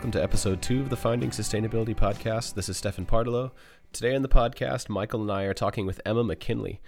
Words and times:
Welcome 0.00 0.12
to 0.12 0.22
episode 0.22 0.62
two 0.62 0.80
of 0.80 0.88
the 0.88 0.96
Finding 0.96 1.28
Sustainability 1.28 1.94
podcast. 1.94 2.54
This 2.54 2.70
is 2.70 2.78
Stefan 2.78 3.04
Pardoleau. 3.04 3.52
Today 3.92 4.16
on 4.16 4.22
the 4.22 4.30
podcast, 4.30 4.88
Michael 4.88 5.20
and 5.20 5.30
I 5.30 5.42
are 5.42 5.52
talking 5.52 5.84
with 5.84 6.00
Emma 6.06 6.24
McKinley. 6.24 6.80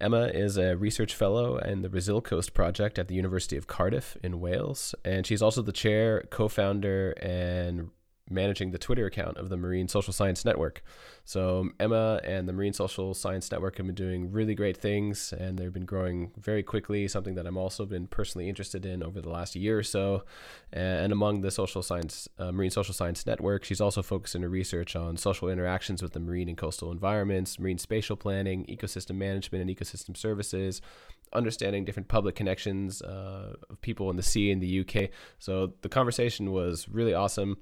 Emma 0.00 0.26
is 0.26 0.56
a 0.56 0.76
research 0.76 1.16
fellow 1.16 1.58
in 1.58 1.82
the 1.82 1.88
Resil 1.88 2.22
Coast 2.22 2.54
Project 2.54 2.96
at 2.96 3.08
the 3.08 3.16
University 3.16 3.56
of 3.56 3.66
Cardiff 3.66 4.16
in 4.22 4.38
Wales, 4.38 4.94
and 5.04 5.26
she's 5.26 5.42
also 5.42 5.62
the 5.62 5.72
chair, 5.72 6.22
co 6.30 6.46
founder, 6.46 7.10
and 7.20 7.90
managing 8.30 8.70
the 8.70 8.78
Twitter 8.78 9.06
account 9.06 9.36
of 9.36 9.48
the 9.48 9.56
Marine 9.56 9.88
Social 9.88 10.12
Science 10.12 10.44
Network. 10.44 10.82
So 11.24 11.70
Emma 11.78 12.20
and 12.24 12.48
the 12.48 12.52
Marine 12.52 12.72
Social 12.72 13.14
Science 13.14 13.50
Network 13.50 13.76
have 13.76 13.86
been 13.86 13.94
doing 13.94 14.32
really 14.32 14.54
great 14.54 14.76
things, 14.76 15.32
and 15.32 15.58
they've 15.58 15.72
been 15.72 15.84
growing 15.84 16.32
very 16.38 16.62
quickly. 16.62 17.06
Something 17.08 17.34
that 17.34 17.46
I'm 17.46 17.56
also 17.56 17.86
been 17.86 18.06
personally 18.06 18.48
interested 18.48 18.86
in 18.86 19.02
over 19.02 19.20
the 19.20 19.30
last 19.30 19.54
year 19.56 19.78
or 19.78 19.82
so. 19.82 20.24
And 20.72 21.12
among 21.12 21.42
the 21.42 21.50
social 21.50 21.82
science 21.82 22.28
uh, 22.38 22.52
Marine 22.52 22.70
Social 22.70 22.94
Science 22.94 23.26
Network, 23.26 23.64
she's 23.64 23.80
also 23.80 24.02
focusing 24.02 24.42
her 24.42 24.48
research 24.48 24.96
on 24.96 25.16
social 25.16 25.48
interactions 25.48 26.02
with 26.02 26.12
the 26.12 26.20
marine 26.20 26.48
and 26.48 26.58
coastal 26.58 26.90
environments, 26.90 27.58
marine 27.58 27.78
spatial 27.78 28.16
planning, 28.16 28.64
ecosystem 28.66 29.16
management, 29.16 29.68
and 29.68 29.76
ecosystem 29.76 30.16
services 30.16 30.80
understanding 31.34 31.84
different 31.84 32.08
public 32.08 32.34
connections 32.34 33.02
uh, 33.02 33.54
of 33.68 33.80
people 33.80 34.10
in 34.10 34.16
the 34.16 34.22
sea 34.22 34.50
in 34.50 34.60
the 34.60 34.80
UK. 34.80 35.10
So 35.38 35.72
the 35.82 35.88
conversation 35.88 36.52
was 36.52 36.88
really 36.88 37.14
awesome. 37.14 37.58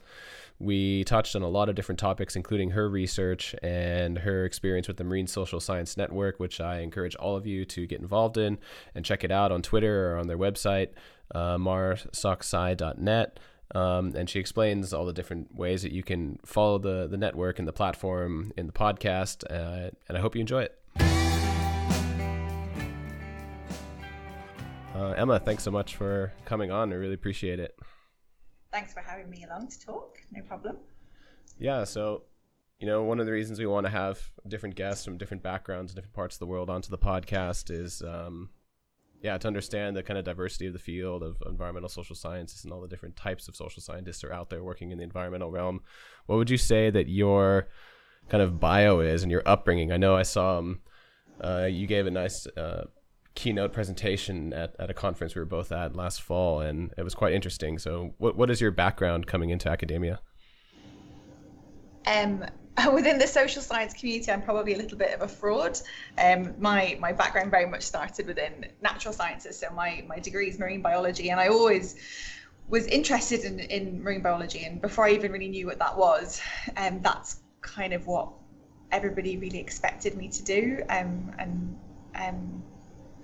We 0.63 1.03
touched 1.03 1.35
on 1.35 1.43
a 1.43 1.49
lot 1.49 1.69
of 1.69 1.75
different 1.75 1.99
topics, 1.99 2.37
including 2.37 2.71
her 2.71 2.89
research 2.89 3.53
and 3.65 4.19
her 4.19 4.45
experience 4.45 4.87
with 4.87 4.97
the 4.97 5.03
Marine 5.03 5.27
Social 5.27 5.59
Science 5.59 5.97
Network, 5.97 6.39
which 6.39 6.61
I 6.61 6.79
encourage 6.79 7.17
all 7.17 7.35
of 7.35 7.49
you 7.49 7.65
to 7.65 7.85
get 7.85 8.01
involved 8.01 8.37
in 8.37 8.59
and 8.95 9.05
check 9.05 9.25
it 9.25 9.33
out 9.33 9.51
on 9.51 9.61
Twitter 9.61 10.13
or 10.13 10.19
on 10.19 10.29
their 10.29 10.39
website, 10.39 10.91
uh, 11.35 11.57
marsocsci.net. 11.57 13.41
Um, 13.75 14.13
and 14.15 14.31
she 14.31 14.39
explains 14.39 14.93
all 14.93 15.05
the 15.05 15.13
different 15.13 15.53
ways 15.53 15.83
that 15.83 15.91
you 15.91 16.05
can 16.05 16.39
follow 16.47 16.79
the, 16.79 17.09
the 17.09 17.17
network 17.17 17.59
and 17.59 17.67
the 17.67 17.73
platform 17.73 18.53
in 18.57 18.67
the 18.67 18.73
podcast. 18.73 19.43
Uh, 19.51 19.91
and 20.09 20.17
I 20.17 20.21
hope 20.21 20.37
you 20.37 20.41
enjoy 20.41 20.63
it. 20.63 20.79
Uh, 24.95 25.15
Emma, 25.17 25.41
thanks 25.41 25.65
so 25.65 25.73
much 25.73 25.97
for 25.97 26.33
coming 26.45 26.71
on. 26.71 26.93
I 26.93 26.97
really 26.97 27.15
appreciate 27.15 27.59
it. 27.59 27.77
Thanks 28.73 28.93
for 28.93 29.01
having 29.01 29.29
me 29.31 29.45
along 29.45 29.69
to 29.69 29.81
talk. 29.81 30.19
No 30.33 30.43
problem. 30.43 30.79
Yeah, 31.59 31.85
so 31.85 32.23
you 32.83 32.89
know, 32.89 33.05
one 33.05 33.21
of 33.21 33.27
the 33.27 33.33
reasons 33.33 33.61
we 33.61 33.67
want 33.67 33.87
to 33.87 33.91
have 33.93 34.21
different 34.49 34.75
guests 34.75 35.05
from 35.05 35.17
different 35.17 35.43
backgrounds, 35.43 35.93
and 35.93 35.97
different 35.97 36.15
parts 36.15 36.35
of 36.35 36.41
the 36.41 36.47
world 36.47 36.69
onto 36.69 36.91
the 36.91 36.99
podcast 36.99 37.71
is, 37.71 38.03
um, 38.03 38.51
yeah, 39.23 39.39
to 39.39 39.47
understand 39.47 39.95
the 39.95 40.03
kind 40.03 40.19
of 40.19 40.25
diversity 40.25 40.67
of 40.67 40.73
the 40.73 40.81
field 40.81 41.23
of 41.23 41.41
environmental 41.47 41.89
social 41.89 42.17
sciences 42.17 42.65
and 42.65 42.73
all 42.73 42.81
the 42.81 42.89
different 42.89 43.15
types 43.15 43.47
of 43.47 43.55
social 43.55 43.81
scientists 43.81 44.25
are 44.25 44.33
out 44.33 44.51
there 44.51 44.65
working 44.65 44.91
in 44.91 44.99
the 44.99 45.05
environmental 45.05 45.49
realm. 45.49 45.81
What 46.27 46.39
would 46.39 46.51
you 46.51 46.57
say 46.57 46.91
that 46.91 47.09
your 47.09 47.69
kind 48.29 48.43
of 48.43 48.59
bio 48.59 48.99
is 48.99 49.23
and 49.23 49.31
your 49.31 49.43
upbringing? 49.47 49.93
I 49.93 49.97
know 49.97 50.17
I 50.17 50.25
saw 50.25 50.59
um, 50.59 50.81
uh, 51.41 51.69
you 51.71 51.87
gave 51.87 52.09
a 52.09 52.11
nice 52.11 52.49
uh, 52.57 52.87
keynote 53.35 53.73
presentation 53.73 54.53
at, 54.53 54.75
at 54.79 54.91
a 54.91 54.95
conference 54.95 55.35
we 55.35 55.41
were 55.41 55.47
both 55.47 55.73
at 55.73 55.97
last 55.97 56.23
fall, 56.23 56.61
and 56.61 56.93
it 56.97 57.03
was 57.03 57.15
quite 57.15 57.33
interesting. 57.33 57.79
So, 57.79 58.15
what 58.19 58.37
what 58.37 58.51
is 58.51 58.61
your 58.61 58.71
background 58.71 59.27
coming 59.27 59.51
into 59.51 59.69
academia? 59.69 60.21
Um, 62.07 62.45
within 62.93 63.19
the 63.19 63.27
social 63.27 63.63
science 63.63 63.93
community, 63.95 64.31
I'm 64.31 64.43
probably 64.43 64.75
a 64.75 64.79
little 64.79 64.99
bit 64.99 65.13
of 65.15 65.23
a 65.23 65.29
fraud. 65.29 65.79
Um, 66.19 66.55
my 66.59 66.97
my 67.01 67.13
background 67.13 67.51
very 67.51 67.67
much 67.67 67.83
started 67.83 68.27
within 68.27 68.67
natural 68.83 69.15
sciences, 69.15 69.59
so 69.59 69.71
my 69.75 70.05
my 70.07 70.19
degree 70.19 70.49
is 70.49 70.59
marine 70.59 70.83
biology, 70.83 71.31
and 71.31 71.41
I 71.41 71.49
always 71.49 71.97
was 72.69 72.87
interested 72.87 73.45
in, 73.45 73.61
in 73.61 74.03
marine 74.03 74.23
biology. 74.23 74.65
And 74.65 74.81
before 74.81 75.07
I 75.07 75.11
even 75.11 75.33
really 75.33 75.49
knew 75.49 75.67
what 75.67 75.79
that 75.79 75.97
was, 75.97 76.41
um, 76.77 77.01
that's 77.03 77.41
kind 77.61 77.93
of 77.93 78.07
what 78.07 78.31
everybody 78.91 79.37
really 79.37 79.59
expected 79.59 80.17
me 80.17 80.29
to 80.29 80.43
do. 80.43 80.83
Um, 80.89 81.33
and 81.39 81.77
um, 82.15 82.63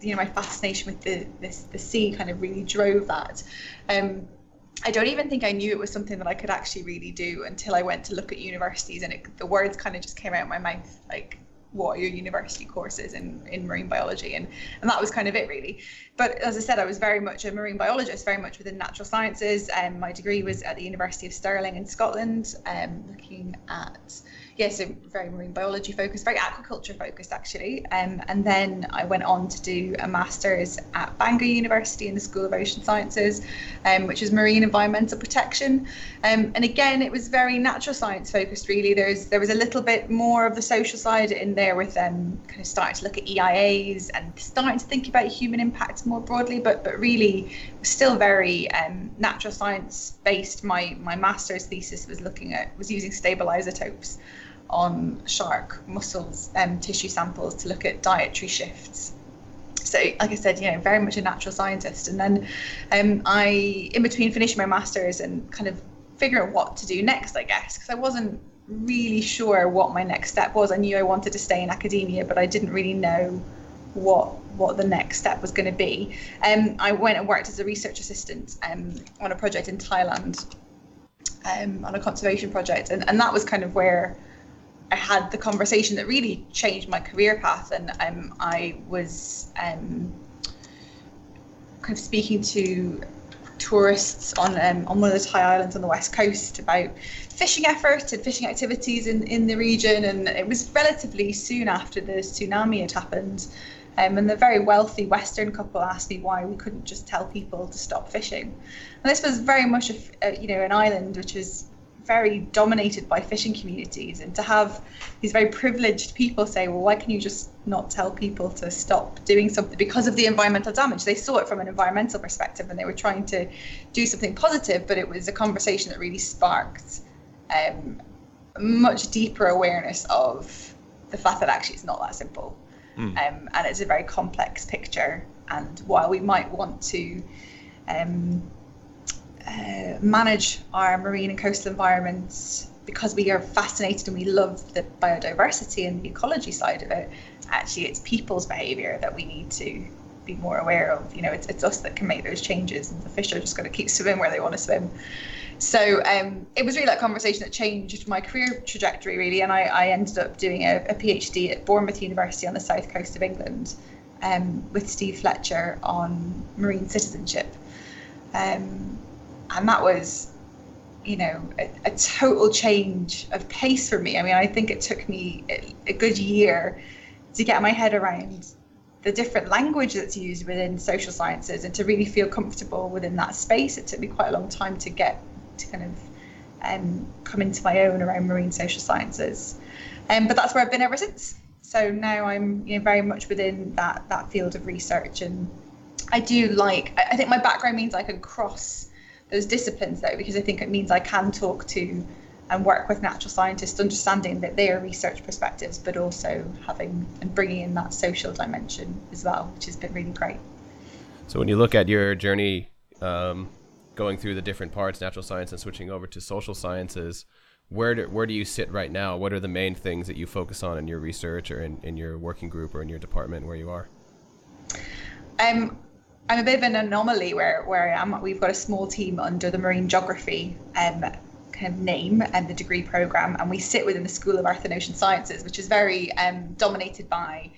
you 0.01 0.11
know 0.11 0.17
my 0.17 0.27
fascination 0.27 0.93
with 0.93 1.03
the 1.03 1.27
this 1.41 1.63
the 1.65 1.79
sea 1.79 2.13
kind 2.13 2.31
of 2.31 2.41
really 2.41 2.65
drove 2.65 3.07
that. 3.09 3.43
Um, 3.89 4.29
I 4.85 4.93
don't 4.93 5.09
even 5.09 5.29
think 5.29 5.43
I 5.43 5.51
knew 5.51 5.73
it 5.73 5.79
was 5.79 5.91
something 5.91 6.19
that 6.19 6.29
I 6.29 6.35
could 6.35 6.51
actually 6.51 6.85
really 6.85 7.11
do 7.11 7.45
until 7.45 7.75
I 7.75 7.83
went 7.83 8.05
to 8.05 8.15
look 8.15 8.31
at 8.31 8.39
universities 8.39 9.03
and 9.03 9.13
it, 9.13 9.37
the 9.37 9.47
words 9.47 9.77
kind 9.77 9.97
of 9.97 10.03
just 10.03 10.17
came 10.17 10.35
out 10.35 10.43
of 10.43 10.49
my 10.49 10.59
mouth 10.59 11.01
like 11.09 11.39
what 11.73 11.97
are 11.97 12.01
your 12.01 12.11
university 12.11 12.65
courses 12.65 13.13
in, 13.13 13.47
in 13.51 13.67
marine 13.67 13.89
biology 13.89 14.35
and 14.35 14.49
and 14.81 14.89
that 14.89 15.01
was 15.01 15.11
kind 15.11 15.29
of 15.29 15.35
it 15.35 15.49
really 15.49 15.81
but 16.17 16.37
as 16.37 16.57
i 16.57 16.61
said 16.61 16.79
i 16.79 16.85
was 16.85 16.99
very 16.99 17.21
much 17.21 17.45
a 17.45 17.53
marine 17.53 17.77
biologist 17.77 18.25
very 18.25 18.41
much 18.41 18.59
within 18.59 18.79
natural 18.79 19.05
sciences 19.05 19.69
and 19.69 19.95
um, 19.95 20.01
my 20.01 20.11
degree 20.11 20.43
was 20.43 20.63
at 20.63 20.77
the 20.77 20.83
university 20.83 21.27
of 21.27 21.33
stirling 21.33 21.77
in 21.77 21.85
scotland 21.85 22.55
um, 22.67 23.05
looking 23.11 23.55
at 23.69 24.21
yeah, 24.59 24.69
so 24.71 24.87
very 25.07 25.31
marine 25.31 25.53
biology 25.53 25.93
focused, 25.93 26.25
very 26.25 26.37
aquaculture 26.37 26.99
focused 26.99 27.33
actually. 27.33 27.87
Um, 27.93 28.21
and 28.27 28.45
then 28.45 28.89
I 28.91 29.05
went 29.05 29.23
on 29.23 29.47
to 29.47 29.63
do 29.63 29.95
a 30.01 30.09
master's 30.09 30.81
at 30.95 31.17
Bangor 31.17 31.45
University 31.45 32.09
in 32.09 32.15
the 32.15 32.21
School 32.21 32.45
of 32.45 32.53
Ocean 32.53 32.83
Sciences, 32.83 33.47
um, 33.85 34.09
which 34.09 34.21
is 34.21 34.33
marine 34.33 34.65
environmental 34.65 35.17
protection. 35.17 35.87
Um, 36.25 36.51
and 36.57 36.65
again, 36.65 37.03
it 37.03 37.13
was 37.13 37.29
very 37.29 37.57
natural 37.57 37.95
science 37.95 38.33
focused 38.33 38.69
really. 38.69 38.95
There's 38.95 39.27
there 39.27 39.39
was 39.39 39.51
a 39.51 39.55
little 39.55 39.81
bit 39.81 40.11
more 40.11 40.45
of 40.45 40.57
the 40.57 40.63
social 40.63 40.99
side 40.99 41.31
in 41.31 41.55
there 41.55 41.77
with 41.77 41.97
um, 41.97 42.37
kind 42.49 42.61
of 42.61 42.67
starting 42.67 42.97
to 42.97 43.05
look 43.05 43.17
at 43.17 43.27
EIAs 43.27 44.11
and 44.13 44.33
starting 44.37 44.81
to 44.81 44.85
think 44.85 45.09
about 45.09 45.29
human 45.29 45.61
impacts 45.61 46.05
more 46.05 46.21
broadly, 46.21 46.59
but 46.59 46.83
but 46.83 46.99
really 46.99 47.57
still 47.83 48.17
very 48.17 48.69
um, 48.73 49.09
natural 49.19 49.53
science 49.53 50.19
based. 50.25 50.65
My 50.65 50.97
my 51.01 51.15
master's 51.15 51.67
thesis 51.67 52.09
was 52.09 52.21
looking 52.21 52.55
at 52.55 52.77
was 52.77 52.91
using 52.91 53.13
stable 53.13 53.49
isotopes 53.51 54.19
on 54.71 55.21
shark 55.27 55.87
muscles 55.89 56.51
um, 56.57 56.79
tissue 56.81 57.09
samples 57.09 57.55
to 57.55 57.69
look 57.69 57.85
at 57.85 58.03
dietary 58.03 58.49
shifts. 58.49 59.13
So, 59.77 59.99
like 59.99 60.31
I 60.31 60.35
said, 60.35 60.61
you 60.61 60.71
know, 60.71 60.79
very 60.81 60.99
much 60.99 61.17
a 61.17 61.23
natural 61.23 61.53
scientist. 61.53 62.09
And 62.09 62.21
then 62.21 62.47
um, 62.93 63.23
I, 63.25 63.91
in 63.95 64.03
between 64.03 64.33
finishing 64.33 64.59
my 64.59 64.67
master's 64.67 65.21
and 65.21 65.51
kind 65.51 65.69
of 65.69 65.81
figuring 66.19 66.49
out 66.49 66.53
what 66.53 66.77
to 66.79 66.87
do 66.87 67.03
next, 67.03 67.37
I 67.37 67.45
guess, 67.45 67.79
because 67.79 67.89
I 67.91 67.95
wasn't 67.95 68.41
really 68.69 69.23
sure 69.23 69.69
what 69.69 69.95
my 69.95 70.03
next 70.03 70.31
step 70.33 70.55
was. 70.55 70.71
I 70.71 70.77
knew 70.77 70.97
I 70.99 71.03
wanted 71.03 71.33
to 71.33 71.39
stay 71.39 71.63
in 71.63 71.71
academia, 71.71 72.25
but 72.25 72.37
I 72.37 72.45
didn't 72.45 72.71
really 72.71 72.93
know 72.93 73.43
what 73.95 74.35
what 74.59 74.77
the 74.77 74.85
next 74.85 75.19
step 75.19 75.41
was 75.41 75.53
going 75.53 75.67
to 75.67 75.77
be. 75.77 76.17
Um, 76.45 76.77
I 76.79 76.93
went 76.93 77.17
and 77.17 77.29
worked 77.29 77.49
as 77.49 77.61
a 77.61 77.65
research 77.65 78.01
assistant 78.01 78.57
um, 78.69 78.95
on 79.21 79.33
a 79.33 79.37
project 79.37 79.69
in 79.69 79.79
Thailand, 79.79 80.45
um, 81.45 81.85
on 81.85 81.95
a 81.95 82.01
conservation 82.01 82.51
project, 82.51 82.91
and, 82.91 83.09
and 83.09 83.19
that 83.21 83.33
was 83.33 83.45
kind 83.45 83.63
of 83.63 83.75
where 83.75 84.17
I 84.91 84.97
had 84.97 85.31
the 85.31 85.39
conversation 85.39 85.97
that 85.97 86.07
really 86.07 86.47
changed 86.53 86.89
my 86.89 87.01
career 87.01 87.39
path, 87.41 87.73
and 87.73 87.93
um, 88.01 88.35
I 88.41 88.77
was 88.89 89.51
um, 89.63 90.13
kind 91.83 91.99
of 91.99 91.99
speaking 91.99 92.43
to 92.43 93.03
tourists 93.59 94.33
on 94.35 94.59
um, 94.61 94.87
on 94.89 95.01
one 95.01 95.13
of 95.13 95.21
the 95.21 95.29
Thai 95.29 95.43
islands 95.43 95.77
on 95.77 95.83
the 95.83 95.89
west 95.89 96.13
coast 96.13 96.59
about 96.59 96.97
fishing 96.99 97.67
efforts 97.67 98.13
and 98.13 98.23
fishing 98.23 98.47
activities 98.47 99.07
in, 99.07 99.25
in 99.25 99.47
the 99.47 99.57
region, 99.57 100.05
and 100.05 100.29
it 100.29 100.47
was 100.47 100.71
relatively 100.75 101.33
soon 101.33 101.69
after 101.69 102.01
the 102.01 102.15
tsunami 102.15 102.81
had 102.81 102.93
happened. 102.93 103.47
Um, 103.99 104.17
and 104.17 104.31
the 104.31 104.37
very 104.37 104.61
wealthy 104.61 105.07
Western 105.07 105.51
couple 105.51 105.81
asked 105.83 106.09
me 106.09 106.21
why 106.21 106.45
we 106.45 106.55
couldn't 106.57 106.85
just 106.85 107.09
tell 107.09 107.27
people 107.27 107.67
to 107.67 107.77
stop 107.77 108.09
fishing. 108.09 108.55
And 109.03 109.11
this 109.11 109.25
was 109.25 109.41
very 109.41 109.67
much 109.67 109.91
a, 109.91 109.97
a 110.23 110.41
you 110.41 110.49
know 110.49 110.63
an 110.63 110.73
island 110.73 111.17
which 111.17 111.35
was 111.35 111.67
very 112.05 112.39
dominated 112.39 113.09
by 113.09 113.21
fishing 113.21 113.53
communities 113.53 114.21
and 114.21 114.35
to 114.35 114.43
have 114.43 114.83
these 115.21 115.33
very 115.33 115.47
privileged 115.47 116.15
people 116.15 116.47
say 116.47 116.69
well 116.69 116.81
why 116.81 116.95
can 116.95 117.11
you 117.11 117.21
just 117.21 117.51
not 117.67 117.91
tell 117.91 118.11
people 118.11 118.51
to 118.51 118.71
stop 118.71 119.23
doing 119.25 119.49
something 119.49 119.77
because 119.77 120.07
of 120.07 120.17
the 120.17 120.27
environmental 120.27 120.73
damage 120.73 121.05
they 121.05 121.15
saw 121.15 121.37
it 121.37 121.49
from 121.49 121.61
an 121.61 121.69
environmental 121.69 122.19
perspective 122.19 122.71
and 122.71 122.79
they 122.79 122.85
were 122.85 122.93
trying 122.93 123.25
to 123.25 123.47
do 123.93 124.07
something 124.07 124.35
positive 124.35 124.87
but 124.87 124.97
it 124.97 125.09
was 125.09 125.29
a 125.29 125.33
conversation 125.33 125.91
that 125.91 125.99
really 125.99 126.19
sparked 126.19 127.01
um, 127.55 128.01
much 128.59 129.11
deeper 129.11 129.47
awareness 129.47 130.05
of 130.07 130.75
the 131.11 131.19
fact 131.19 131.41
that 131.41 131.49
actually 131.49 131.75
it's 131.75 131.85
not 131.85 132.01
that 132.01 132.15
simple 132.15 132.57
mm. 132.97 133.11
um, 133.19 133.49
and 133.53 133.67
it's 133.67 133.81
a 133.81 133.87
very 133.87 134.05
complex 134.05 134.65
picture 134.65 135.27
and 135.51 135.81
while 135.81 136.09
we 136.09 136.21
might 136.21 136.51
want 136.51 136.81
to 136.81 137.23
um, 137.89 138.43
uh, 139.49 139.99
manage 140.01 140.61
our 140.75 140.99
marine 140.99 141.31
and 141.31 141.39
coastal 141.39 141.71
environments 141.71 142.71
because 142.85 143.15
we 143.15 143.31
are 143.31 143.41
fascinated 143.41 144.09
and 144.09 144.17
we 144.17 144.25
love 144.25 144.75
the 144.75 144.83
biodiversity 145.01 145.87
and 145.87 146.03
the 146.03 146.09
ecology 146.09 146.53
side 146.53 146.83
of 146.83 146.91
it. 146.91 147.11
Actually, 147.51 147.87
it's 147.87 148.01
people's 148.01 148.47
behaviour 148.47 148.99
that 149.01 149.15
we 149.15 149.25
need 149.25 149.51
to 149.51 149.87
be 150.25 150.35
more 150.35 150.59
aware 150.59 150.93
of. 150.93 151.15
You 151.15 151.23
know, 151.23 151.33
it's, 151.33 151.47
it's 151.49 151.65
us 151.65 151.81
that 151.81 151.97
can 151.97 152.07
make 152.07 152.25
those 152.25 152.41
changes, 152.41 152.91
and 152.91 153.03
the 153.03 153.09
fish 153.09 153.33
are 153.33 153.41
just 153.41 153.57
going 153.57 153.69
to 153.69 153.75
keep 153.75 153.91
swimming 153.97 154.19
where 154.19 154.31
they 154.31 154.41
want 154.41 154.53
to 154.53 154.59
swim. 154.59 154.91
So 155.59 156.03
um, 156.05 156.47
it 156.55 156.65
was 156.65 156.77
really 156.77 156.87
that 156.87 157.01
conversation 157.01 157.43
that 157.43 157.53
changed 157.53 158.07
my 158.07 158.21
career 158.21 158.63
trajectory, 158.65 159.19
really. 159.19 159.41
And 159.43 159.53
I, 159.53 159.63
I 159.63 159.89
ended 159.89 160.19
up 160.19 160.37
doing 160.37 160.63
a, 160.63 160.85
a, 160.89 160.95
PhD 160.95 161.51
at 161.51 161.65
Bournemouth 161.65 162.01
University 162.01 162.47
on 162.47 162.55
the 162.55 162.61
south 162.61 162.93
coast 162.93 163.17
of 163.17 163.23
England 163.23 163.75
um, 164.23 164.71
with 164.73 164.89
Steve 164.89 165.19
Fletcher 165.19 165.79
on 165.83 166.45
marine 166.57 166.89
citizenship. 166.89 167.53
Um, 168.35 168.98
and 169.51 169.69
that 169.69 169.83
was 169.83 170.33
you 171.05 171.17
know, 171.17 171.49
a, 171.59 171.71
a, 171.87 171.91
total 171.97 172.51
change 172.51 173.27
of 173.33 173.49
pace 173.49 173.89
for 173.89 173.99
me. 173.99 174.19
I 174.19 174.23
mean, 174.23 174.35
I 174.35 174.47
think 174.47 174.71
it 174.71 174.83
took 174.83 175.09
me 175.09 175.43
a, 175.49 175.75
a 175.87 175.93
good 175.95 176.19
year 176.19 176.83
to 177.33 177.45
get 177.45 177.63
my 177.63 177.71
head 177.71 177.95
around 177.95 178.47
the 179.03 179.13
different 179.13 179.49
language 179.49 179.95
that's 179.95 180.17
used 180.17 180.47
within 180.47 180.79
social 180.79 181.13
sciences 181.13 181.65
and 181.65 181.75
to 181.77 181.85
really 181.85 182.05
feel 182.05 182.29
comfortable 182.29 182.91
within 182.91 183.17
that 183.17 183.35
space. 183.35 183.79
It 183.79 183.87
took 183.87 184.01
me 184.01 184.09
quite 184.09 184.29
a 184.29 184.33
long 184.33 184.49
time 184.49 184.77
to 184.79 184.91
get 184.91 185.23
to 185.57 185.67
kind 185.69 185.85
of 185.85 185.99
um, 186.63 187.07
come 187.25 187.41
into 187.41 187.63
my 187.63 187.87
own 187.87 188.03
around 188.03 188.27
marine 188.27 188.53
social 188.53 188.81
sciences. 188.81 189.59
Um, 190.11 190.27
but 190.27 190.37
that's 190.37 190.55
where 190.55 190.63
I've 190.63 190.71
been 190.71 190.83
ever 190.83 190.97
since. 190.97 191.37
So 191.63 191.91
now 191.91 192.25
I'm 192.25 192.67
you 192.67 192.79
know 192.79 192.85
very 192.85 193.03
much 193.03 193.29
within 193.29 193.75
that 193.77 194.03
that 194.09 194.31
field 194.31 194.57
of 194.57 194.67
research, 194.67 195.23
and 195.23 195.49
I 196.13 196.21
do 196.21 196.49
like. 196.49 196.99
I 196.99 197.17
think 197.17 197.29
my 197.29 197.39
background 197.39 197.77
means 197.77 197.95
I 197.95 198.03
can 198.03 198.21
cross 198.21 198.88
those 199.31 199.47
disciplines 199.47 200.01
though, 200.01 200.17
because 200.17 200.37
I 200.37 200.41
think 200.41 200.63
it 200.63 200.69
means 200.69 200.91
I 200.91 201.01
can 201.01 201.31
talk 201.33 201.67
to 201.69 202.07
and 202.51 202.65
work 202.65 202.89
with 202.89 203.03
natural 203.03 203.31
scientists, 203.31 203.79
understanding 203.79 204.41
that 204.41 204.57
they 204.57 204.71
are 204.71 204.81
research 204.81 205.23
perspectives, 205.23 205.79
but 205.79 205.97
also 205.97 206.51
having 206.67 207.07
and 207.21 207.35
bringing 207.35 207.63
in 207.63 207.75
that 207.75 207.93
social 207.93 208.33
dimension 208.33 208.99
as 209.13 209.25
well, 209.25 209.51
which 209.55 209.67
has 209.67 209.77
been 209.77 209.93
really 209.93 210.13
great. 210.13 210.39
So 211.27 211.39
when 211.39 211.49
you 211.49 211.57
look 211.57 211.75
at 211.75 211.89
your 211.89 212.15
journey, 212.15 212.71
um, 213.03 213.51
going 213.95 214.17
through 214.17 214.35
the 214.35 214.43
different 214.43 214.73
parts, 214.73 215.01
natural 215.01 215.23
science 215.23 215.53
and 215.53 215.61
switching 215.61 215.91
over 215.91 216.07
to 216.07 216.21
social 216.21 216.55
sciences, 216.55 217.27
where 217.69 217.95
do, 217.95 218.05
where 218.05 218.25
do 218.25 218.33
you 218.33 218.47
sit 218.47 218.71
right 218.73 218.91
now? 218.91 219.17
What 219.17 219.33
are 219.35 219.41
the 219.41 219.49
main 219.49 219.75
things 219.75 220.07
that 220.07 220.17
you 220.17 220.27
focus 220.27 220.63
on 220.63 220.79
in 220.79 220.89
your 220.89 221.01
research 221.01 221.51
or 221.51 221.63
in, 221.63 221.79
in 221.83 221.99
your 221.99 222.17
working 222.17 222.49
group 222.49 222.75
or 222.75 222.81
in 222.81 222.89
your 222.89 222.99
department 222.99 223.45
where 223.45 223.57
you 223.57 223.69
are? 223.69 223.89
Um, 225.39 225.79
I'm 226.31 226.41
a 226.41 226.43
bit 226.43 226.57
of 226.57 226.63
an 226.63 226.77
anomaly 226.77 227.33
where, 227.33 227.63
where 227.65 227.91
I 227.91 227.99
am. 228.01 228.21
We've 228.21 228.39
got 228.39 228.51
a 228.51 228.55
small 228.55 228.87
team 228.87 229.19
under 229.19 229.51
the 229.51 229.57
marine 229.57 229.89
geography 229.89 230.59
um, 230.77 231.01
kind 231.53 231.73
of 231.73 231.79
name 231.79 232.23
and 232.35 232.47
the 232.47 232.53
degree 232.53 232.83
program, 232.83 233.37
and 233.41 233.49
we 233.49 233.59
sit 233.59 233.87
within 233.87 234.03
the 234.03 234.11
School 234.11 234.37
of 234.37 234.45
Earth 234.45 234.63
and 234.67 234.75
Ocean 234.75 234.95
Sciences, 234.95 235.43
which 235.43 235.59
is 235.59 235.69
very 235.69 236.13
um, 236.13 236.53
dominated 236.59 237.09
by 237.09 237.51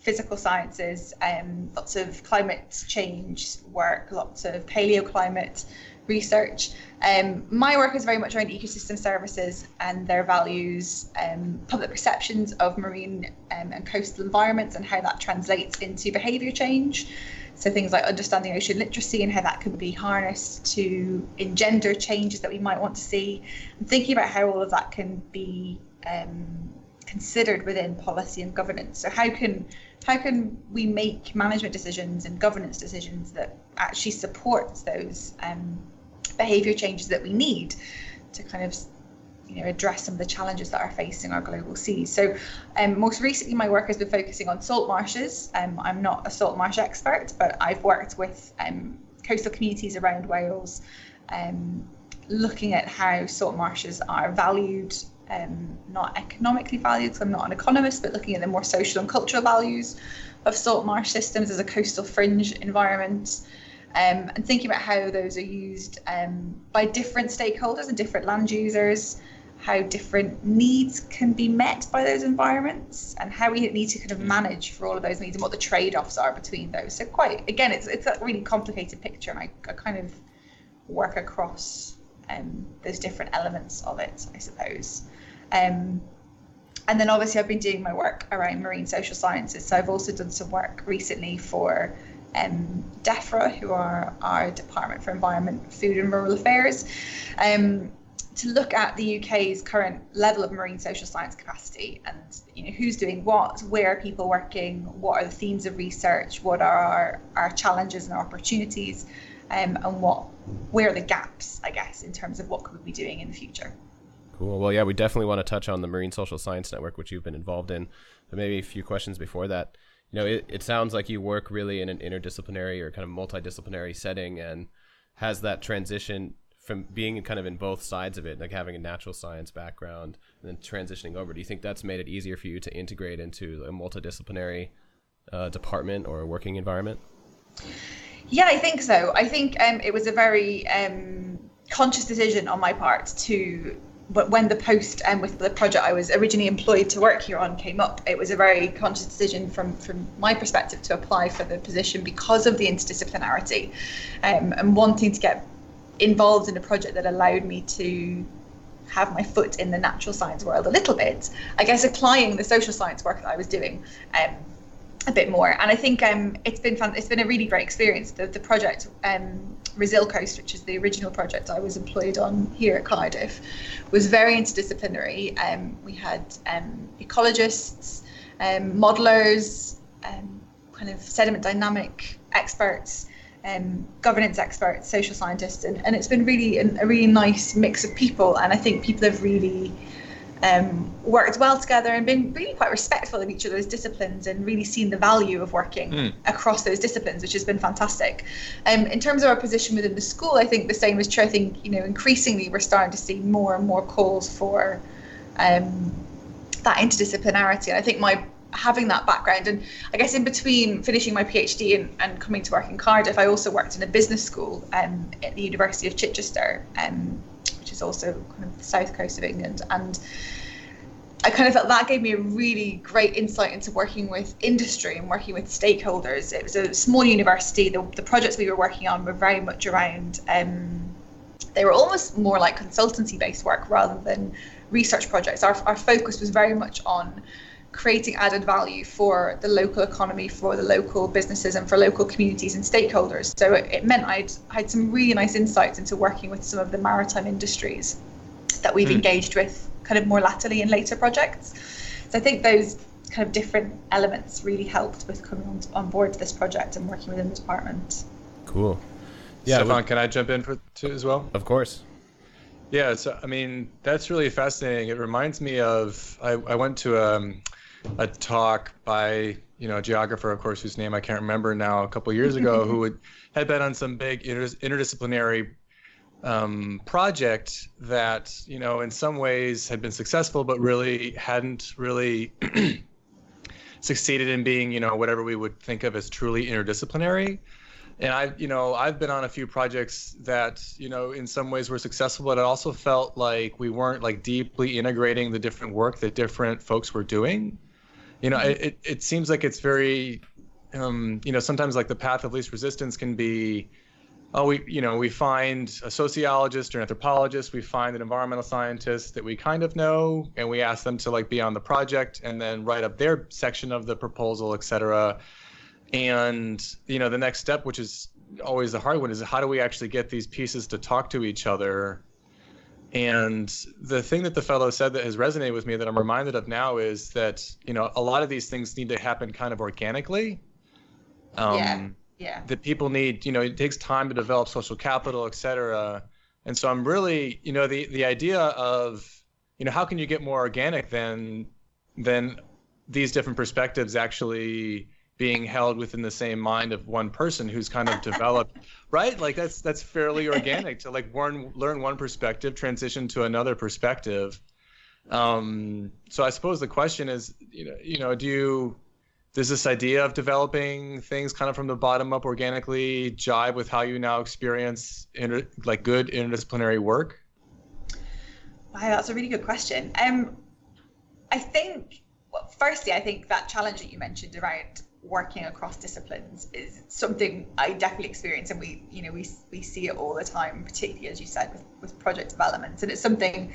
physical 0.00 0.36
sciences, 0.36 1.14
um, 1.22 1.70
lots 1.74 1.96
of 1.96 2.22
climate 2.22 2.84
change 2.88 3.56
work, 3.72 4.08
lots 4.10 4.44
of 4.44 4.66
paleoclimate 4.66 5.64
research. 6.06 6.72
Um, 7.02 7.46
my 7.50 7.78
work 7.78 7.94
is 7.94 8.04
very 8.04 8.18
much 8.18 8.34
around 8.34 8.48
ecosystem 8.48 8.98
services 8.98 9.66
and 9.78 10.06
their 10.06 10.24
values, 10.24 11.10
um, 11.18 11.58
public 11.68 11.90
perceptions 11.90 12.52
of 12.54 12.76
marine 12.76 13.32
um, 13.50 13.72
and 13.72 13.86
coastal 13.86 14.26
environments, 14.26 14.76
and 14.76 14.84
how 14.84 15.00
that 15.00 15.20
translates 15.20 15.78
into 15.78 16.12
behaviour 16.12 16.50
change. 16.50 17.10
So 17.60 17.70
things 17.70 17.92
like 17.92 18.04
understanding 18.04 18.56
ocean 18.56 18.78
literacy 18.78 19.22
and 19.22 19.30
how 19.30 19.42
that 19.42 19.60
can 19.60 19.76
be 19.76 19.90
harnessed 19.92 20.64
to 20.74 21.28
engender 21.36 21.94
changes 21.94 22.40
that 22.40 22.50
we 22.50 22.58
might 22.58 22.80
want 22.80 22.96
to 22.96 23.00
see, 23.02 23.42
and 23.78 23.88
thinking 23.88 24.12
about 24.16 24.30
how 24.30 24.50
all 24.50 24.62
of 24.62 24.70
that 24.70 24.90
can 24.90 25.22
be 25.30 25.78
um, 26.06 26.70
considered 27.06 27.66
within 27.66 27.94
policy 27.96 28.40
and 28.40 28.54
governance. 28.54 28.98
So 29.00 29.10
how 29.10 29.28
can 29.28 29.66
how 30.06 30.16
can 30.16 30.56
we 30.72 30.86
make 30.86 31.34
management 31.34 31.74
decisions 31.74 32.24
and 32.24 32.38
governance 32.40 32.78
decisions 32.78 33.32
that 33.32 33.58
actually 33.76 34.12
supports 34.12 34.80
those 34.82 35.34
um, 35.42 35.78
behavior 36.38 36.72
changes 36.72 37.08
that 37.08 37.22
we 37.22 37.34
need 37.34 37.74
to 38.32 38.42
kind 38.42 38.64
of 38.64 38.74
you 39.54 39.62
know, 39.62 39.68
address 39.68 40.04
some 40.04 40.14
of 40.14 40.18
the 40.18 40.26
challenges 40.26 40.70
that 40.70 40.80
are 40.80 40.90
facing 40.90 41.32
our 41.32 41.40
global 41.40 41.76
seas. 41.76 42.12
So, 42.12 42.36
um, 42.76 42.98
most 42.98 43.20
recently, 43.20 43.54
my 43.54 43.68
work 43.68 43.88
has 43.88 43.96
been 43.96 44.10
focusing 44.10 44.48
on 44.48 44.62
salt 44.62 44.88
marshes. 44.88 45.50
Um, 45.54 45.80
I'm 45.80 46.02
not 46.02 46.26
a 46.26 46.30
salt 46.30 46.56
marsh 46.56 46.78
expert, 46.78 47.32
but 47.38 47.56
I've 47.60 47.82
worked 47.82 48.16
with 48.18 48.52
um, 48.60 48.98
coastal 49.26 49.52
communities 49.52 49.96
around 49.96 50.26
Wales, 50.26 50.82
um, 51.30 51.88
looking 52.28 52.74
at 52.74 52.86
how 52.86 53.26
salt 53.26 53.56
marshes 53.56 54.00
are 54.08 54.30
valued, 54.32 54.94
um, 55.28 55.78
not 55.88 56.16
economically 56.16 56.78
valued, 56.78 57.10
because 57.10 57.22
I'm 57.22 57.32
not 57.32 57.46
an 57.46 57.52
economist, 57.52 58.02
but 58.02 58.12
looking 58.12 58.34
at 58.34 58.40
the 58.40 58.46
more 58.46 58.64
social 58.64 59.00
and 59.00 59.08
cultural 59.08 59.42
values 59.42 60.00
of 60.46 60.54
salt 60.54 60.86
marsh 60.86 61.10
systems 61.10 61.50
as 61.50 61.58
a 61.58 61.64
coastal 61.64 62.04
fringe 62.04 62.52
environment 62.52 63.42
um, 63.94 64.30
and 64.36 64.46
thinking 64.46 64.70
about 64.70 64.80
how 64.80 65.10
those 65.10 65.36
are 65.36 65.42
used 65.42 65.98
um, 66.06 66.54
by 66.72 66.84
different 66.84 67.28
stakeholders 67.28 67.88
and 67.88 67.96
different 67.96 68.24
land 68.24 68.50
users, 68.50 69.20
how 69.60 69.82
different 69.82 70.44
needs 70.44 71.00
can 71.00 71.32
be 71.32 71.48
met 71.48 71.86
by 71.92 72.02
those 72.02 72.22
environments, 72.22 73.14
and 73.18 73.30
how 73.30 73.50
we 73.52 73.60
need 73.68 73.88
to 73.88 73.98
kind 73.98 74.12
of 74.12 74.20
manage 74.20 74.70
for 74.70 74.86
all 74.86 74.96
of 74.96 75.02
those 75.02 75.20
needs 75.20 75.36
and 75.36 75.42
what 75.42 75.50
the 75.50 75.58
trade-offs 75.58 76.16
are 76.16 76.32
between 76.32 76.72
those. 76.72 76.94
So 76.94 77.04
quite 77.04 77.48
again, 77.48 77.70
it's 77.72 77.86
it's 77.86 78.06
a 78.06 78.18
really 78.22 78.40
complicated 78.40 79.00
picture, 79.00 79.30
and 79.30 79.40
I, 79.40 79.50
I 79.68 79.72
kind 79.74 79.98
of 79.98 80.14
work 80.88 81.16
across 81.16 81.96
um, 82.28 82.66
those 82.82 82.98
different 82.98 83.36
elements 83.36 83.82
of 83.84 83.98
it, 83.98 84.26
I 84.34 84.38
suppose. 84.38 85.02
Um, 85.52 86.00
and 86.88 86.98
then 86.98 87.10
obviously 87.10 87.40
I've 87.40 87.48
been 87.48 87.58
doing 87.58 87.82
my 87.82 87.92
work 87.92 88.26
around 88.32 88.62
marine 88.62 88.86
social 88.86 89.14
sciences. 89.14 89.64
So 89.66 89.76
I've 89.76 89.88
also 89.88 90.12
done 90.12 90.30
some 90.30 90.50
work 90.50 90.82
recently 90.86 91.36
for 91.38 91.94
um, 92.34 92.84
DEFRA, 93.02 93.56
who 93.58 93.72
are 93.72 94.14
our 94.22 94.50
Department 94.50 95.02
for 95.02 95.10
Environment, 95.10 95.72
Food 95.72 95.98
and 95.98 96.12
Rural 96.12 96.32
Affairs, 96.32 96.84
um, 97.38 97.92
to 98.40 98.48
look 98.48 98.74
at 98.74 98.96
the 98.96 99.18
UK's 99.18 99.62
current 99.62 100.02
level 100.14 100.42
of 100.42 100.52
marine 100.52 100.78
social 100.78 101.06
science 101.06 101.34
capacity 101.34 102.00
and 102.04 102.18
you 102.54 102.64
know 102.64 102.70
who's 102.70 102.96
doing 102.96 103.24
what, 103.24 103.60
where 103.64 103.88
are 103.88 104.00
people 104.00 104.28
working, 104.28 104.82
what 105.00 105.22
are 105.22 105.24
the 105.24 105.30
themes 105.30 105.66
of 105.66 105.76
research, 105.76 106.42
what 106.42 106.60
are 106.60 106.78
our, 106.78 107.20
our 107.36 107.50
challenges 107.50 108.04
and 108.06 108.14
our 108.14 108.20
opportunities, 108.20 109.06
um, 109.50 109.76
and 109.76 110.00
what 110.00 110.26
where 110.70 110.90
are 110.90 110.94
the 110.94 111.00
gaps, 111.00 111.60
I 111.64 111.70
guess, 111.70 112.02
in 112.02 112.12
terms 112.12 112.40
of 112.40 112.48
what 112.48 112.64
could 112.64 112.78
we 112.78 112.84
be 112.84 112.92
doing 112.92 113.20
in 113.20 113.28
the 113.28 113.36
future. 113.36 113.74
Cool. 114.38 114.58
Well, 114.58 114.72
yeah, 114.72 114.84
we 114.84 114.94
definitely 114.94 115.26
want 115.26 115.40
to 115.40 115.48
touch 115.48 115.68
on 115.68 115.82
the 115.82 115.88
Marine 115.88 116.12
Social 116.12 116.38
Science 116.38 116.72
Network, 116.72 116.96
which 116.96 117.12
you've 117.12 117.24
been 117.24 117.34
involved 117.34 117.70
in. 117.70 117.88
But 118.30 118.38
maybe 118.38 118.58
a 118.58 118.62
few 118.62 118.82
questions 118.82 119.18
before 119.18 119.48
that 119.48 119.76
you 120.12 120.20
know, 120.20 120.26
it, 120.26 120.44
it 120.48 120.62
sounds 120.62 120.92
like 120.92 121.08
you 121.08 121.20
work 121.20 121.50
really 121.50 121.80
in 121.80 121.88
an 121.88 121.98
interdisciplinary 121.98 122.80
or 122.80 122.90
kind 122.90 123.04
of 123.04 123.10
multidisciplinary 123.10 123.94
setting 123.94 124.40
and 124.40 124.66
has 125.14 125.40
that 125.42 125.62
transition 125.62 126.34
from 126.70 126.84
being 126.94 127.20
kind 127.22 127.40
of 127.40 127.46
in 127.46 127.56
both 127.56 127.82
sides 127.82 128.16
of 128.16 128.26
it, 128.26 128.38
like 128.38 128.52
having 128.52 128.76
a 128.76 128.78
natural 128.78 129.12
science 129.12 129.50
background 129.50 130.16
and 130.40 130.48
then 130.48 130.56
transitioning 130.58 131.16
over. 131.16 131.34
Do 131.34 131.40
you 131.40 131.44
think 131.44 131.62
that's 131.62 131.82
made 131.82 131.98
it 131.98 132.06
easier 132.06 132.36
for 132.36 132.46
you 132.46 132.60
to 132.60 132.72
integrate 132.72 133.18
into 133.18 133.64
a 133.64 133.72
multidisciplinary 133.72 134.68
uh, 135.32 135.48
department 135.48 136.06
or 136.06 136.24
working 136.26 136.54
environment? 136.54 137.00
Yeah, 138.28 138.44
I 138.46 138.56
think 138.58 138.82
so. 138.82 139.12
I 139.16 139.24
think 139.24 139.60
um, 139.60 139.80
it 139.80 139.92
was 139.92 140.06
a 140.06 140.12
very 140.12 140.64
um, 140.68 141.40
conscious 141.70 142.04
decision 142.04 142.46
on 142.46 142.60
my 142.60 142.72
part 142.72 143.12
to 143.18 143.76
but 144.12 144.28
when 144.30 144.48
the 144.48 144.56
post 144.56 145.02
and 145.06 145.16
um, 145.16 145.20
with 145.20 145.38
the 145.38 145.50
project 145.50 145.84
I 145.84 145.92
was 145.92 146.10
originally 146.10 146.48
employed 146.48 146.90
to 146.90 147.00
work 147.00 147.22
here 147.22 147.38
on 147.38 147.56
came 147.56 147.80
up, 147.80 148.00
it 148.06 148.18
was 148.18 148.32
a 148.32 148.36
very 148.36 148.68
conscious 148.68 149.06
decision 149.06 149.48
from 149.48 149.72
from 149.76 150.06
my 150.18 150.34
perspective 150.34 150.82
to 150.82 150.94
apply 150.94 151.28
for 151.28 151.44
the 151.44 151.58
position 151.58 152.02
because 152.02 152.46
of 152.46 152.58
the 152.58 152.66
interdisciplinarity, 152.66 153.72
um, 154.24 154.52
and 154.56 154.74
wanting 154.74 155.12
to 155.12 155.20
get 155.20 155.46
involved 156.00 156.48
in 156.48 156.56
a 156.56 156.60
project 156.60 156.94
that 156.94 157.06
allowed 157.06 157.44
me 157.44 157.62
to 157.62 158.24
have 158.88 159.12
my 159.14 159.22
foot 159.22 159.60
in 159.60 159.70
the 159.70 159.78
natural 159.78 160.12
science 160.12 160.44
world 160.44 160.66
a 160.66 160.70
little 160.70 160.94
bit. 160.94 161.30
I 161.58 161.64
guess 161.64 161.84
applying 161.84 162.36
the 162.36 162.44
social 162.44 162.72
science 162.72 163.04
work 163.04 163.22
that 163.22 163.28
I 163.28 163.36
was 163.36 163.46
doing. 163.46 163.84
Um, 164.14 164.34
a 165.06 165.12
bit 165.12 165.30
more. 165.30 165.56
And 165.60 165.70
I 165.70 165.74
think 165.74 166.02
um, 166.02 166.36
it's 166.44 166.60
been 166.60 166.76
fun. 166.76 166.94
It's 166.94 167.08
been 167.08 167.20
a 167.20 167.26
really 167.26 167.46
great 167.46 167.62
experience. 167.62 168.10
The, 168.10 168.26
the 168.26 168.40
project 168.40 168.88
um, 169.04 169.56
Resil 169.76 170.08
Coast, 170.08 170.36
which 170.38 170.54
is 170.54 170.62
the 170.62 170.76
original 170.78 171.10
project 171.10 171.50
I 171.50 171.58
was 171.58 171.76
employed 171.76 172.18
on 172.18 172.50
here 172.54 172.76
at 172.76 172.84
Cardiff, 172.84 173.40
was 173.90 174.06
very 174.06 174.36
interdisciplinary. 174.36 175.38
Um, 175.38 175.76
we 175.84 175.94
had 175.94 176.22
um, 176.46 176.88
ecologists, 177.00 178.02
um, 178.40 178.74
modelers, 178.74 179.76
um, 180.04 180.40
kind 180.72 180.90
of 180.90 181.00
sediment 181.00 181.44
dynamic 181.44 182.18
experts, 182.32 183.06
um, 183.44 183.86
governance 184.02 184.38
experts, 184.38 184.88
social 184.88 185.14
scientists, 185.14 185.64
and, 185.64 185.84
and 185.86 185.96
it's 185.96 186.08
been 186.08 186.24
really 186.24 186.58
an, 186.58 186.78
a 186.80 186.86
really 186.86 187.06
nice 187.06 187.56
mix 187.56 187.84
of 187.84 187.94
people. 187.94 188.36
And 188.38 188.52
I 188.52 188.56
think 188.56 188.84
people 188.84 189.04
have 189.04 189.22
really 189.22 189.72
um, 190.42 190.90
worked 191.04 191.38
well 191.38 191.58
together 191.58 191.90
and 191.90 192.06
been 192.06 192.32
really 192.32 192.54
quite 192.54 192.70
respectful 192.70 193.20
of 193.20 193.28
each 193.28 193.44
of 193.44 193.52
those 193.52 193.66
disciplines 193.66 194.26
and 194.26 194.44
really 194.44 194.64
seen 194.64 194.90
the 194.90 194.96
value 194.96 195.42
of 195.42 195.52
working 195.52 195.90
mm. 195.90 196.12
across 196.26 196.62
those 196.62 196.78
disciplines, 196.78 197.22
which 197.22 197.32
has 197.32 197.44
been 197.44 197.58
fantastic. 197.58 198.24
Um, 198.66 198.86
in 198.86 199.00
terms 199.00 199.22
of 199.22 199.28
our 199.28 199.36
position 199.36 199.76
within 199.76 199.94
the 199.94 200.00
school, 200.00 200.34
I 200.34 200.44
think 200.44 200.68
the 200.68 200.74
same 200.74 200.98
is 200.98 201.08
true. 201.08 201.24
I 201.24 201.28
think 201.28 201.64
you 201.64 201.70
know 201.70 201.84
increasingly 201.84 202.48
we're 202.48 202.60
starting 202.60 202.90
to 202.90 202.98
see 202.98 203.20
more 203.20 203.54
and 203.54 203.66
more 203.66 203.82
calls 203.82 204.34
for 204.36 204.80
um, 205.38 205.92
that 206.62 206.78
interdisciplinarity. 206.78 207.68
And 207.68 207.76
I 207.76 207.82
think 207.82 208.00
my 208.00 208.24
having 208.52 208.88
that 208.88 209.06
background 209.06 209.46
and 209.46 209.62
I 209.94 209.96
guess 209.96 210.14
in 210.14 210.24
between 210.24 210.82
finishing 210.82 211.14
my 211.14 211.24
PhD 211.24 211.78
and, 211.78 211.94
and 212.00 212.20
coming 212.20 212.42
to 212.42 212.52
work 212.52 212.68
in 212.68 212.76
Cardiff, 212.76 213.18
I 213.18 213.26
also 213.26 213.50
worked 213.50 213.76
in 213.76 213.82
a 213.82 213.86
business 213.86 214.22
school 214.22 214.66
um, 214.72 215.10
at 215.22 215.34
the 215.34 215.42
University 215.42 215.86
of 215.86 215.96
Chichester. 215.96 216.64
Um, 216.76 217.22
which 217.70 217.72
is 217.72 217.82
also 217.82 218.12
kind 218.12 218.44
of 218.44 218.58
the 218.58 218.64
south 218.64 218.94
coast 218.94 219.16
of 219.18 219.24
England. 219.24 219.62
And 219.70 219.98
I 221.22 221.30
kind 221.30 221.46
of 221.46 221.54
felt 221.54 221.68
that 221.68 221.86
gave 221.86 222.02
me 222.02 222.12
a 222.12 222.18
really 222.18 222.80
great 222.82 223.16
insight 223.16 223.52
into 223.52 223.70
working 223.70 224.10
with 224.10 224.34
industry 224.40 224.96
and 224.96 225.08
working 225.08 225.34
with 225.34 225.44
stakeholders. 225.44 226.32
It 226.32 226.42
was 226.42 226.56
a 226.56 226.74
small 226.74 227.04
university. 227.04 227.68
The, 227.68 227.86
the 227.94 228.02
projects 228.02 228.38
we 228.38 228.50
were 228.50 228.56
working 228.56 228.88
on 228.88 229.04
were 229.04 229.12
very 229.12 229.40
much 229.40 229.66
around 229.66 230.20
um, 230.28 230.80
they 231.54 231.64
were 231.64 231.72
almost 231.72 232.18
more 232.18 232.38
like 232.38 232.58
consultancy 232.58 233.18
based 233.18 233.44
work 233.44 233.68
rather 233.68 234.00
than 234.02 234.32
research 234.70 235.08
projects. 235.08 235.42
Our, 235.42 235.54
our 235.66 235.76
focus 235.76 236.20
was 236.20 236.30
very 236.30 236.54
much 236.54 236.80
on 236.86 237.22
creating 237.72 238.16
added 238.16 238.44
value 238.44 238.84
for 238.84 239.38
the 239.40 239.48
local 239.48 239.82
economy, 239.82 240.28
for 240.28 240.56
the 240.56 240.62
local 240.62 241.08
businesses, 241.08 241.54
and 241.54 241.68
for 241.68 241.78
local 241.78 242.04
communities 242.04 242.54
and 242.54 242.64
stakeholders. 242.64 243.38
So 243.38 243.54
it, 243.54 243.70
it 243.72 243.84
meant 243.84 244.04
I'd 244.04 244.32
had 244.48 244.70
some 244.70 244.90
really 244.90 245.14
nice 245.14 245.34
insights 245.34 245.78
into 245.78 245.96
working 245.96 246.30
with 246.30 246.42
some 246.42 246.58
of 246.58 246.72
the 246.72 246.78
maritime 246.78 247.26
industries 247.26 248.00
that 248.62 248.74
we've 248.74 248.88
mm. 248.88 248.94
engaged 248.94 249.36
with 249.36 249.68
kind 249.84 249.98
of 249.98 250.06
more 250.06 250.20
latterly 250.20 250.62
in 250.62 250.68
later 250.68 250.96
projects. 250.96 251.54
So 252.10 252.18
I 252.18 252.20
think 252.20 252.42
those 252.42 252.76
kind 253.10 253.26
of 253.26 253.32
different 253.32 253.74
elements 253.90 254.44
really 254.44 254.64
helped 254.64 255.06
with 255.06 255.22
coming 255.22 255.46
on, 255.46 255.60
on 255.74 255.90
board 255.90 256.12
to 256.12 256.18
this 256.18 256.32
project 256.32 256.76
and 256.76 256.88
working 256.88 257.08
within 257.08 257.28
the 257.30 257.34
department. 257.34 258.04
Cool. 258.46 258.78
Yeah, 259.44 259.56
Stefan, 259.56 259.68
well, 259.68 259.82
can 259.82 259.98
I 259.98 260.06
jump 260.06 260.30
in 260.30 260.42
for 260.42 260.58
too 260.74 260.92
as 260.92 261.04
well? 261.04 261.28
Of 261.34 261.44
course. 261.44 261.82
Yeah, 262.70 262.94
so 262.94 263.18
I 263.22 263.26
mean 263.26 263.68
that's 263.82 264.10
really 264.10 264.30
fascinating. 264.30 264.88
It 264.88 264.98
reminds 264.98 265.40
me 265.40 265.60
of 265.60 266.18
I, 266.22 266.32
I 266.32 266.54
went 266.54 266.76
to 266.78 266.96
a, 266.96 267.16
um, 267.16 267.42
a 267.98 268.06
talk 268.06 268.72
by 268.84 269.36
you 269.58 269.68
know 269.68 269.78
a 269.78 269.82
geographer, 269.82 270.30
of 270.30 270.40
course, 270.40 270.62
whose 270.62 270.78
name 270.78 270.94
I 270.94 271.00
can't 271.00 271.20
remember 271.20 271.54
now, 271.54 271.82
a 271.82 271.88
couple 271.88 272.12
years 272.12 272.36
ago, 272.36 272.64
who 272.64 272.78
would, 272.80 272.98
had 273.34 273.48
been 273.48 273.62
on 273.62 273.74
some 273.74 273.96
big 273.96 274.22
inter- 274.22 274.46
interdisciplinary 274.46 275.54
um, 276.22 276.80
project 276.84 277.68
that 277.80 278.34
you 278.46 278.58
know 278.58 278.80
in 278.80 278.90
some 278.90 279.16
ways 279.16 279.68
had 279.68 279.80
been 279.80 279.92
successful, 279.92 280.44
but 280.44 280.58
really 280.60 281.12
hadn't 281.12 281.74
really 281.76 282.32
succeeded 283.80 284.28
in 284.28 284.44
being 284.44 284.72
you 284.72 284.80
know 284.80 284.96
whatever 284.96 285.22
we 285.22 285.36
would 285.36 285.60
think 285.60 285.84
of 285.84 285.96
as 285.96 286.08
truly 286.10 286.46
interdisciplinary 286.46 287.38
and 288.00 288.14
I, 288.14 288.32
you 288.38 288.48
know, 288.48 288.74
I've 288.74 288.98
been 288.98 289.10
on 289.10 289.24
a 289.24 289.28
few 289.28 289.46
projects 289.46 290.16
that, 290.22 290.64
you 290.78 290.88
know, 290.88 291.12
in 291.12 291.26
some 291.26 291.50
ways 291.50 291.68
were 291.68 291.78
successful, 291.78 292.24
but 292.24 292.38
it 292.38 292.44
also 292.44 292.72
felt 292.72 293.18
like 293.18 293.60
we 293.60 293.68
weren't 293.68 294.02
like 294.02 294.22
deeply 294.22 294.78
integrating 294.78 295.30
the 295.30 295.38
different 295.38 295.74
work 295.74 295.98
that 296.00 296.14
different 296.14 296.62
folks 296.62 296.94
were 296.94 297.04
doing. 297.04 297.58
You 298.22 298.30
know, 298.30 298.38
mm-hmm. 298.38 298.62
it, 298.62 298.78
it 298.84 299.02
seems 299.02 299.30
like 299.30 299.44
it's 299.44 299.60
very, 299.60 300.20
um, 300.74 301.20
you 301.24 301.32
know, 301.32 301.40
sometimes 301.40 301.76
like 301.76 301.88
the 301.88 301.96
path 301.96 302.24
of 302.24 302.32
least 302.32 302.52
resistance 302.52 302.96
can 302.96 303.14
be, 303.14 303.70
oh, 304.34 304.46
we, 304.46 304.62
you 304.66 304.80
know, 304.80 304.96
we 304.98 305.08
find 305.08 305.68
a 305.82 305.90
sociologist 305.90 306.74
or 306.74 306.78
an 306.78 306.82
anthropologist, 306.82 307.52
we 307.52 307.62
find 307.62 307.96
an 307.96 308.02
environmental 308.02 308.42
scientist 308.42 309.14
that 309.14 309.24
we 309.24 309.36
kind 309.36 309.62
of 309.62 309.74
know, 309.74 310.28
and 310.36 310.48
we 310.48 310.60
ask 310.60 310.84
them 310.84 310.98
to 310.98 311.10
like 311.10 311.28
be 311.28 311.40
on 311.40 311.54
the 311.54 311.60
project 311.60 312.20
and 312.22 312.40
then 312.40 312.64
write 312.64 312.84
up 312.84 312.98
their 312.98 313.26
section 313.30 313.72
of 313.72 313.86
the 313.86 313.96
proposal, 313.96 314.54
et 314.54 314.62
cetera 314.62 315.18
and 315.92 316.76
you 316.86 316.98
know 316.98 317.08
the 317.08 317.18
next 317.18 317.40
step 317.40 317.64
which 317.64 317.78
is 317.78 318.08
always 318.44 318.72
the 318.72 318.78
hard 318.78 319.00
one 319.00 319.10
is 319.10 319.20
how 319.20 319.40
do 319.40 319.48
we 319.48 319.60
actually 319.60 319.88
get 319.88 320.08
these 320.08 320.26
pieces 320.26 320.66
to 320.66 320.78
talk 320.78 321.10
to 321.10 321.24
each 321.24 321.46
other 321.46 322.02
and 322.92 323.48
the 323.80 324.02
thing 324.02 324.24
that 324.24 324.34
the 324.34 324.42
fellow 324.42 324.70
said 324.70 324.94
that 324.94 325.04
has 325.04 325.16
resonated 325.16 325.54
with 325.54 325.66
me 325.66 325.76
that 325.76 325.86
i'm 325.86 325.96
reminded 325.96 326.34
of 326.34 326.48
now 326.48 326.78
is 326.78 327.10
that 327.10 327.48
you 327.64 327.74
know 327.74 327.90
a 327.94 328.00
lot 328.00 328.22
of 328.22 328.28
these 328.28 328.48
things 328.48 328.76
need 328.76 328.88
to 328.88 328.98
happen 328.98 329.32
kind 329.32 329.52
of 329.52 329.60
organically. 329.60 330.40
Um, 331.36 331.56
yeah 331.56 331.88
yeah. 332.20 332.42
that 332.46 332.62
people 332.62 332.90
need 332.90 333.26
you 333.26 333.32
know 333.32 333.40
it 333.40 333.56
takes 333.56 333.76
time 333.78 334.08
to 334.10 334.14
develop 334.14 334.46
social 334.46 334.76
capital 334.76 335.26
et 335.26 335.34
cetera. 335.34 336.04
And 336.44 336.56
so 336.56 336.70
i'm 336.70 336.86
really 336.86 337.40
you 337.42 337.52
know 337.52 337.66
the 337.66 337.86
the 337.86 338.04
idea 338.04 338.38
of 338.40 339.22
you 339.58 339.64
know 339.64 339.72
how 339.72 339.84
can 339.84 339.98
you 339.98 340.06
get 340.06 340.22
more 340.22 340.38
organic 340.38 340.90
than 340.90 341.46
than 341.96 342.40
these 342.88 343.12
different 343.12 343.36
perspectives 343.36 343.96
actually 343.96 344.88
being 345.20 345.44
held 345.44 345.76
within 345.76 346.00
the 346.00 346.10
same 346.10 346.40
mind 346.40 346.72
of 346.72 346.88
one 346.88 347.10
person 347.10 347.46
who's 347.46 347.68
kind 347.68 347.90
of 347.90 348.00
developed 348.00 348.56
right? 348.90 349.20
Like 349.20 349.36
that's 349.36 349.60
that's 349.60 349.82
fairly 349.82 350.28
organic 350.28 350.78
to 350.80 350.90
like 350.90 351.14
learn 351.14 351.52
learn 351.54 351.82
one 351.82 351.98
perspective 351.98 352.54
transition 352.54 353.06
to 353.08 353.24
another 353.24 353.54
perspective. 353.54 354.40
Um 355.10 355.92
so 356.08 356.24
i 356.24 356.30
suppose 356.30 356.58
the 356.58 356.68
question 356.68 357.10
is 357.10 357.34
you 357.38 357.66
know 357.66 357.76
you 357.82 357.98
know 357.98 358.14
do 358.14 358.26
you 358.26 358.76
does 359.34 359.48
this 359.48 359.66
idea 359.66 360.04
of 360.04 360.14
developing 360.14 361.02
things 361.02 361.34
kind 361.34 361.50
of 361.50 361.54
from 361.54 361.66
the 361.66 361.76
bottom 361.76 362.12
up 362.14 362.24
organically 362.24 363.10
jive 363.12 363.54
with 363.54 363.68
how 363.68 363.82
you 363.82 363.98
now 363.98 364.20
experience 364.20 365.06
inter, 365.14 365.46
like 365.64 365.82
good 365.82 366.08
interdisciplinary 366.08 366.78
work? 366.78 367.20
Wow 368.72 368.80
that's 368.80 369.10
a 369.10 369.14
really 369.14 369.28
good 369.28 369.44
question. 369.44 369.92
Um 370.00 370.38
i 371.30 371.38
think 371.38 372.02
well, 372.32 372.48
firstly 372.58 372.92
i 372.92 373.00
think 373.00 373.28
that 373.28 373.48
challenge 373.48 373.80
that 373.80 373.92
you 373.92 373.98
mentioned 373.98 374.36
around 374.36 374.82
working 375.02 375.44
across 375.44 375.76
disciplines 375.76 376.48
is 376.52 376.82
something 376.88 377.46
I 377.56 377.72
definitely 377.72 378.08
experience, 378.08 378.50
and 378.50 378.60
we, 378.60 378.82
you 378.90 379.02
know, 379.02 379.12
we 379.12 379.26
we 379.50 379.62
see 379.62 379.88
it 379.88 379.96
all 379.96 380.14
the 380.14 380.24
time, 380.24 380.64
particularly 380.64 381.08
as 381.08 381.20
you 381.20 381.26
said 381.26 381.52
with, 381.52 381.64
with 381.80 381.98
project 381.98 382.30
development, 382.30 382.82
and 382.82 382.90
it's 382.92 383.00
something 383.00 383.52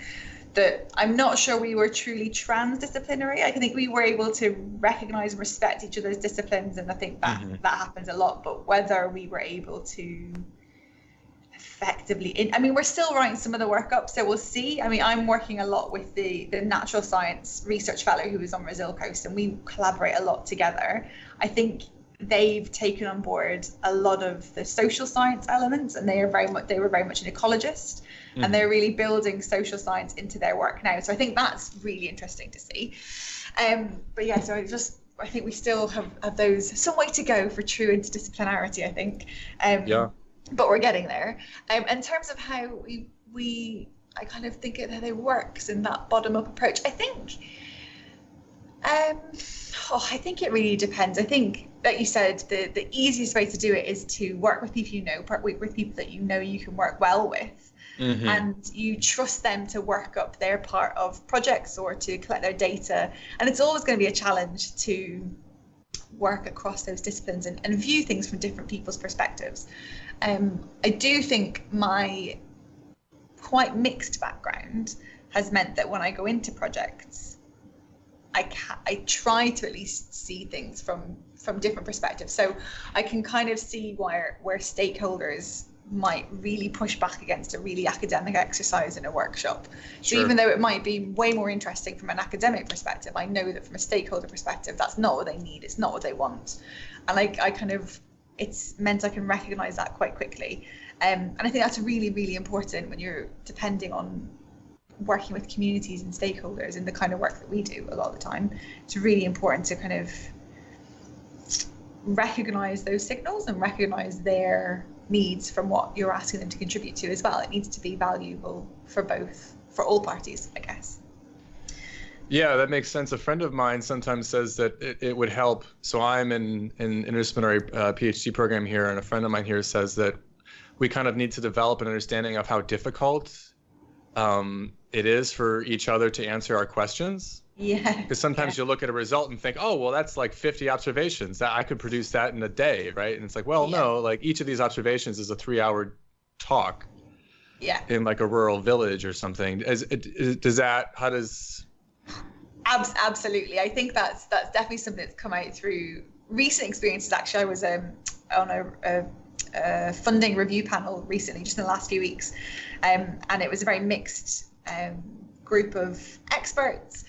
that 0.55 0.91
I'm 0.95 1.15
not 1.17 1.37
sure 1.37 1.59
we 1.59 1.75
were 1.75 1.89
truly 1.89 2.29
transdisciplinary. 2.29 3.43
I 3.43 3.51
think 3.51 3.75
we 3.75 3.87
were 3.87 4.01
able 4.01 4.31
to 4.33 4.55
recognize 4.79 5.33
and 5.33 5.39
respect 5.39 5.83
each 5.83 5.97
other's 5.97 6.17
disciplines, 6.17 6.77
and 6.77 6.89
I 6.89 6.95
think 6.95 7.21
that 7.21 7.41
mm-hmm. 7.41 7.55
that 7.61 7.77
happens 7.77 8.07
a 8.07 8.13
lot. 8.13 8.43
But 8.43 8.65
whether 8.65 9.09
we 9.09 9.27
were 9.27 9.41
able 9.41 9.81
to 9.81 10.33
effectively 11.55 12.29
in, 12.29 12.53
i 12.53 12.59
mean 12.59 12.73
we're 12.73 12.83
still 12.83 13.13
writing 13.13 13.37
some 13.37 13.53
of 13.53 13.59
the 13.59 13.67
work 13.67 13.91
up 13.93 14.09
so 14.09 14.25
we'll 14.25 14.37
see 14.37 14.81
i 14.81 14.87
mean 14.87 15.01
i'm 15.01 15.25
working 15.25 15.59
a 15.61 15.65
lot 15.65 15.91
with 15.91 16.13
the 16.15 16.45
the 16.51 16.61
natural 16.61 17.01
science 17.01 17.63
research 17.65 18.03
fellow 18.03 18.23
who 18.23 18.39
is 18.39 18.53
on 18.53 18.65
Resil 18.65 18.97
Coast 18.97 19.25
and 19.25 19.35
we 19.35 19.57
collaborate 19.65 20.15
a 20.17 20.23
lot 20.23 20.45
together 20.45 21.09
i 21.39 21.48
think 21.48 21.84
they've 22.20 22.72
taken 22.72 23.08
on 23.08 23.22
board 23.22 23.68
a 23.84 23.94
lot 23.94 24.24
of 24.24 24.54
the 24.56 24.63
social 24.63 25.06
science 25.06 25.48
elements 25.50 25.96
and 25.96 26.08
they 26.08 26.22
are 26.22 26.30
very 26.30 26.48
much 26.48 26.68
they 26.68 26.80
were 26.80 26.89
very 26.89 27.04
much 27.04 27.22
an 27.22 27.32
ecologist 27.32 28.01
mm-hmm. 28.01 28.44
and 28.44 28.54
they're 28.54 28.70
really 28.70 28.92
building 28.92 29.42
social 29.42 29.77
science 29.77 30.13
into 30.13 30.39
their 30.39 30.58
work 30.58 30.84
now 30.84 31.00
so 31.00 31.12
i 31.12 31.15
think 31.15 31.36
that's 31.36 31.75
really 31.84 32.08
interesting 32.08 32.50
to 32.51 32.60
see 32.60 32.94
um 33.60 34.01
but 34.15 34.25
yeah 34.25 34.39
so 34.39 34.56
I 34.56 34.65
just 34.65 34.98
i 35.20 35.27
think 35.27 35.44
we 35.44 35.51
still 35.51 35.88
have, 35.89 36.10
have 36.24 36.38
those 36.38 36.80
some 36.80 36.96
way 36.96 37.08
to 37.08 37.24
go 37.24 37.50
for 37.50 37.62
true 37.62 37.88
interdisciplinarity 37.88 38.86
i 38.88 38.92
think 38.92 39.25
um 39.62 39.86
yeah 39.86 40.10
but 40.51 40.68
we're 40.68 40.80
getting 40.80 41.08
there. 41.08 41.39
Um, 41.70 41.86
in 41.86 42.01
terms 42.01 42.30
of 42.30 42.38
how 42.38 42.68
we 42.68 43.08
we 43.34 43.89
I 44.18 44.25
kind 44.25 44.46
of 44.46 44.56
think 44.56 44.80
it 44.80 44.92
how 44.92 45.06
it 45.06 45.15
works 45.15 45.70
in 45.70 45.82
that 45.84 46.10
bottom 46.10 46.36
up 46.36 46.48
approach. 46.48 46.82
I 46.86 46.89
think. 46.89 47.38
Um, 48.84 49.20
oh, 49.91 50.08
I 50.12 50.17
think 50.17 50.41
it 50.41 50.51
really 50.51 50.75
depends. 50.75 51.17
I 51.17 51.24
think, 51.24 51.70
like 51.84 52.00
you 52.00 52.05
said, 52.05 52.39
the, 52.50 52.67
the 52.67 52.88
easiest 52.91 53.36
way 53.36 53.46
to 53.46 53.58
do 53.58 53.74
it 53.74 53.86
is 53.86 54.05
to 54.05 54.34
work 54.34 54.62
with 54.62 54.74
people 54.74 54.94
you 54.94 55.03
know, 55.03 55.24
work 55.27 55.44
with 55.44 55.75
people 55.75 55.96
that 55.96 56.12
you 56.12 56.22
know 56.22 56.39
you 56.39 56.60
can 56.60 56.75
work 56.75 57.00
well 57.00 57.27
with, 57.29 57.74
mm-hmm. 57.98 58.27
and 58.27 58.55
you 58.74 59.00
trust 59.00 59.41
them 59.44 59.65
to 59.67 59.82
work 59.82 60.17
up 60.17 60.38
their 60.39 60.58
part 60.58 60.96
of 60.98 61.25
projects 61.27 61.77
or 61.77 61.96
to 61.96 62.17
collect 62.17 62.44
their 62.44 62.53
data. 62.53 63.12
And 63.39 63.50
it's 63.50 63.60
always 63.60 63.84
going 63.84 63.98
to 63.98 64.03
be 64.03 64.08
a 64.08 64.15
challenge 64.15 64.75
to 64.84 65.29
work 66.17 66.48
across 66.48 66.84
those 66.84 67.01
disciplines 67.01 67.46
and, 67.46 67.60
and 67.63 67.77
view 67.77 68.03
things 68.03 68.29
from 68.29 68.39
different 68.39 68.70
people's 68.70 68.98
perspectives. 68.98 69.67
Um, 70.22 70.70
I 70.84 70.89
do 70.89 71.22
think 71.22 71.65
my 71.72 72.38
quite 73.41 73.75
mixed 73.75 74.20
background 74.20 74.96
has 75.29 75.51
meant 75.51 75.75
that 75.75 75.89
when 75.89 76.01
I 76.01 76.12
go 76.12 76.25
into 76.25 76.51
projects, 76.51 77.35
I 78.36 78.44
ca- 78.44 78.80
I 78.86 78.96
try 79.06 79.50
to 79.50 79.68
at 79.68 79.74
least 79.74 80.13
see 80.13 80.46
things 80.46 80.82
from 80.82 81.18
from 81.38 81.60
different 81.60 81.86
perspectives. 81.86 82.34
So 82.34 82.56
I 82.94 83.01
can 83.01 83.24
kind 83.24 83.50
of 83.50 83.58
see 83.58 83.94
where 83.94 84.38
where 84.44 84.58
stakeholders 84.58 85.65
might 85.92 86.25
really 86.32 86.68
push 86.68 86.96
back 87.00 87.22
against 87.22 87.54
a 87.54 87.60
really 87.60 87.88
academic 87.88 88.36
exercise 88.36 88.98
in 88.98 89.06
a 89.06 89.12
workshop. 89.12 89.68
So 90.01 90.15
even 90.15 90.36
though 90.36 90.50
it 90.50 90.60
might 90.60 90.84
be 90.84 90.96
way 91.22 91.32
more 91.32 91.50
interesting 91.50 91.96
from 91.96 92.10
an 92.10 92.18
academic 92.18 92.68
perspective, 92.68 93.13
I 93.15 93.25
know 93.27 93.51
that 93.51 93.63
from 93.65 93.75
a 93.75 93.80
stakeholder 93.80 94.27
perspective, 94.27 94.77
that's 94.77 94.98
not 94.98 95.15
what 95.15 95.27
they 95.27 95.38
need. 95.38 95.63
It's 95.63 95.77
not 95.77 95.94
what 95.94 96.01
they 96.01 96.13
want. 96.13 96.58
And 97.08 97.20
I, 97.20 97.36
I 97.39 97.51
kind 97.51 97.72
of 97.72 98.00
it's 98.38 98.77
meant 98.80 99.04
I 99.06 99.10
can 99.10 99.27
recognize 99.27 99.75
that 99.77 99.94
quite 99.94 100.15
quickly. 100.15 100.68
Um, 101.01 101.36
and 101.38 101.42
I 101.42 101.50
think 101.50 101.63
that's 101.63 101.80
really, 101.80 102.10
really 102.10 102.36
important 102.36 102.89
when 102.89 103.00
you're 103.00 103.27
depending 103.46 103.94
on 103.94 104.30
working 104.99 105.33
with 105.33 105.47
communities 105.47 106.01
and 106.03 106.13
stakeholders 106.13 106.77
in 106.77 106.85
the 106.85 106.91
kind 106.91 107.13
of 107.13 107.19
work 107.19 107.39
that 107.39 107.49
we 107.49 107.61
do 107.61 107.87
a 107.91 107.95
lot 107.95 108.07
of 108.07 108.13
the 108.13 108.19
time. 108.19 108.51
It's 108.83 108.95
really 108.95 109.25
important 109.25 109.65
to 109.67 109.75
kind 109.75 109.93
of 109.93 110.11
recognize 112.03 112.83
those 112.83 113.05
signals 113.05 113.47
and 113.47 113.59
recognize 113.59 114.21
their 114.21 114.85
needs 115.09 115.49
from 115.49 115.69
what 115.69 115.95
you're 115.95 116.13
asking 116.13 116.39
them 116.39 116.49
to 116.49 116.57
contribute 116.57 116.95
to 116.97 117.11
as 117.11 117.21
well. 117.21 117.39
It 117.39 117.49
needs 117.49 117.67
to 117.69 117.79
be 117.79 117.95
valuable 117.95 118.67
for 118.85 119.03
both, 119.03 119.55
for 119.69 119.85
all 119.85 119.99
parties, 119.99 120.49
I 120.55 120.59
guess. 120.59 120.99
Yeah, 122.27 122.55
that 122.55 122.69
makes 122.69 122.89
sense. 122.89 123.11
A 123.11 123.17
friend 123.17 123.43
of 123.43 123.53
mine 123.53 123.81
sometimes 123.81 124.27
says 124.27 124.55
that 124.55 124.81
it, 124.81 124.97
it 125.01 125.17
would 125.17 125.29
help. 125.29 125.63
So 125.81 126.01
I'm 126.01 126.31
in 126.31 126.71
an 126.79 127.03
interdisciplinary 127.05 127.75
uh, 127.75 127.93
PhD 127.93 128.33
program 128.33 128.65
here, 128.65 128.89
and 128.89 128.97
a 128.97 129.01
friend 129.01 129.25
of 129.25 129.31
mine 129.31 129.45
here 129.45 129.61
says 129.61 129.93
that 129.95 130.15
we 130.79 130.89
kind 130.89 131.07
of 131.07 131.15
need 131.15 131.31
to 131.33 131.41
develop 131.41 131.81
an 131.81 131.87
understanding 131.87 132.35
of 132.37 132.47
how 132.47 132.61
difficult 132.61 133.37
um, 134.15 134.73
it 134.95 135.05
is 135.05 135.29
for 135.29 135.61
each 135.63 135.89
other 135.89 136.09
to 136.09 136.25
answer 136.25 136.55
our 136.55 136.65
questions. 136.65 137.41
Yeah. 137.57 138.01
Because 138.01 138.17
sometimes 138.17 138.57
yeah. 138.57 138.63
you 138.63 138.67
look 138.67 138.81
at 138.81 138.89
a 138.89 138.93
result 138.93 139.29
and 139.29 139.37
think, 139.37 139.57
oh, 139.59 139.75
well, 139.75 139.91
that's 139.91 140.15
like 140.15 140.33
50 140.33 140.69
observations. 140.69 141.39
That 141.39 141.51
I 141.51 141.63
could 141.63 141.79
produce 141.79 142.11
that 142.11 142.33
in 142.33 142.41
a 142.43 142.47
day, 142.47 142.91
right? 142.95 143.13
And 143.13 143.25
it's 143.25 143.35
like, 143.35 143.45
well, 143.45 143.69
yeah. 143.69 143.77
no, 143.77 143.99
like 143.99 144.23
each 144.23 144.39
of 144.39 144.47
these 144.47 144.61
observations 144.61 145.19
is 145.19 145.29
a 145.29 145.35
three-hour 145.35 145.97
talk. 146.39 146.85
yeah. 147.59 147.81
in 147.89 148.05
like 148.05 148.21
a 148.21 148.25
rural 148.25 148.61
village 148.61 149.03
or 149.03 149.11
something. 149.11 149.61
Is, 149.61 149.83
is, 149.83 150.37
does 150.37 150.55
that, 150.55 150.91
how 150.95 151.09
does. 151.09 151.65
Abs- 152.65 152.93
absolutely. 153.05 153.59
I 153.59 153.67
think 153.67 153.93
that's 153.93 154.25
that's 154.25 154.51
definitely 154.51 154.77
something 154.77 155.05
that's 155.05 155.21
come 155.21 155.33
out 155.33 155.53
through 155.53 156.03
recent 156.29 156.69
experiences. 156.69 157.11
Actually, 157.11 157.41
I 157.41 157.45
was 157.45 157.63
um, 157.65 157.91
on 158.35 158.49
a, 158.49 158.71
a, 158.83 159.05
a, 159.53 159.93
funding 159.93 160.35
review 160.35 160.63
panel 160.63 161.03
recently, 161.03 161.43
just 161.43 161.57
in 161.57 161.63
the 161.63 161.69
last 161.69 161.89
few 161.89 161.99
weeks, 161.99 162.33
um, 162.81 163.19
and 163.29 163.41
it 163.43 163.51
was 163.51 163.61
a 163.61 163.65
very 163.65 163.79
mixed 163.81 164.45
um, 164.67 165.03
group 165.43 165.75
of 165.75 166.01
experts. 166.31 167.05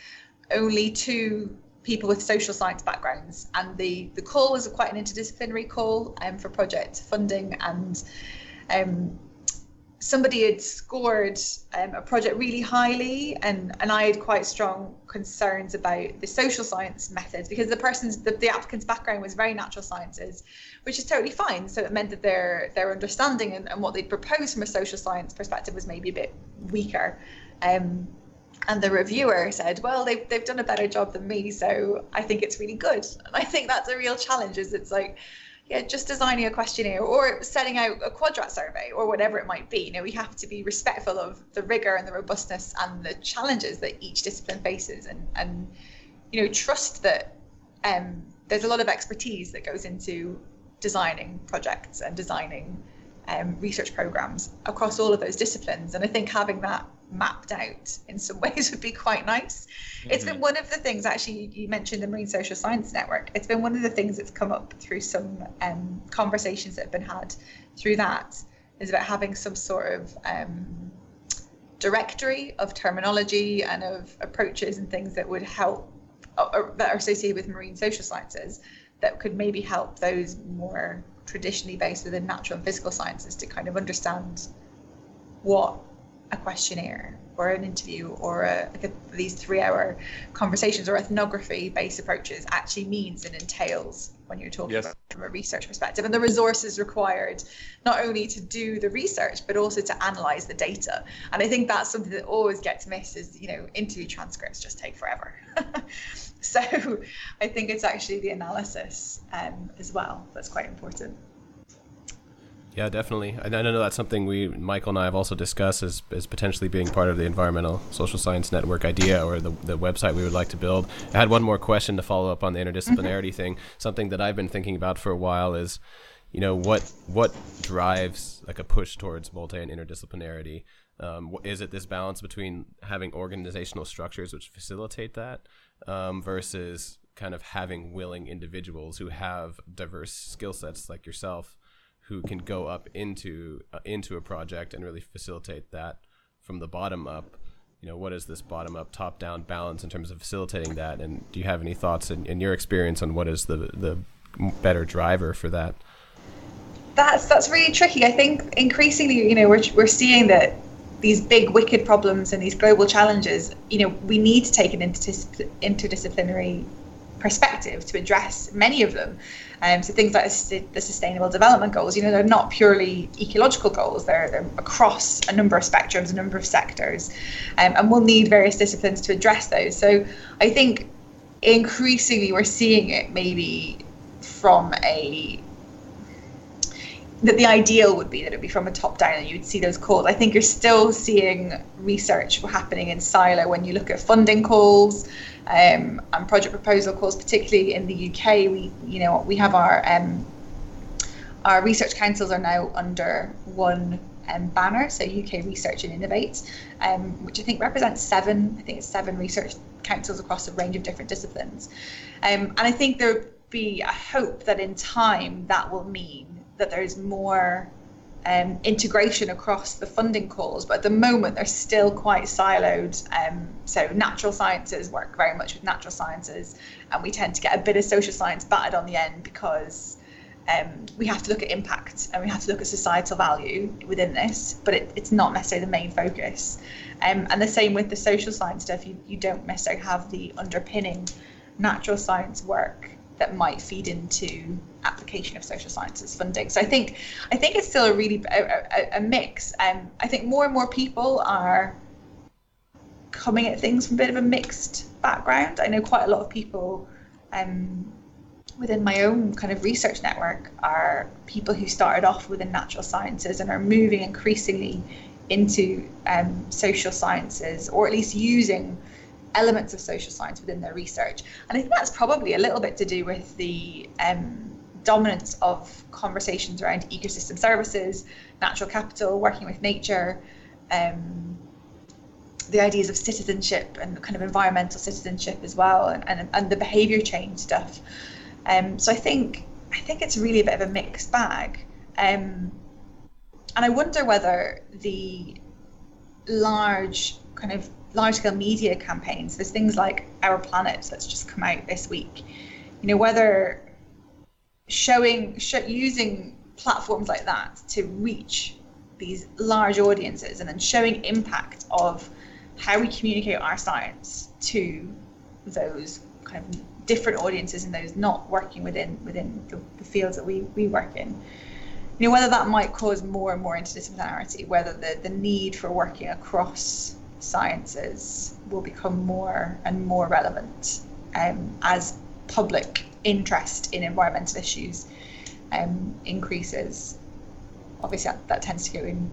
Only 0.50 0.90
two 0.90 1.56
people 1.82 2.08
with 2.08 2.22
social 2.22 2.54
science 2.54 2.82
backgrounds, 2.82 3.48
and 3.54 3.76
the 3.76 4.10
the 4.14 4.22
call 4.22 4.52
was 4.52 4.68
quite 4.68 4.92
an 4.92 5.02
interdisciplinary 5.02 5.68
call 5.68 6.16
um, 6.22 6.38
for 6.38 6.48
project 6.48 7.00
funding 7.00 7.54
and. 7.60 8.02
Um, 8.68 9.18
somebody 9.98 10.44
had 10.44 10.60
scored 10.60 11.40
um, 11.74 11.94
a 11.94 12.02
project 12.02 12.36
really 12.36 12.60
highly 12.60 13.34
and, 13.42 13.74
and 13.80 13.90
I 13.90 14.04
had 14.04 14.20
quite 14.20 14.44
strong 14.44 14.94
concerns 15.06 15.74
about 15.74 16.20
the 16.20 16.26
social 16.26 16.64
science 16.64 17.10
methods 17.10 17.48
because 17.48 17.68
the 17.68 17.76
person's 17.76 18.22
the, 18.22 18.32
the 18.32 18.48
applicant's 18.48 18.84
background 18.84 19.22
was 19.22 19.34
very 19.34 19.54
natural 19.54 19.82
sciences 19.82 20.44
which 20.84 20.98
is 20.98 21.06
totally 21.06 21.30
fine 21.30 21.68
so 21.68 21.82
it 21.82 21.92
meant 21.92 22.10
that 22.10 22.22
their 22.22 22.70
their 22.74 22.92
understanding 22.92 23.54
and, 23.54 23.70
and 23.70 23.80
what 23.80 23.94
they'd 23.94 24.08
proposed 24.08 24.52
from 24.54 24.62
a 24.62 24.66
social 24.66 24.98
science 24.98 25.32
perspective 25.32 25.74
was 25.74 25.86
maybe 25.86 26.10
a 26.10 26.12
bit 26.12 26.34
weaker 26.70 27.18
um, 27.62 28.06
and 28.68 28.82
the 28.82 28.90
reviewer 28.90 29.50
said 29.52 29.80
well 29.82 30.04
they've, 30.04 30.28
they've 30.28 30.44
done 30.44 30.58
a 30.58 30.64
better 30.64 30.86
job 30.86 31.12
than 31.12 31.26
me 31.26 31.50
so 31.50 32.04
I 32.12 32.22
think 32.22 32.42
it's 32.42 32.58
really 32.58 32.74
good 32.74 33.06
and 33.24 33.34
I 33.34 33.44
think 33.44 33.68
that's 33.68 33.88
a 33.88 33.96
real 33.96 34.16
challenge 34.16 34.58
is 34.58 34.72
it's 34.72 34.90
like 34.90 35.18
yeah, 35.68 35.82
just 35.82 36.06
designing 36.06 36.46
a 36.46 36.50
questionnaire 36.50 37.00
or 37.00 37.42
setting 37.42 37.76
out 37.76 37.98
a 38.04 38.10
quadrat 38.10 38.50
survey 38.52 38.92
or 38.94 39.08
whatever 39.08 39.36
it 39.38 39.46
might 39.46 39.68
be. 39.68 39.78
You 39.80 39.92
know, 39.92 40.02
we 40.02 40.12
have 40.12 40.36
to 40.36 40.46
be 40.46 40.62
respectful 40.62 41.18
of 41.18 41.42
the 41.54 41.62
rigor 41.62 41.96
and 41.96 42.06
the 42.06 42.12
robustness 42.12 42.72
and 42.80 43.04
the 43.04 43.14
challenges 43.14 43.78
that 43.78 43.96
each 44.00 44.22
discipline 44.22 44.60
faces, 44.62 45.06
and 45.06 45.26
and 45.34 45.68
you 46.30 46.42
know, 46.42 46.48
trust 46.52 47.02
that 47.02 47.36
um, 47.84 48.22
there's 48.48 48.64
a 48.64 48.68
lot 48.68 48.80
of 48.80 48.88
expertise 48.88 49.50
that 49.52 49.64
goes 49.64 49.84
into 49.84 50.38
designing 50.80 51.40
projects 51.46 52.00
and 52.00 52.16
designing 52.16 52.80
um, 53.26 53.58
research 53.58 53.92
programs 53.92 54.50
across 54.66 55.00
all 55.00 55.12
of 55.12 55.18
those 55.18 55.34
disciplines. 55.34 55.96
And 55.96 56.04
I 56.04 56.06
think 56.06 56.28
having 56.28 56.60
that 56.60 56.86
mapped 57.10 57.52
out 57.52 57.98
in 58.08 58.18
some 58.18 58.40
ways 58.40 58.70
would 58.70 58.80
be 58.80 58.92
quite 58.92 59.26
nice. 59.26 59.66
Mm-hmm. 60.00 60.10
It's 60.10 60.24
been 60.24 60.34
mm-hmm. 60.34 60.42
one 60.42 60.56
of 60.56 60.70
the 60.70 60.76
things, 60.76 61.06
actually, 61.06 61.46
you 61.52 61.68
mentioned 61.68 62.02
the 62.02 62.06
Marine 62.06 62.26
Social 62.26 62.56
Science 62.56 62.92
Network. 62.92 63.30
It's 63.34 63.46
been 63.46 63.62
one 63.62 63.74
of 63.76 63.82
the 63.82 63.90
things 63.90 64.16
that's 64.16 64.30
come 64.30 64.52
up 64.52 64.74
through 64.78 65.00
some 65.00 65.44
um, 65.62 66.02
conversations 66.10 66.76
that 66.76 66.82
have 66.82 66.92
been 66.92 67.02
had 67.02 67.34
through 67.76 67.96
that, 67.96 68.36
is 68.80 68.90
about 68.90 69.02
having 69.02 69.34
some 69.34 69.54
sort 69.54 70.00
of 70.00 70.16
um, 70.24 70.90
directory 71.78 72.54
of 72.58 72.74
terminology 72.74 73.62
and 73.62 73.82
of 73.82 74.16
approaches 74.20 74.78
and 74.78 74.90
things 74.90 75.14
that 75.14 75.28
would 75.28 75.42
help, 75.42 75.90
uh, 76.38 76.62
that 76.76 76.90
are 76.90 76.96
associated 76.96 77.36
with 77.36 77.48
marine 77.48 77.76
social 77.76 78.04
sciences, 78.04 78.60
that 79.00 79.18
could 79.18 79.34
maybe 79.34 79.60
help 79.60 79.98
those 79.98 80.36
more 80.56 81.04
traditionally 81.26 81.76
based 81.76 82.04
within 82.04 82.26
natural 82.26 82.56
and 82.56 82.64
physical 82.64 82.90
sciences 82.90 83.34
to 83.34 83.46
kind 83.46 83.68
of 83.68 83.76
understand 83.76 84.48
what 85.42 85.78
a 86.32 86.36
questionnaire 86.36 87.18
or 87.36 87.50
an 87.50 87.64
interview 87.64 88.08
or 88.08 88.42
a, 88.42 88.68
like 88.72 88.84
a, 88.84 88.92
these 89.14 89.34
three 89.34 89.60
hour 89.60 89.96
conversations 90.32 90.88
or 90.88 90.96
ethnography 90.96 91.68
based 91.68 91.98
approaches 91.98 92.46
actually 92.50 92.84
means 92.84 93.24
and 93.24 93.34
entails 93.34 94.10
when 94.26 94.38
you're 94.38 94.50
talking 94.50 94.74
yes. 94.74 94.92
from 95.10 95.22
a 95.22 95.28
research 95.28 95.68
perspective. 95.68 96.04
And 96.04 96.12
the 96.12 96.20
resources 96.20 96.78
required 96.78 97.42
not 97.84 98.04
only 98.04 98.26
to 98.28 98.40
do 98.40 98.80
the 98.80 98.90
research 98.90 99.46
but 99.46 99.56
also 99.56 99.80
to 99.82 100.04
analyze 100.04 100.46
the 100.46 100.54
data. 100.54 101.04
And 101.32 101.42
i 101.42 101.48
think 101.48 101.68
that's 101.68 101.90
something 101.90 102.12
that 102.12 102.24
always 102.24 102.60
gets 102.60 102.86
missed 102.86 103.16
is 103.16 103.40
you 103.40 103.48
know 103.48 103.66
interview 103.74 104.06
transcripts 104.06 104.60
just 104.60 104.78
take 104.78 104.96
forever. 104.96 105.34
So 106.40 106.60
i 107.40 107.48
think 107.48 107.70
it's 107.70 107.82
actually 107.82 108.20
the 108.20 108.30
analysis 108.30 109.20
um, 109.32 109.70
as 109.78 109.92
well 109.92 110.24
that's 110.32 110.48
quite 110.48 110.66
important 110.66 111.16
yeah, 112.76 112.90
definitely. 112.90 113.38
I 113.42 113.48
know 113.48 113.78
that's 113.78 113.96
something 113.96 114.26
we, 114.26 114.48
Michael 114.48 114.90
and 114.90 114.98
I, 114.98 115.04
have 115.04 115.14
also 115.14 115.34
discussed 115.34 115.82
as, 115.82 116.02
as 116.10 116.26
potentially 116.26 116.68
being 116.68 116.88
part 116.88 117.08
of 117.08 117.16
the 117.16 117.24
environmental 117.24 117.80
social 117.90 118.18
science 118.18 118.52
network 118.52 118.84
idea 118.84 119.24
or 119.24 119.40
the, 119.40 119.50
the 119.64 119.78
website 119.78 120.14
we 120.14 120.22
would 120.22 120.34
like 120.34 120.48
to 120.48 120.58
build. 120.58 120.86
I 121.14 121.18
had 121.18 121.30
one 121.30 121.42
more 121.42 121.56
question 121.56 121.96
to 121.96 122.02
follow 122.02 122.30
up 122.30 122.44
on 122.44 122.52
the 122.52 122.60
interdisciplinarity 122.60 123.28
mm-hmm. 123.28 123.36
thing. 123.36 123.56
Something 123.78 124.10
that 124.10 124.20
I've 124.20 124.36
been 124.36 124.50
thinking 124.50 124.76
about 124.76 124.98
for 124.98 125.10
a 125.10 125.16
while 125.16 125.54
is, 125.54 125.80
you 126.32 126.40
know, 126.40 126.54
what 126.54 126.82
what 127.06 127.34
drives 127.62 128.42
like 128.46 128.58
a 128.58 128.64
push 128.64 128.98
towards 128.98 129.32
multi 129.32 129.58
and 129.58 129.70
interdisciplinarity? 129.70 130.64
Um, 131.00 131.34
is 131.44 131.62
it 131.62 131.70
this 131.70 131.86
balance 131.86 132.20
between 132.20 132.66
having 132.82 133.14
organizational 133.14 133.86
structures 133.86 134.34
which 134.34 134.48
facilitate 134.48 135.14
that 135.14 135.40
um, 135.86 136.22
versus 136.22 136.98
kind 137.14 137.34
of 137.34 137.40
having 137.40 137.92
willing 137.92 138.26
individuals 138.26 138.98
who 138.98 139.08
have 139.08 139.60
diverse 139.74 140.12
skill 140.12 140.52
sets 140.52 140.90
like 140.90 141.06
yourself? 141.06 141.56
Who 142.08 142.22
can 142.22 142.38
go 142.38 142.66
up 142.66 142.88
into 142.94 143.60
uh, 143.72 143.80
into 143.84 144.16
a 144.16 144.20
project 144.20 144.74
and 144.74 144.84
really 144.84 145.00
facilitate 145.00 145.70
that 145.72 145.98
from 146.40 146.58
the 146.58 146.68
bottom 146.68 147.06
up. 147.06 147.36
You 147.80 147.88
know 147.88 147.96
what 147.96 148.12
is 148.12 148.26
this 148.26 148.42
bottom 148.42 148.76
up 148.76 148.92
top 148.92 149.18
down 149.18 149.42
balance 149.42 149.84
in 149.84 149.90
terms 149.90 150.10
of 150.10 150.18
facilitating 150.18 150.74
that? 150.76 151.00
And 151.00 151.30
do 151.32 151.40
you 151.40 151.44
have 151.44 151.60
any 151.60 151.74
thoughts 151.74 152.10
in, 152.10 152.26
in 152.26 152.40
your 152.40 152.52
experience 152.52 153.02
on 153.02 153.14
what 153.14 153.28
is 153.28 153.46
the 153.46 153.70
the 153.74 153.98
better 154.62 154.84
driver 154.84 155.34
for 155.34 155.48
that? 155.50 155.74
That's 156.94 157.26
that's 157.26 157.50
really 157.50 157.72
tricky. 157.72 158.04
I 158.04 158.12
think 158.12 158.54
increasingly 158.56 159.28
you 159.28 159.34
know 159.34 159.48
we're, 159.48 159.62
we're 159.74 159.86
seeing 159.86 160.28
that 160.28 160.54
these 161.00 161.20
big 161.20 161.50
wicked 161.50 161.84
problems 161.84 162.32
and 162.32 162.42
these 162.42 162.54
global 162.54 162.86
challenges 162.86 163.54
you 163.68 163.78
know 163.80 163.88
we 163.88 164.16
need 164.18 164.44
to 164.44 164.52
take 164.52 164.72
an 164.72 164.80
interdisciplinary 164.80 166.64
perspective 167.18 167.84
to 167.86 167.98
address 167.98 168.52
many 168.52 168.82
of 168.82 168.92
them 168.92 169.18
um, 169.62 169.82
so 169.82 169.92
things 169.92 170.12
like 170.12 170.24
the 170.24 170.80
Sustainable 170.80 171.28
Development 171.28 171.72
Goals, 171.72 171.96
you 171.96 172.02
know, 172.02 172.10
they're 172.10 172.22
not 172.22 172.50
purely 172.50 173.08
ecological 173.20 173.70
goals. 173.70 174.04
They're, 174.04 174.30
they're 174.30 174.46
across 174.58 175.26
a 175.28 175.32
number 175.32 175.56
of 175.56 175.62
spectrums, 175.62 176.12
a 176.12 176.14
number 176.14 176.36
of 176.36 176.44
sectors, 176.44 177.10
um, 177.58 177.72
and 177.76 177.90
we'll 177.90 178.02
need 178.02 178.28
various 178.28 178.56
disciplines 178.56 179.00
to 179.02 179.12
address 179.12 179.48
those. 179.48 179.76
So 179.76 180.06
I 180.40 180.50
think 180.50 180.88
increasingly 181.42 182.32
we're 182.32 182.44
seeing 182.44 182.90
it 182.90 183.10
maybe 183.10 183.78
from 184.20 184.74
a 184.84 185.40
that 187.22 187.38
the 187.38 187.46
ideal 187.46 187.96
would 187.96 188.10
be 188.10 188.22
that 188.22 188.28
it'd 188.28 188.42
be 188.42 188.48
from 188.48 188.66
a 188.66 188.70
top 188.70 188.98
down 188.98 189.14
and 189.14 189.26
you'd 189.26 189.44
see 189.44 189.58
those 189.58 189.78
calls. 189.78 190.04
I 190.04 190.12
think 190.12 190.34
you're 190.34 190.42
still 190.42 190.92
seeing 190.92 191.54
research 191.78 192.42
happening 192.42 192.88
in 192.88 193.00
silo 193.00 193.48
when 193.48 193.64
you 193.64 193.72
look 193.72 193.90
at 193.90 193.98
funding 194.00 194.42
calls 194.42 195.08
um, 195.46 196.00
and 196.12 196.28
project 196.28 196.52
proposal 196.52 196.92
calls, 196.92 197.16
particularly 197.16 197.74
in 197.74 197.86
the 197.86 198.10
UK. 198.10 198.50
We, 198.50 198.72
you 198.86 199.00
know, 199.00 199.22
we 199.26 199.36
have 199.36 199.54
our 199.54 199.82
um, 199.86 200.26
our 201.44 201.62
research 201.62 201.94
councils 201.94 202.30
are 202.32 202.38
now 202.38 202.70
under 202.74 203.32
one 203.44 204.00
um, 204.28 204.48
banner, 204.48 204.90
so 204.90 205.04
UK 205.04 205.44
Research 205.44 205.84
and 205.84 205.92
Innovate, 205.92 206.42
um, 206.80 207.24
which 207.24 207.38
I 207.38 207.42
think 207.42 207.60
represents 207.60 208.02
seven. 208.02 208.56
I 208.58 208.62
think 208.62 208.78
it's 208.78 208.86
seven 208.86 209.16
research 209.16 209.54
councils 209.82 210.18
across 210.18 210.48
a 210.48 210.52
range 210.52 210.74
of 210.74 210.82
different 210.82 211.08
disciplines, 211.08 211.68
um, 212.22 212.48
and 212.48 212.60
I 212.60 212.72
think 212.72 212.98
there 212.98 213.28
be 213.50 213.80
a 213.80 213.92
hope 213.92 214.44
that 214.44 214.58
in 214.58 214.74
time 214.74 215.46
that 215.46 215.70
will 215.70 215.84
mean 215.84 216.26
that 216.58 216.70
there's 216.70 216.96
more 216.96 217.70
um, 218.26 218.58
integration 218.64 219.30
across 219.30 219.74
the 219.74 219.86
funding 219.86 220.28
calls, 220.28 220.66
but 220.66 220.78
at 220.78 220.82
the 220.82 220.90
moment 220.90 221.36
they're 221.36 221.44
still 221.44 221.92
quite 221.92 222.24
siloed. 222.24 222.94
Um, 223.16 223.48
so 223.64 223.88
natural 223.94 224.32
sciences 224.32 224.90
work 224.90 225.16
very 225.16 225.36
much 225.38 225.54
with 225.54 225.62
natural 225.62 225.92
sciences, 225.92 226.56
and 226.90 227.02
we 227.02 227.12
tend 227.12 227.36
to 227.36 227.40
get 227.40 227.56
a 227.56 227.62
bit 227.62 227.76
of 227.76 227.84
social 227.84 228.12
science 228.12 228.44
battered 228.44 228.74
on 228.74 228.84
the 228.84 228.96
end 228.96 229.22
because 229.22 229.96
um, 230.48 230.86
we 230.98 231.06
have 231.06 231.22
to 231.22 231.30
look 231.30 231.42
at 231.42 231.52
impact 231.52 232.08
and 232.12 232.22
we 232.22 232.28
have 232.28 232.40
to 232.42 232.50
look 232.50 232.60
at 232.60 232.66
societal 232.66 233.16
value 233.16 233.72
within 233.86 234.12
this, 234.12 234.60
but 234.64 234.74
it, 234.74 234.90
it's 234.96 235.12
not 235.12 235.32
necessarily 235.32 235.64
the 235.64 235.70
main 235.70 235.92
focus. 235.92 236.58
Um, 237.02 237.28
and 237.30 237.40
the 237.40 237.46
same 237.46 237.74
with 237.74 237.90
the 237.90 237.96
social 237.96 238.32
science 238.32 238.64
stuff, 238.64 238.86
you, 238.86 238.96
you 239.06 239.16
don't 239.16 239.46
necessarily 239.46 239.82
have 239.82 240.10
the 240.10 240.32
underpinning 240.36 241.08
natural 241.58 241.96
science 241.96 242.42
work 242.42 242.90
that 243.18 243.34
might 243.34 243.60
feed 243.60 243.88
into 243.88 244.58
application 244.84 245.36
of 245.36 245.44
social 245.44 245.70
sciences 245.70 246.14
funding. 246.14 246.48
So 246.50 246.60
I 246.60 246.64
think 246.64 246.96
I 247.32 247.36
think 247.36 247.56
it's 247.56 247.68
still 247.68 247.86
a 247.86 247.92
really 247.92 248.22
a, 248.30 248.42
a, 248.42 248.98
a 248.98 249.00
mix. 249.00 249.52
Um, 249.58 249.90
I 250.00 250.06
think 250.06 250.24
more 250.24 250.44
and 250.44 250.52
more 250.52 250.68
people 250.68 251.22
are 251.24 251.74
coming 253.10 253.46
at 253.48 253.58
things 253.58 253.86
from 253.86 253.96
a 253.96 253.98
bit 253.98 254.10
of 254.10 254.16
a 254.16 254.22
mixed 254.22 255.00
background. 255.02 255.60
I 255.60 255.66
know 255.68 255.80
quite 255.80 256.04
a 256.04 256.08
lot 256.08 256.20
of 256.20 256.28
people 256.28 256.86
um, 257.32 257.92
within 258.58 258.84
my 258.84 259.02
own 259.02 259.34
kind 259.34 259.52
of 259.52 259.64
research 259.64 260.02
network 260.02 260.50
are 260.62 261.08
people 261.26 261.54
who 261.54 261.66
started 261.66 262.06
off 262.06 262.28
within 262.28 262.52
natural 262.52 262.82
sciences 262.82 263.40
and 263.40 263.50
are 263.50 263.58
moving 263.58 264.02
increasingly 264.02 264.82
into 265.28 265.88
um, 266.06 266.46
social 266.50 266.92
sciences 266.92 267.68
or 267.68 267.86
at 267.86 267.92
least 267.92 268.14
using 268.14 268.76
elements 269.36 269.74
of 269.74 269.80
social 269.80 270.10
science 270.10 270.40
within 270.40 270.60
their 270.60 270.74
research. 270.74 271.22
And 271.48 271.56
I 271.56 271.60
think 271.60 271.72
that's 271.74 271.90
probably 271.90 272.34
a 272.34 272.38
little 272.38 272.60
bit 272.60 272.76
to 272.78 272.84
do 272.84 273.04
with 273.04 273.36
the 273.36 273.88
um, 274.00 274.56
dominance 274.84 275.36
of 275.42 275.84
conversations 275.90 276.62
around 276.62 276.88
ecosystem 276.90 277.38
services, 277.38 278.06
natural 278.40 278.70
capital, 278.70 279.20
working 279.20 279.46
with 279.46 279.60
nature, 279.60 280.20
um, 280.70 281.36
the 282.50 282.60
ideas 282.60 282.88
of 282.88 282.96
citizenship 282.96 283.78
and 283.80 284.00
kind 284.02 284.16
of 284.16 284.22
environmental 284.22 284.78
citizenship 284.78 285.38
as 285.42 285.56
well, 285.56 285.88
and, 285.88 286.08
and, 286.08 286.28
and 286.32 286.50
the 286.50 286.56
behaviour 286.56 287.00
change 287.00 287.38
stuff. 287.38 287.80
Um, 288.46 288.78
so 288.78 288.92
I 288.92 288.94
think 288.94 289.44
I 289.72 289.78
think 289.80 290.00
it's 290.00 290.16
really 290.16 290.40
a 290.40 290.44
bit 290.44 290.54
of 290.54 290.60
a 290.60 290.72
mixed 290.72 291.10
bag, 291.10 291.64
um, 291.98 292.52
and 293.56 293.64
I 293.64 293.68
wonder 293.68 294.04
whether 294.04 294.62
the 294.70 295.34
large 296.28 297.16
kind 297.34 297.52
of 297.52 297.68
large 297.96 298.16
scale 298.16 298.34
media 298.34 298.76
campaigns, 298.76 299.36
there's 299.36 299.50
things 299.50 299.76
like 299.76 300.06
Our 300.22 300.38
Planet 300.38 300.86
that's 300.90 301.06
just 301.06 301.28
come 301.28 301.42
out 301.42 301.66
this 301.66 301.88
week, 301.88 302.22
you 302.82 302.88
know 302.88 302.96
whether 302.96 303.62
showing 304.68 305.38
sh- 305.38 305.66
using 305.66 306.36
platforms 306.56 307.08
like 307.08 307.24
that 307.24 307.60
to 307.68 307.84
reach 307.84 308.56
these 308.98 309.26
large 309.38 309.78
audiences 309.78 310.40
and 310.40 310.48
then 310.48 310.58
showing 310.58 311.04
impact 311.04 311.64
of 311.70 312.08
how 312.58 312.78
we 312.80 312.88
communicate 312.88 313.36
our 313.36 313.56
science 313.56 314.30
to 314.40 314.92
those 315.46 316.00
kind 316.24 316.44
of 316.44 316.86
different 316.86 317.18
audiences 317.20 317.64
and 317.64 317.74
those 317.74 317.94
not 317.96 318.28
working 318.30 318.62
within 318.62 318.98
within 319.04 319.44
the, 319.48 319.60
the 319.78 319.84
fields 319.84 320.16
that 320.16 320.24
we, 320.24 320.40
we 320.54 320.66
work 320.68 320.96
in. 320.96 321.08
You 321.98 322.08
know, 322.08 322.12
whether 322.12 322.28
that 322.28 322.48
might 322.48 322.72
cause 322.74 323.02
more 323.02 323.32
and 323.32 323.40
more 323.40 323.56
interdisciplinarity, 323.56 324.46
whether 324.46 324.72
the, 324.74 324.98
the 325.02 325.08
need 325.08 325.56
for 325.56 325.70
working 325.70 326.08
across 326.08 326.95
sciences 327.26 328.34
will 328.50 328.60
become 328.60 329.04
more 329.04 329.58
and 329.64 329.86
more 329.86 330.06
relevant 330.08 330.80
um, 331.14 331.56
as 331.62 331.98
public 332.28 332.84
interest 333.04 333.72
in 333.74 333.82
environmental 333.82 334.38
issues 334.38 334.86
um, 335.52 335.94
increases. 336.04 336.98
Obviously, 337.82 338.10
that, 338.10 338.28
that 338.28 338.42
tends 338.42 338.68
to 338.68 338.78
go 338.78 338.84
in 338.84 339.10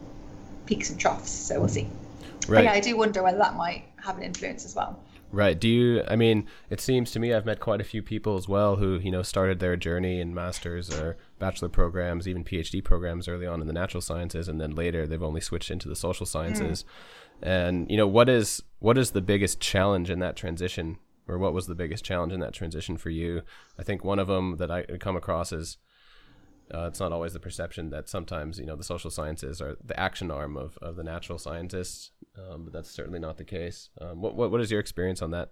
peaks 0.66 0.90
and 0.90 1.00
troughs, 1.00 1.30
so 1.30 1.60
we'll 1.60 1.70
see. 1.70 1.88
Right. 2.48 2.60
But 2.60 2.64
yeah, 2.66 2.72
I 2.74 2.80
do 2.80 2.98
wonder 2.98 3.24
whether 3.24 3.38
that 3.38 3.56
might 3.56 3.86
have 3.98 4.18
an 4.18 4.24
influence 4.24 4.66
as 4.66 4.76
well. 4.76 5.00
Right. 5.32 5.60
Do 5.60 5.68
you? 5.68 6.04
I 6.08 6.16
mean, 6.16 6.48
it 6.70 6.80
seems 6.80 7.10
to 7.12 7.20
me 7.20 7.34
I've 7.34 7.46
met 7.46 7.60
quite 7.60 7.82
a 7.82 7.84
few 7.84 8.04
people 8.04 8.38
as 8.38 8.48
well 8.48 8.76
who 8.76 9.00
you 9.00 9.10
know 9.10 9.24
started 9.24 9.60
their 9.60 9.76
journey 9.76 10.20
in 10.20 10.32
masters 10.32 10.94
or 10.94 11.18
bachelor 11.40 11.70
programs, 11.70 12.28
even 12.28 12.44
PhD 12.44 12.84
programs 12.84 13.28
early 13.28 13.48
on 13.48 13.60
in 13.60 13.66
the 13.66 13.74
natural 13.74 14.02
sciences, 14.02 14.48
and 14.48 14.62
then 14.62 14.76
later 14.76 15.08
they've 15.08 15.24
only 15.24 15.42
switched 15.42 15.72
into 15.72 15.90
the 15.90 15.96
social 15.96 16.28
sciences. 16.28 16.84
Mm. 16.84 17.23
And 17.44 17.92
you 17.92 17.98
know, 17.98 18.08
what 18.08 18.30
is 18.30 18.64
what 18.80 18.98
is 18.98 19.12
the 19.12 19.22
biggest 19.22 19.60
challenge 19.60 20.10
in 20.10 20.20
that 20.20 20.36
transition, 20.36 20.98
or 21.28 21.38
what 21.38 21.54
was 21.54 21.68
the 21.68 21.76
biggest 21.76 22.04
challenge 22.04 22.34
in 22.34 22.40
that 22.40 22.54
transition 22.54 22.98
for 22.98 23.10
you? 23.10 23.42
I 23.78 23.84
think 23.84 24.04
one 24.04 24.18
of 24.18 24.28
them 24.28 24.58
that 24.58 24.72
I 24.72 24.84
come 25.00 25.18
across 25.18 25.52
is 25.52 25.78
uh, 26.74 26.86
it's 26.88 27.02
not 27.02 27.12
always 27.12 27.34
the 27.34 27.40
perception 27.40 27.90
that 27.90 28.08
sometimes 28.08 28.60
you 28.60 28.66
know 28.66 28.78
the 28.78 28.84
social 28.84 29.12
sciences 29.12 29.62
are 29.62 29.78
the 29.84 30.00
action 30.00 30.32
arm 30.32 30.56
of, 30.56 30.78
of 30.82 30.96
the 30.96 31.04
natural 31.04 31.38
scientists, 31.38 32.12
um, 32.38 32.64
but 32.64 32.74
that's 32.74 32.90
certainly 32.90 33.20
not 33.20 33.38
the 33.38 33.44
case. 33.44 33.90
Um, 34.00 34.22
what, 34.22 34.36
what 34.36 34.50
what 34.50 34.62
is 34.62 34.72
your 34.72 34.80
experience 34.80 35.22
on 35.22 35.32
that? 35.32 35.52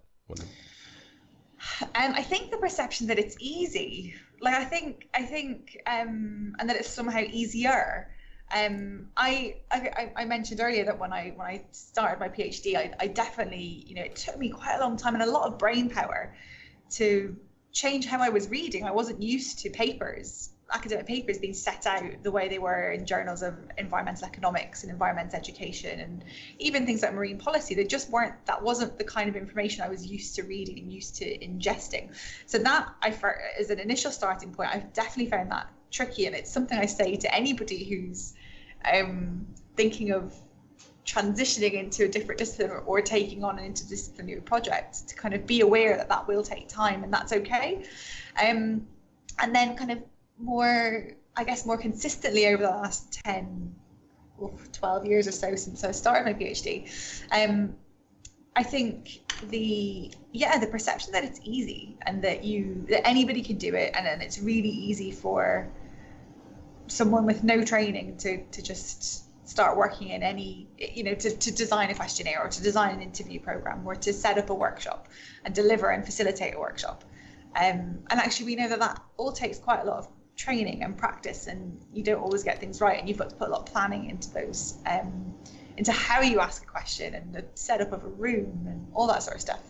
And 1.94 2.16
I 2.16 2.22
think 2.22 2.50
the 2.50 2.56
perception 2.56 3.06
that 3.08 3.18
it's 3.18 3.36
easy, 3.38 4.14
like 4.40 4.54
I 4.54 4.64
think 4.64 5.08
I 5.14 5.22
think, 5.22 5.76
um, 5.86 6.54
and 6.58 6.68
that 6.68 6.76
it's 6.76 6.88
somehow 6.88 7.20
easier. 7.20 8.08
Um, 8.54 9.08
I, 9.16 9.56
I, 9.70 10.12
I 10.14 10.24
mentioned 10.26 10.60
earlier 10.60 10.84
that 10.84 10.98
when 10.98 11.12
I 11.12 11.32
when 11.36 11.46
I 11.46 11.62
started 11.70 12.20
my 12.20 12.28
PhD, 12.28 12.76
I, 12.76 12.92
I 13.00 13.06
definitely 13.06 13.84
you 13.86 13.94
know 13.94 14.02
it 14.02 14.16
took 14.16 14.38
me 14.38 14.50
quite 14.50 14.76
a 14.76 14.80
long 14.80 14.96
time 14.96 15.14
and 15.14 15.22
a 15.22 15.30
lot 15.30 15.46
of 15.46 15.58
brain 15.58 15.88
power 15.88 16.34
to 16.92 17.36
change 17.72 18.06
how 18.06 18.20
I 18.20 18.28
was 18.28 18.48
reading. 18.50 18.84
I 18.84 18.92
wasn't 18.92 19.22
used 19.22 19.60
to 19.60 19.70
papers. 19.70 20.50
Academic 20.70 21.06
papers 21.06 21.38
being 21.38 21.54
set 21.54 21.86
out 21.86 22.22
the 22.22 22.30
way 22.30 22.48
they 22.48 22.58
were 22.58 22.92
in 22.92 23.04
journals 23.04 23.42
of 23.42 23.54
environmental 23.76 24.26
economics 24.26 24.82
and 24.82 24.92
environmental 24.92 25.38
education 25.38 26.00
and 26.00 26.24
even 26.58 26.86
things 26.86 27.02
like 27.02 27.12
marine 27.14 27.38
policy. 27.38 27.74
They 27.74 27.84
just 27.84 28.10
weren't 28.10 28.34
that 28.46 28.62
wasn't 28.62 28.98
the 28.98 29.04
kind 29.04 29.28
of 29.28 29.36
information 29.36 29.82
i 29.82 29.88
was 29.88 30.06
used 30.06 30.34
to 30.36 30.42
reading 30.42 30.78
and 30.78 30.92
used 30.92 31.16
to 31.16 31.38
ingesting. 31.38 32.14
So 32.46 32.58
that 32.58 32.88
i 33.02 33.14
as 33.58 33.70
an 33.70 33.80
initial 33.80 34.10
starting 34.10 34.52
point. 34.52 34.70
I've 34.74 34.92
definitely 34.92 35.30
found 35.30 35.50
that 35.50 35.70
tricky 35.90 36.24
and 36.24 36.34
it's 36.34 36.50
something 36.50 36.78
i 36.78 36.86
say 36.86 37.16
to 37.16 37.34
anybody 37.34 37.84
who's 37.84 38.32
um, 38.92 39.46
thinking 39.76 40.12
of 40.12 40.34
transitioning 41.04 41.74
into 41.74 42.04
a 42.04 42.08
different 42.08 42.38
discipline 42.38 42.70
or, 42.70 42.78
or, 42.78 43.00
taking 43.00 43.42
on 43.42 43.58
an 43.58 43.72
interdisciplinary 43.72 44.44
project 44.44 45.08
to 45.08 45.16
kind 45.16 45.34
of 45.34 45.46
be 45.46 45.60
aware 45.60 45.96
that 45.96 46.08
that 46.08 46.26
will 46.28 46.44
take 46.44 46.68
time 46.68 47.02
and 47.02 47.12
that's 47.12 47.32
okay 47.32 47.84
um, 48.40 48.86
and 49.40 49.54
then 49.54 49.76
kind 49.76 49.90
of 49.90 49.98
more, 50.38 51.08
I 51.36 51.44
guess, 51.44 51.66
more 51.66 51.78
consistently 51.78 52.46
over 52.46 52.62
the 52.62 52.70
last 52.70 53.20
10 53.24 53.74
or 54.38 54.52
12 54.72 55.06
years 55.06 55.28
or 55.28 55.32
so 55.32 55.54
since 55.56 55.84
I 55.84 55.90
started 55.92 56.24
my 56.24 56.34
PhD. 56.34 56.88
Um, 57.32 57.74
I 58.54 58.62
think 58.62 59.20
the 59.48 60.12
yeah 60.32 60.58
the 60.58 60.66
perception 60.66 61.10
that 61.12 61.24
it's 61.24 61.40
easy 61.42 61.96
and 62.02 62.22
that 62.22 62.44
you 62.44 62.84
that 62.90 63.06
anybody 63.06 63.42
can 63.42 63.56
do 63.56 63.74
it 63.74 63.92
and 63.96 64.04
then 64.04 64.20
it's 64.20 64.38
really 64.40 64.68
easy 64.68 65.10
for 65.10 65.72
someone 66.92 67.24
with 67.24 67.42
no 67.42 67.64
training 67.64 68.16
to 68.18 68.44
to 68.46 68.62
just 68.62 69.24
start 69.48 69.76
working 69.76 70.08
in 70.10 70.22
any 70.22 70.68
you 70.78 71.02
know 71.02 71.14
to, 71.14 71.30
to 71.36 71.50
design 71.50 71.90
a 71.90 71.94
questionnaire 71.94 72.40
or 72.42 72.48
to 72.48 72.62
design 72.62 72.94
an 72.94 73.02
interview 73.02 73.40
program 73.40 73.86
or 73.86 73.94
to 73.94 74.12
set 74.12 74.38
up 74.38 74.50
a 74.50 74.54
workshop 74.54 75.08
and 75.44 75.54
deliver 75.54 75.90
and 75.90 76.04
facilitate 76.04 76.54
a 76.54 76.58
workshop. 76.58 77.04
Um, 77.54 77.98
and 78.10 78.18
actually 78.24 78.46
we 78.46 78.56
know 78.56 78.68
that 78.68 78.80
that 78.80 79.02
all 79.16 79.32
takes 79.32 79.58
quite 79.58 79.80
a 79.80 79.84
lot 79.84 79.98
of 79.98 80.08
training 80.36 80.82
and 80.82 80.96
practice 80.96 81.46
and 81.46 81.78
you 81.92 82.02
don't 82.02 82.22
always 82.22 82.42
get 82.42 82.58
things 82.60 82.80
right 82.80 82.98
and 82.98 83.08
you've 83.08 83.18
got 83.18 83.30
to 83.30 83.36
put 83.36 83.48
a 83.48 83.50
lot 83.50 83.60
of 83.60 83.66
planning 83.66 84.08
into 84.08 84.32
those 84.32 84.78
um, 84.86 85.34
into 85.76 85.92
how 85.92 86.20
you 86.20 86.40
ask 86.40 86.62
a 86.62 86.66
question 86.66 87.14
and 87.14 87.34
the 87.34 87.44
setup 87.54 87.92
of 87.92 88.04
a 88.04 88.08
room 88.08 88.66
and 88.66 88.86
all 88.94 89.06
that 89.06 89.22
sort 89.22 89.36
of 89.36 89.40
stuff. 89.40 89.62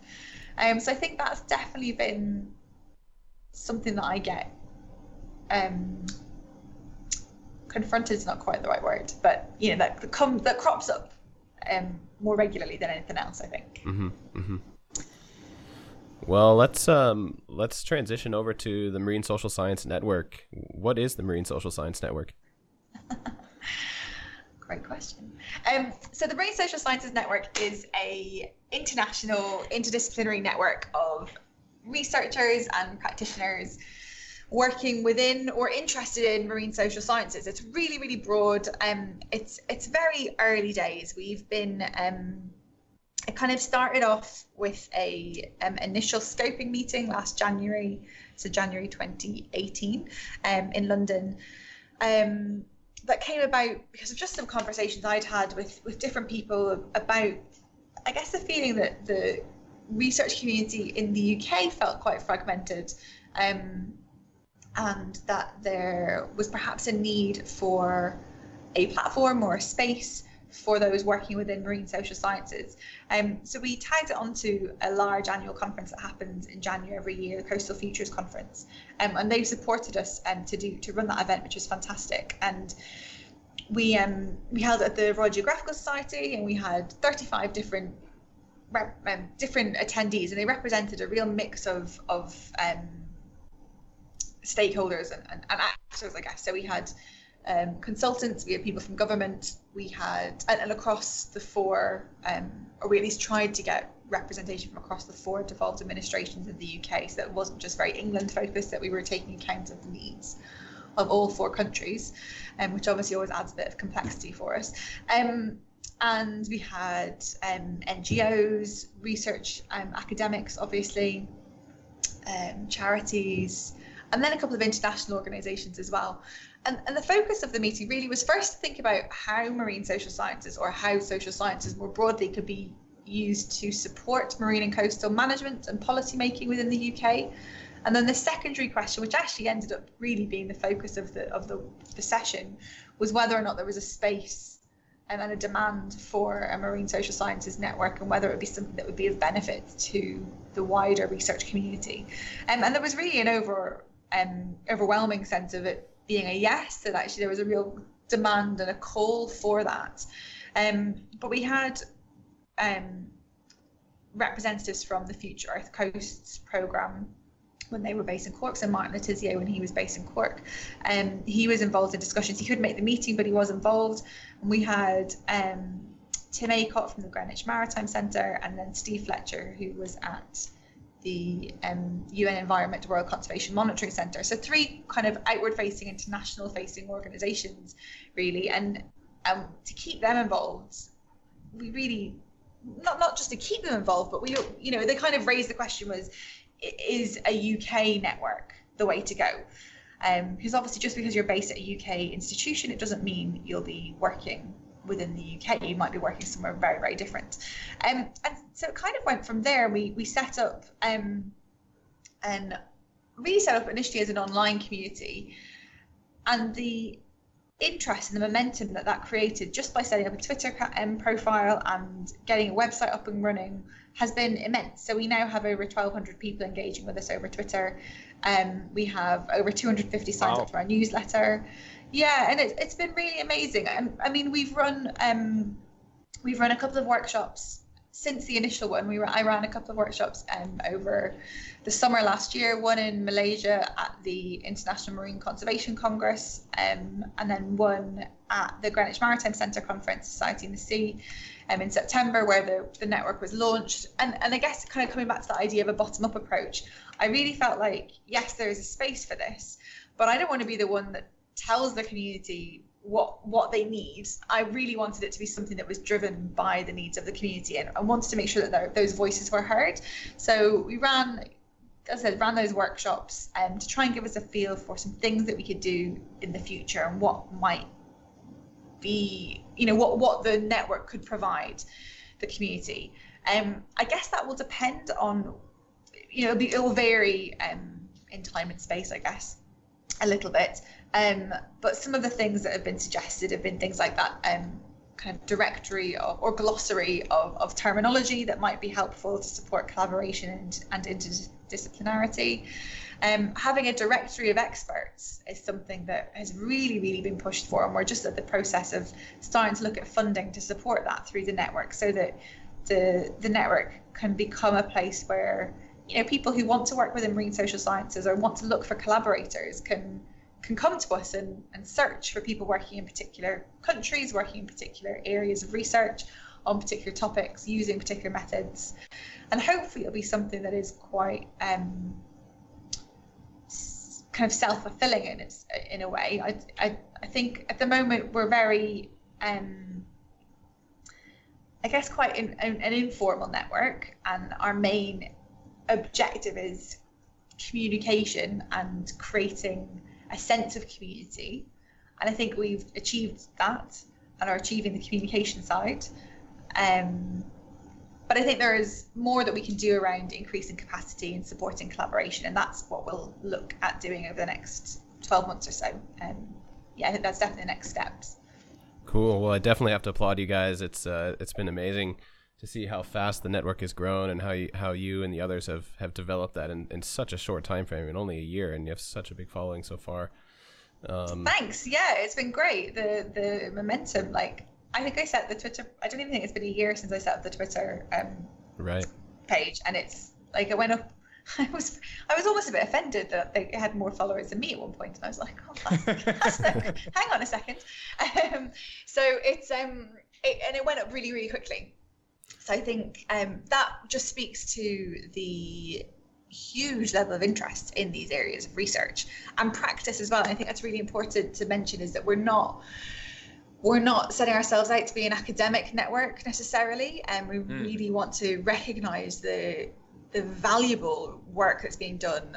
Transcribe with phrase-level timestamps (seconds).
[0.58, 2.52] Um, so i think that's definitely been
[3.52, 4.54] something that i get
[5.50, 6.04] um,
[7.72, 11.12] confronted is not quite the right word but you know that, come, that crops up
[11.70, 14.56] um, more regularly than anything else i think mm-hmm, mm-hmm.
[16.26, 20.46] Well, let's um, let's transition over to the Marine Social Science Network.
[20.52, 22.32] What is the Marine Social Science Network?
[24.60, 25.32] Great question.
[25.70, 31.32] Um, so the Marine Social Sciences Network is a international interdisciplinary network of
[31.84, 33.78] researchers and practitioners
[34.52, 37.46] working within or interested in marine social sciences.
[37.46, 38.68] It's really, really broad.
[38.80, 41.14] Um, it's it's very early days.
[41.16, 42.50] We've been um,
[43.26, 48.02] it kind of started off with a um, initial scoping meeting last January,
[48.36, 50.08] so January 2018,
[50.44, 51.36] um, in London.
[52.00, 52.64] Um,
[53.04, 57.34] that came about because of just some conversations I'd had with with different people about,
[58.04, 59.42] I guess, the feeling that the
[59.88, 62.92] research community in the UK felt quite fragmented,
[63.34, 63.94] um,
[64.76, 68.18] and that there was perhaps a need for
[68.74, 72.76] a platform or a space for those working within marine social sciences.
[73.10, 77.14] Um, so we tied it onto a large annual conference that happens in January every
[77.14, 78.66] year, the Coastal Futures Conference,
[79.00, 82.36] um, and they've supported us um, to do to run that event, which was fantastic.
[82.42, 82.74] And
[83.70, 87.94] we um, we held it at the Royal Geographical Society, and we had 35 different
[88.74, 92.88] um, different attendees, and they represented a real mix of of um,
[94.44, 96.44] stakeholders and, and, and actors, I guess.
[96.44, 96.90] So we had
[97.46, 102.50] um, consultants, we had people from government, we had, and, and across the four, um,
[102.80, 106.58] or we at least tried to get representation from across the four devolved administrations in
[106.58, 109.82] the UK, so it wasn't just very England focused, that we were taking account of
[109.82, 110.36] the needs
[110.98, 112.12] of all four countries,
[112.58, 114.72] um, which obviously always adds a bit of complexity for us.
[115.14, 115.58] Um,
[116.00, 121.28] and we had um, NGOs, research um, academics, obviously,
[122.26, 123.74] um, charities,
[124.12, 126.22] and then a couple of international organisations as well.
[126.64, 129.84] And, and the focus of the meeting really was first to think about how marine
[129.84, 132.72] social sciences or how social sciences more broadly could be
[133.04, 137.32] used to support marine and coastal management and policy making within the UK.
[137.84, 141.28] And then the secondary question, which actually ended up really being the focus of the
[141.32, 141.60] of the,
[141.96, 142.56] the session,
[142.98, 144.58] was whether or not there was a space
[145.08, 148.46] and then a demand for a marine social sciences network and whether it would be
[148.46, 152.06] something that would be of benefit to the wider research community.
[152.48, 153.84] Um, and there was really an over
[154.16, 158.60] um, overwhelming sense of it being a yes, that actually there was a real demand
[158.60, 160.04] and a call for that.
[160.54, 161.80] Um, but we had
[162.58, 163.06] um,
[164.14, 167.08] representatives from the Future Earth Coasts programme
[167.70, 170.04] when they were based in Cork, so Martin Le Tissier, when he was based in
[170.04, 170.42] Cork.
[170.84, 172.38] Um, he was involved in discussions.
[172.38, 174.02] He couldn't make the meeting, but he was involved.
[174.42, 175.80] And we had um,
[176.30, 180.48] Tim Acott from the Greenwich Maritime Centre and then Steve Fletcher, who was at
[181.02, 184.22] the um, UN Environment World Conservation Monitoring Centre.
[184.22, 187.76] So three kind of outward-facing, international-facing organisations,
[188.14, 188.82] really, and
[189.24, 190.76] um, to keep them involved,
[191.54, 192.14] we really
[192.82, 195.50] not not just to keep them involved, but we you know they kind of raised
[195.50, 196.10] the question was
[196.60, 199.30] is a UK network the way to go?
[200.04, 203.62] Um, because obviously just because you're based at a UK institution, it doesn't mean you'll
[203.62, 204.54] be working
[204.86, 205.62] within the UK.
[205.68, 207.38] You might be working somewhere very, very different.
[207.84, 209.68] Um, and so it kind of went from there.
[209.68, 211.32] We we set up um,
[212.22, 212.58] and
[213.16, 215.36] really set up initially as an online community,
[216.26, 216.98] and the
[217.60, 221.62] interest and the momentum that that created just by setting up a Twitter um, profile
[221.64, 223.62] and getting a website up and running
[223.94, 224.82] has been immense.
[224.82, 227.78] So we now have over 1,200 people engaging with us over Twitter.
[228.24, 230.42] Um, we have over 250 signs wow.
[230.42, 231.46] up to our newsletter.
[231.92, 233.68] Yeah, and it's it's been really amazing.
[233.68, 235.58] I, I mean, we've run um,
[236.22, 238.88] we've run a couple of workshops since the initial one.
[238.88, 241.14] We were I ran a couple of workshops um, over
[241.64, 242.58] the summer last year.
[242.58, 248.70] One in Malaysia at the International Marine Conservation Congress, um, and then one at the
[248.70, 250.96] Greenwich Maritime Centre Conference, Society in the Sea,
[251.50, 253.88] um, in September, where the, the network was launched.
[253.98, 256.14] And and I guess kind of coming back to the idea of a bottom up
[256.14, 256.64] approach,
[256.98, 259.58] I really felt like yes, there is a space for this,
[259.98, 261.10] but I don't want to be the one that
[261.46, 264.08] tells the community what what they need.
[264.28, 267.12] I really wanted it to be something that was driven by the needs of the
[267.12, 269.80] community and I wanted to make sure that those voices were heard.
[270.16, 271.24] So we ran,
[271.88, 274.76] as I said, ran those workshops um, to try and give us a feel for
[274.76, 277.66] some things that we could do in the future and what might
[278.80, 281.62] be, you know, what what the network could provide
[282.18, 282.92] the community.
[283.32, 285.34] Um, I guess that will depend on,
[286.10, 289.36] you know, it will vary um, in time and space, I guess,
[290.00, 290.60] a little bit.
[290.94, 294.12] Um, but some of the things that have been suggested have been things like that
[294.24, 294.60] um,
[294.96, 299.68] kind of directory of, or glossary of, of terminology that might be helpful to support
[299.68, 302.46] collaboration and, and interdisciplinarity.
[303.02, 307.64] Um, having a directory of experts is something that has really, really been pushed for,
[307.64, 311.08] and we're just at the process of starting to look at funding to support that
[311.08, 312.20] through the network, so that
[312.66, 315.52] the the network can become a place where
[315.88, 318.64] you know people who want to work within marine social sciences or want to look
[318.64, 320.00] for collaborators can
[320.42, 324.46] can come to us and, and search for people working in particular countries, working in
[324.46, 326.02] particular areas of research
[326.44, 328.74] on particular topics, using particular methods.
[329.30, 331.94] And hopefully it'll be something that is quite um,
[334.10, 336.20] kind of self-fulfilling in its in a way.
[336.22, 339.84] I, I, I think at the moment we're very um,
[341.64, 345.14] I guess quite in, an informal network and our main
[345.68, 346.78] objective is
[347.38, 349.80] communication and creating
[350.12, 351.46] a sense of community.
[352.00, 353.82] And I think we've achieved that
[354.20, 355.84] and are achieving the communication side.
[356.54, 357.24] Um,
[358.08, 361.68] but I think there is more that we can do around increasing capacity and supporting
[361.70, 365.80] collaboration, and that's what we'll look at doing over the next 12 months or so.
[366.02, 366.28] Um,
[366.76, 368.16] yeah, I think that's definitely the next steps.
[368.84, 369.22] Cool.
[369.22, 370.60] Well, I definitely have to applaud you guys.
[370.60, 371.96] It's uh, it's been amazing
[372.42, 375.20] to see how fast the network has grown and how you, how you and the
[375.20, 378.22] others have, have developed that in, in such a short time frame in only a
[378.22, 380.10] year and you have such a big following so far.
[380.88, 381.68] Um, thanks.
[381.68, 382.74] Yeah it's been great.
[382.74, 386.32] The the momentum like i think i set the twitter i don't even think it's
[386.32, 388.26] been a year since i set up the twitter um,
[388.56, 388.86] right.
[389.28, 390.90] page and it's like it went up
[391.38, 394.54] I was I was almost a bit offended that they had more followers than me
[394.54, 397.58] at one point, and I was like, oh, that's, that's hang on a second.
[398.00, 398.50] Um,
[398.86, 399.90] so it's um,
[400.24, 401.76] it, and it went up really really quickly.
[402.38, 405.86] So I think um, that just speaks to the
[406.28, 409.06] huge level of interest in these areas of research
[409.38, 410.22] and practice as well.
[410.22, 412.62] And I think that's really important to mention is that we're not
[413.60, 417.62] we're not setting ourselves out to be an academic network necessarily, and we mm.
[417.62, 419.68] really want to recognise the
[420.10, 422.36] the valuable work that's being done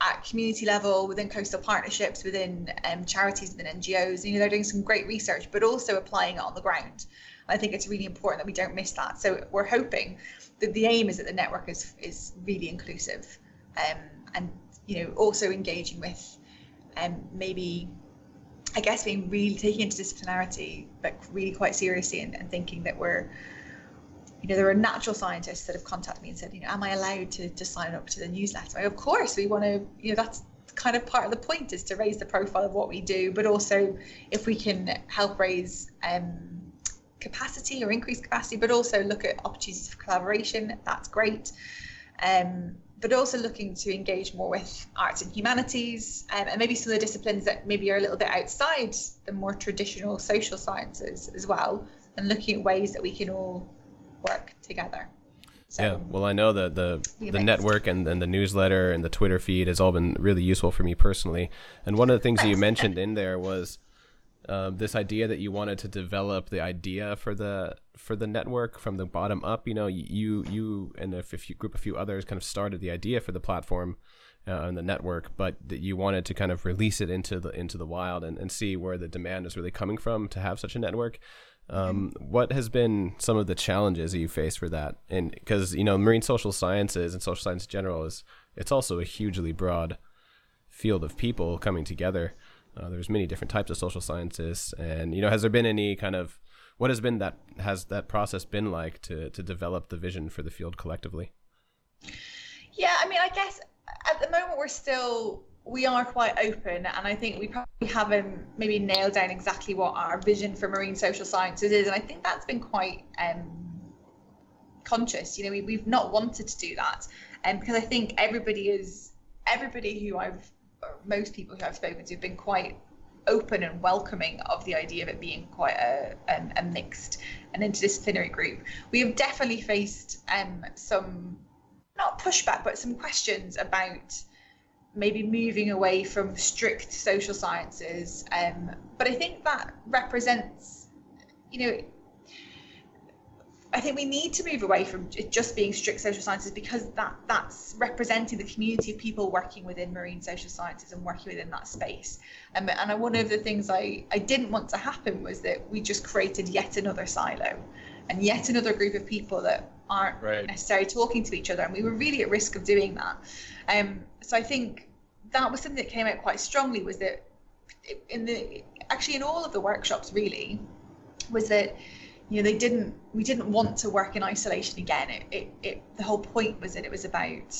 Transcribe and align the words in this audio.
at 0.00 0.24
community 0.24 0.66
level, 0.66 1.06
within 1.06 1.28
coastal 1.28 1.60
partnerships, 1.60 2.24
within 2.24 2.72
um, 2.84 3.04
charities, 3.04 3.54
within 3.56 3.80
NGOs. 3.80 4.24
You 4.24 4.34
know, 4.34 4.38
they're 4.40 4.48
doing 4.48 4.64
some 4.64 4.82
great 4.82 5.06
research, 5.06 5.48
but 5.50 5.62
also 5.62 5.96
applying 5.96 6.36
it 6.36 6.40
on 6.40 6.54
the 6.54 6.60
ground. 6.60 7.06
I 7.48 7.56
think 7.56 7.72
it's 7.72 7.88
really 7.88 8.04
important 8.04 8.40
that 8.40 8.46
we 8.46 8.52
don't 8.52 8.74
miss 8.74 8.92
that. 8.92 9.18
So 9.20 9.46
we're 9.50 9.66
hoping 9.66 10.18
that 10.60 10.72
the 10.74 10.86
aim 10.86 11.08
is 11.08 11.16
that 11.18 11.26
the 11.26 11.32
network 11.32 11.68
is 11.68 11.94
is 11.98 12.32
really 12.44 12.68
inclusive, 12.68 13.38
um, 13.76 13.98
and 14.34 14.50
you 14.86 15.04
know 15.04 15.12
also 15.14 15.50
engaging 15.50 16.00
with, 16.00 16.38
um, 16.96 17.22
maybe, 17.32 17.88
I 18.76 18.80
guess 18.80 19.04
being 19.04 19.28
really 19.28 19.56
taking 19.56 19.88
interdisciplinarity, 19.88 20.86
but 21.02 21.14
really 21.32 21.52
quite 21.52 21.74
seriously 21.74 22.20
and, 22.20 22.34
and 22.34 22.50
thinking 22.50 22.82
that 22.84 22.96
we're 22.96 23.30
you 24.42 24.48
know, 24.48 24.56
there 24.56 24.68
are 24.68 24.74
natural 24.74 25.14
scientists 25.14 25.66
that 25.66 25.74
have 25.74 25.84
contacted 25.84 26.22
me 26.22 26.30
and 26.30 26.38
said, 26.38 26.52
you 26.52 26.60
know, 26.60 26.66
am 26.66 26.82
I 26.82 26.90
allowed 26.90 27.30
to, 27.32 27.48
to 27.48 27.64
sign 27.64 27.94
up 27.94 28.08
to 28.10 28.18
the 28.18 28.26
newsletter? 28.26 28.80
of 28.80 28.96
course, 28.96 29.36
we 29.36 29.46
want 29.46 29.62
to, 29.62 29.86
you 30.00 30.10
know, 30.10 30.16
that's 30.16 30.42
kind 30.74 30.96
of 30.96 31.06
part 31.06 31.24
of 31.24 31.30
the 31.30 31.36
point 31.36 31.72
is 31.72 31.84
to 31.84 31.96
raise 31.96 32.16
the 32.16 32.26
profile 32.26 32.64
of 32.64 32.72
what 32.72 32.88
we 32.88 33.00
do, 33.00 33.30
but 33.30 33.46
also 33.46 33.96
if 34.30 34.46
we 34.46 34.54
can 34.54 35.00
help 35.06 35.38
raise 35.38 35.92
um, 36.02 36.61
capacity 37.22 37.82
or 37.84 37.90
increase 37.90 38.20
capacity, 38.20 38.56
but 38.56 38.70
also 38.70 39.02
look 39.02 39.24
at 39.24 39.38
opportunities 39.44 39.88
for 39.88 40.02
collaboration, 40.02 40.78
that's 40.84 41.08
great. 41.08 41.52
Um, 42.22 42.76
but 43.00 43.12
also 43.12 43.36
looking 43.38 43.74
to 43.74 43.92
engage 43.92 44.32
more 44.32 44.48
with 44.48 44.86
arts 44.96 45.22
and 45.22 45.32
humanities 45.34 46.24
um, 46.32 46.46
and 46.48 46.58
maybe 46.58 46.76
some 46.76 46.92
of 46.92 47.00
the 47.00 47.04
disciplines 47.04 47.44
that 47.46 47.66
maybe 47.66 47.90
are 47.90 47.96
a 47.96 48.00
little 48.00 48.16
bit 48.16 48.28
outside 48.28 48.94
the 49.26 49.32
more 49.32 49.52
traditional 49.54 50.18
social 50.18 50.56
sciences 50.56 51.28
as 51.34 51.46
well, 51.46 51.86
and 52.16 52.28
looking 52.28 52.60
at 52.60 52.64
ways 52.64 52.92
that 52.92 53.02
we 53.02 53.10
can 53.10 53.28
all 53.28 53.68
work 54.28 54.54
together. 54.62 55.08
So, 55.68 55.82
yeah, 55.82 55.96
well, 56.10 56.24
I 56.24 56.32
know 56.34 56.52
that 56.52 56.74
the 56.74 57.00
the 57.18 57.42
network 57.42 57.86
and, 57.86 58.06
and 58.06 58.20
the 58.20 58.26
newsletter 58.26 58.92
and 58.92 59.02
the 59.02 59.08
Twitter 59.08 59.38
feed 59.38 59.68
has 59.68 59.80
all 59.80 59.90
been 59.90 60.14
really 60.18 60.42
useful 60.42 60.70
for 60.70 60.82
me 60.82 60.94
personally. 60.94 61.50
And 61.86 61.96
one 61.96 62.10
of 62.10 62.14
the 62.14 62.22
things 62.22 62.40
that 62.42 62.48
you 62.48 62.58
mentioned 62.58 62.98
in 62.98 63.14
there 63.14 63.38
was 63.38 63.78
um, 64.48 64.76
this 64.76 64.94
idea 64.94 65.28
that 65.28 65.38
you 65.38 65.52
wanted 65.52 65.78
to 65.78 65.88
develop 65.88 66.50
the 66.50 66.60
idea 66.60 67.16
for 67.16 67.34
the 67.34 67.76
for 67.96 68.16
the 68.16 68.26
network 68.26 68.78
from 68.78 68.96
the 68.96 69.06
bottom 69.06 69.44
up. 69.44 69.68
You 69.68 69.74
know, 69.74 69.86
you 69.86 70.44
you 70.48 70.92
and 70.98 71.14
a 71.14 71.22
few, 71.22 71.54
group, 71.54 71.74
a 71.74 71.78
few 71.78 71.96
others, 71.96 72.24
kind 72.24 72.36
of 72.36 72.44
started 72.44 72.80
the 72.80 72.90
idea 72.90 73.20
for 73.20 73.32
the 73.32 73.40
platform 73.40 73.96
uh, 74.48 74.62
and 74.62 74.76
the 74.76 74.82
network, 74.82 75.36
but 75.36 75.56
that 75.66 75.80
you 75.80 75.96
wanted 75.96 76.24
to 76.24 76.34
kind 76.34 76.50
of 76.50 76.64
release 76.64 77.00
it 77.00 77.10
into 77.10 77.38
the 77.38 77.50
into 77.50 77.78
the 77.78 77.86
wild 77.86 78.24
and, 78.24 78.38
and 78.38 78.50
see 78.50 78.76
where 78.76 78.98
the 78.98 79.08
demand 79.08 79.46
is 79.46 79.56
really 79.56 79.70
coming 79.70 79.96
from 79.96 80.28
to 80.28 80.40
have 80.40 80.58
such 80.58 80.74
a 80.74 80.78
network. 80.78 81.18
Um, 81.70 82.12
what 82.18 82.52
has 82.52 82.68
been 82.68 83.14
some 83.18 83.36
of 83.36 83.46
the 83.46 83.54
challenges 83.54 84.12
that 84.12 84.18
you 84.18 84.28
face 84.28 84.56
for 84.56 84.68
that? 84.68 84.96
And 85.08 85.30
because 85.30 85.74
you 85.74 85.84
know, 85.84 85.96
marine 85.96 86.22
social 86.22 86.50
sciences 86.50 87.14
and 87.14 87.22
social 87.22 87.42
science 87.42 87.64
in 87.64 87.70
general 87.70 88.04
is 88.04 88.24
it's 88.56 88.72
also 88.72 88.98
a 88.98 89.04
hugely 89.04 89.52
broad 89.52 89.96
field 90.68 91.04
of 91.04 91.16
people 91.16 91.58
coming 91.58 91.84
together. 91.84 92.34
Uh, 92.76 92.88
there's 92.88 93.10
many 93.10 93.26
different 93.26 93.50
types 93.50 93.70
of 93.70 93.76
social 93.76 94.00
scientists, 94.00 94.72
and 94.74 95.14
you 95.14 95.20
know, 95.20 95.28
has 95.28 95.42
there 95.42 95.50
been 95.50 95.66
any 95.66 95.94
kind 95.96 96.16
of 96.16 96.38
what 96.78 96.90
has 96.90 97.00
been 97.00 97.18
that 97.18 97.38
has 97.58 97.86
that 97.86 98.08
process 98.08 98.44
been 98.44 98.70
like 98.70 99.00
to 99.02 99.30
to 99.30 99.42
develop 99.42 99.88
the 99.88 99.96
vision 99.96 100.28
for 100.28 100.42
the 100.42 100.50
field 100.50 100.76
collectively? 100.76 101.32
Yeah, 102.72 102.96
I 103.00 103.08
mean, 103.08 103.18
I 103.20 103.28
guess 103.28 103.60
at 104.10 104.20
the 104.20 104.30
moment 104.30 104.58
we're 104.58 104.68
still 104.68 105.44
we 105.64 105.86
are 105.86 106.04
quite 106.04 106.36
open 106.38 106.86
and 106.86 107.06
i 107.06 107.14
think 107.14 107.38
we 107.38 107.46
probably 107.46 107.86
haven't 107.86 108.46
maybe 108.58 108.78
nailed 108.78 109.12
down 109.12 109.30
exactly 109.30 109.74
what 109.74 109.94
our 109.94 110.18
vision 110.18 110.54
for 110.54 110.68
marine 110.68 110.94
social 110.94 111.24
sciences 111.24 111.70
is 111.70 111.86
and 111.86 111.94
i 111.94 111.98
think 111.98 112.22
that's 112.24 112.44
been 112.44 112.60
quite 112.60 113.04
um, 113.18 113.48
conscious 114.84 115.38
you 115.38 115.44
know 115.44 115.50
we, 115.50 115.62
we've 115.62 115.86
not 115.86 116.12
wanted 116.12 116.48
to 116.48 116.58
do 116.58 116.74
that 116.74 117.06
and 117.44 117.56
um, 117.56 117.60
because 117.60 117.76
i 117.76 117.80
think 117.80 118.14
everybody 118.18 118.68
is 118.68 119.12
everybody 119.46 120.08
who 120.08 120.18
i've 120.18 120.50
most 121.04 121.32
people 121.34 121.56
who 121.56 121.64
i've 121.64 121.76
spoken 121.76 122.04
to 122.04 122.14
have 122.14 122.20
been 122.20 122.36
quite 122.36 122.76
open 123.28 123.62
and 123.62 123.80
welcoming 123.80 124.40
of 124.46 124.64
the 124.64 124.74
idea 124.74 125.02
of 125.02 125.08
it 125.08 125.20
being 125.20 125.46
quite 125.52 125.74
a, 125.74 126.16
a, 126.28 126.60
a 126.60 126.62
mixed 126.64 127.18
and 127.54 127.62
interdisciplinary 127.62 128.30
group 128.30 128.58
we 128.90 129.00
have 129.00 129.14
definitely 129.14 129.60
faced 129.60 130.24
um, 130.28 130.64
some 130.74 131.36
not 131.96 132.18
pushback 132.18 132.64
but 132.64 132.76
some 132.76 132.94
questions 132.96 133.56
about 133.58 134.12
maybe 134.94 135.22
moving 135.22 135.70
away 135.70 136.04
from 136.04 136.36
strict 136.36 136.92
social 136.92 137.34
sciences. 137.34 138.24
Um, 138.32 138.70
but 138.98 139.08
I 139.08 139.14
think 139.14 139.44
that 139.44 139.74
represents, 139.86 140.88
you 141.50 141.66
know, 141.66 141.84
I 143.74 143.80
think 143.80 143.96
we 143.96 144.04
need 144.04 144.34
to 144.34 144.44
move 144.44 144.62
away 144.62 144.84
from 144.84 145.08
it 145.16 145.30
just 145.30 145.56
being 145.56 145.72
strict 145.72 146.00
social 146.00 146.22
sciences 146.22 146.50
because 146.50 146.90
that 146.90 147.14
that's 147.26 147.74
representing 147.78 148.38
the 148.38 148.44
community 148.44 148.92
of 148.92 148.98
people 148.98 149.30
working 149.30 149.64
within 149.64 149.92
marine 149.92 150.20
social 150.20 150.50
sciences 150.50 150.92
and 150.92 151.02
working 151.02 151.32
within 151.32 151.50
that 151.50 151.66
space. 151.66 152.20
Um, 152.54 152.68
and 152.68 153.00
one 153.00 153.14
of 153.14 153.30
the 153.30 153.38
things 153.38 153.70
I, 153.70 154.04
I 154.12 154.18
didn't 154.18 154.50
want 154.50 154.68
to 154.70 154.76
happen 154.76 155.22
was 155.22 155.40
that 155.40 155.70
we 155.70 155.80
just 155.80 156.04
created 156.04 156.48
yet 156.48 156.76
another 156.76 157.06
silo 157.06 157.58
and 158.10 158.22
yet 158.22 158.50
another 158.50 158.74
group 158.74 158.94
of 158.94 159.06
people 159.06 159.40
that 159.42 159.70
aren't 159.88 160.22
right. 160.22 160.46
necessarily 160.46 160.86
talking 160.86 161.22
to 161.24 161.36
each 161.36 161.50
other. 161.50 161.62
And 161.62 161.72
we 161.72 161.82
were 161.82 161.94
really 161.94 162.22
at 162.22 162.28
risk 162.28 162.56
of 162.56 162.64
doing 162.64 162.94
that. 162.94 163.16
Um, 163.68 164.00
so 164.20 164.36
I 164.36 164.42
think 164.42 164.88
that 165.30 165.50
was 165.50 165.60
something 165.60 165.82
that 165.82 165.90
came 165.90 166.06
out 166.06 166.18
quite 166.22 166.40
strongly 166.40 166.82
was 166.82 166.98
that 166.98 167.22
in 168.10 168.26
the 168.26 168.62
actually 168.90 169.16
in 169.16 169.22
all 169.22 169.44
of 169.44 169.52
the 169.52 169.60
workshops 169.60 170.12
really 170.12 170.60
was 171.30 171.48
that 171.48 171.74
you 172.32 172.42
know 172.42 172.50
they 172.50 172.56
didn't 172.56 172.94
we 173.12 173.22
didn't 173.22 173.52
want 173.52 173.76
to 173.76 173.90
work 173.90 174.16
in 174.16 174.22
isolation 174.22 174.78
again. 174.78 175.10
It, 175.10 175.24
it, 175.30 175.54
it 175.62 175.82
the 175.98 176.02
whole 176.02 176.18
point 176.18 176.58
was 176.62 176.72
that 176.72 176.86
it 176.86 176.90
was 176.90 177.04
about 177.04 177.54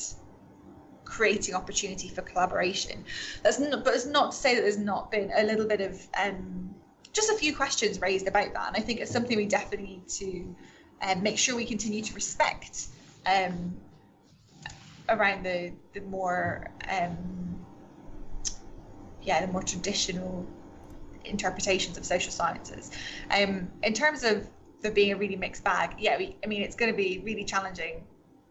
creating 1.05 1.53
opportunity 1.53 2.09
for 2.09 2.23
collaboration. 2.23 3.05
That's 3.43 3.59
not 3.59 3.83
but 3.83 3.93
it's 3.93 4.07
not 4.07 4.31
to 4.31 4.37
say 4.37 4.55
that 4.55 4.61
there's 4.61 4.79
not 4.79 5.11
been 5.11 5.31
a 5.35 5.43
little 5.43 5.67
bit 5.67 5.81
of 5.81 6.01
um, 6.19 6.73
just 7.13 7.29
a 7.29 7.35
few 7.35 7.55
questions 7.55 8.01
raised 8.01 8.27
about 8.27 8.51
that. 8.55 8.67
And 8.69 8.75
i 8.75 8.79
think 8.79 8.99
it's 8.99 9.11
something 9.11 9.37
we 9.37 9.45
definitely 9.45 9.85
need 9.85 10.07
to 10.07 10.55
um, 11.03 11.21
make 11.21 11.37
sure 11.37 11.55
we 11.55 11.65
continue 11.65 12.01
to 12.01 12.13
respect 12.15 12.87
um, 13.27 13.75
around 15.07 15.45
the 15.45 15.71
the 15.93 16.01
more 16.01 16.71
um, 16.89 17.63
yeah 19.21 19.45
the 19.45 19.51
more 19.51 19.61
traditional 19.61 20.47
interpretations 21.25 21.95
of 21.95 22.05
social 22.05 22.31
sciences. 22.31 22.89
Um, 23.29 23.69
in 23.83 23.93
terms 23.93 24.23
of 24.23 24.47
there 24.83 24.91
being 24.91 25.11
a 25.13 25.17
really 25.17 25.35
mixed 25.35 25.63
bag, 25.63 25.95
yeah, 25.97 26.17
we, 26.17 26.35
I 26.43 26.47
mean 26.47 26.61
it's 26.61 26.75
going 26.75 26.91
to 26.91 26.97
be 26.97 27.21
really 27.23 27.43
challenging 27.43 28.03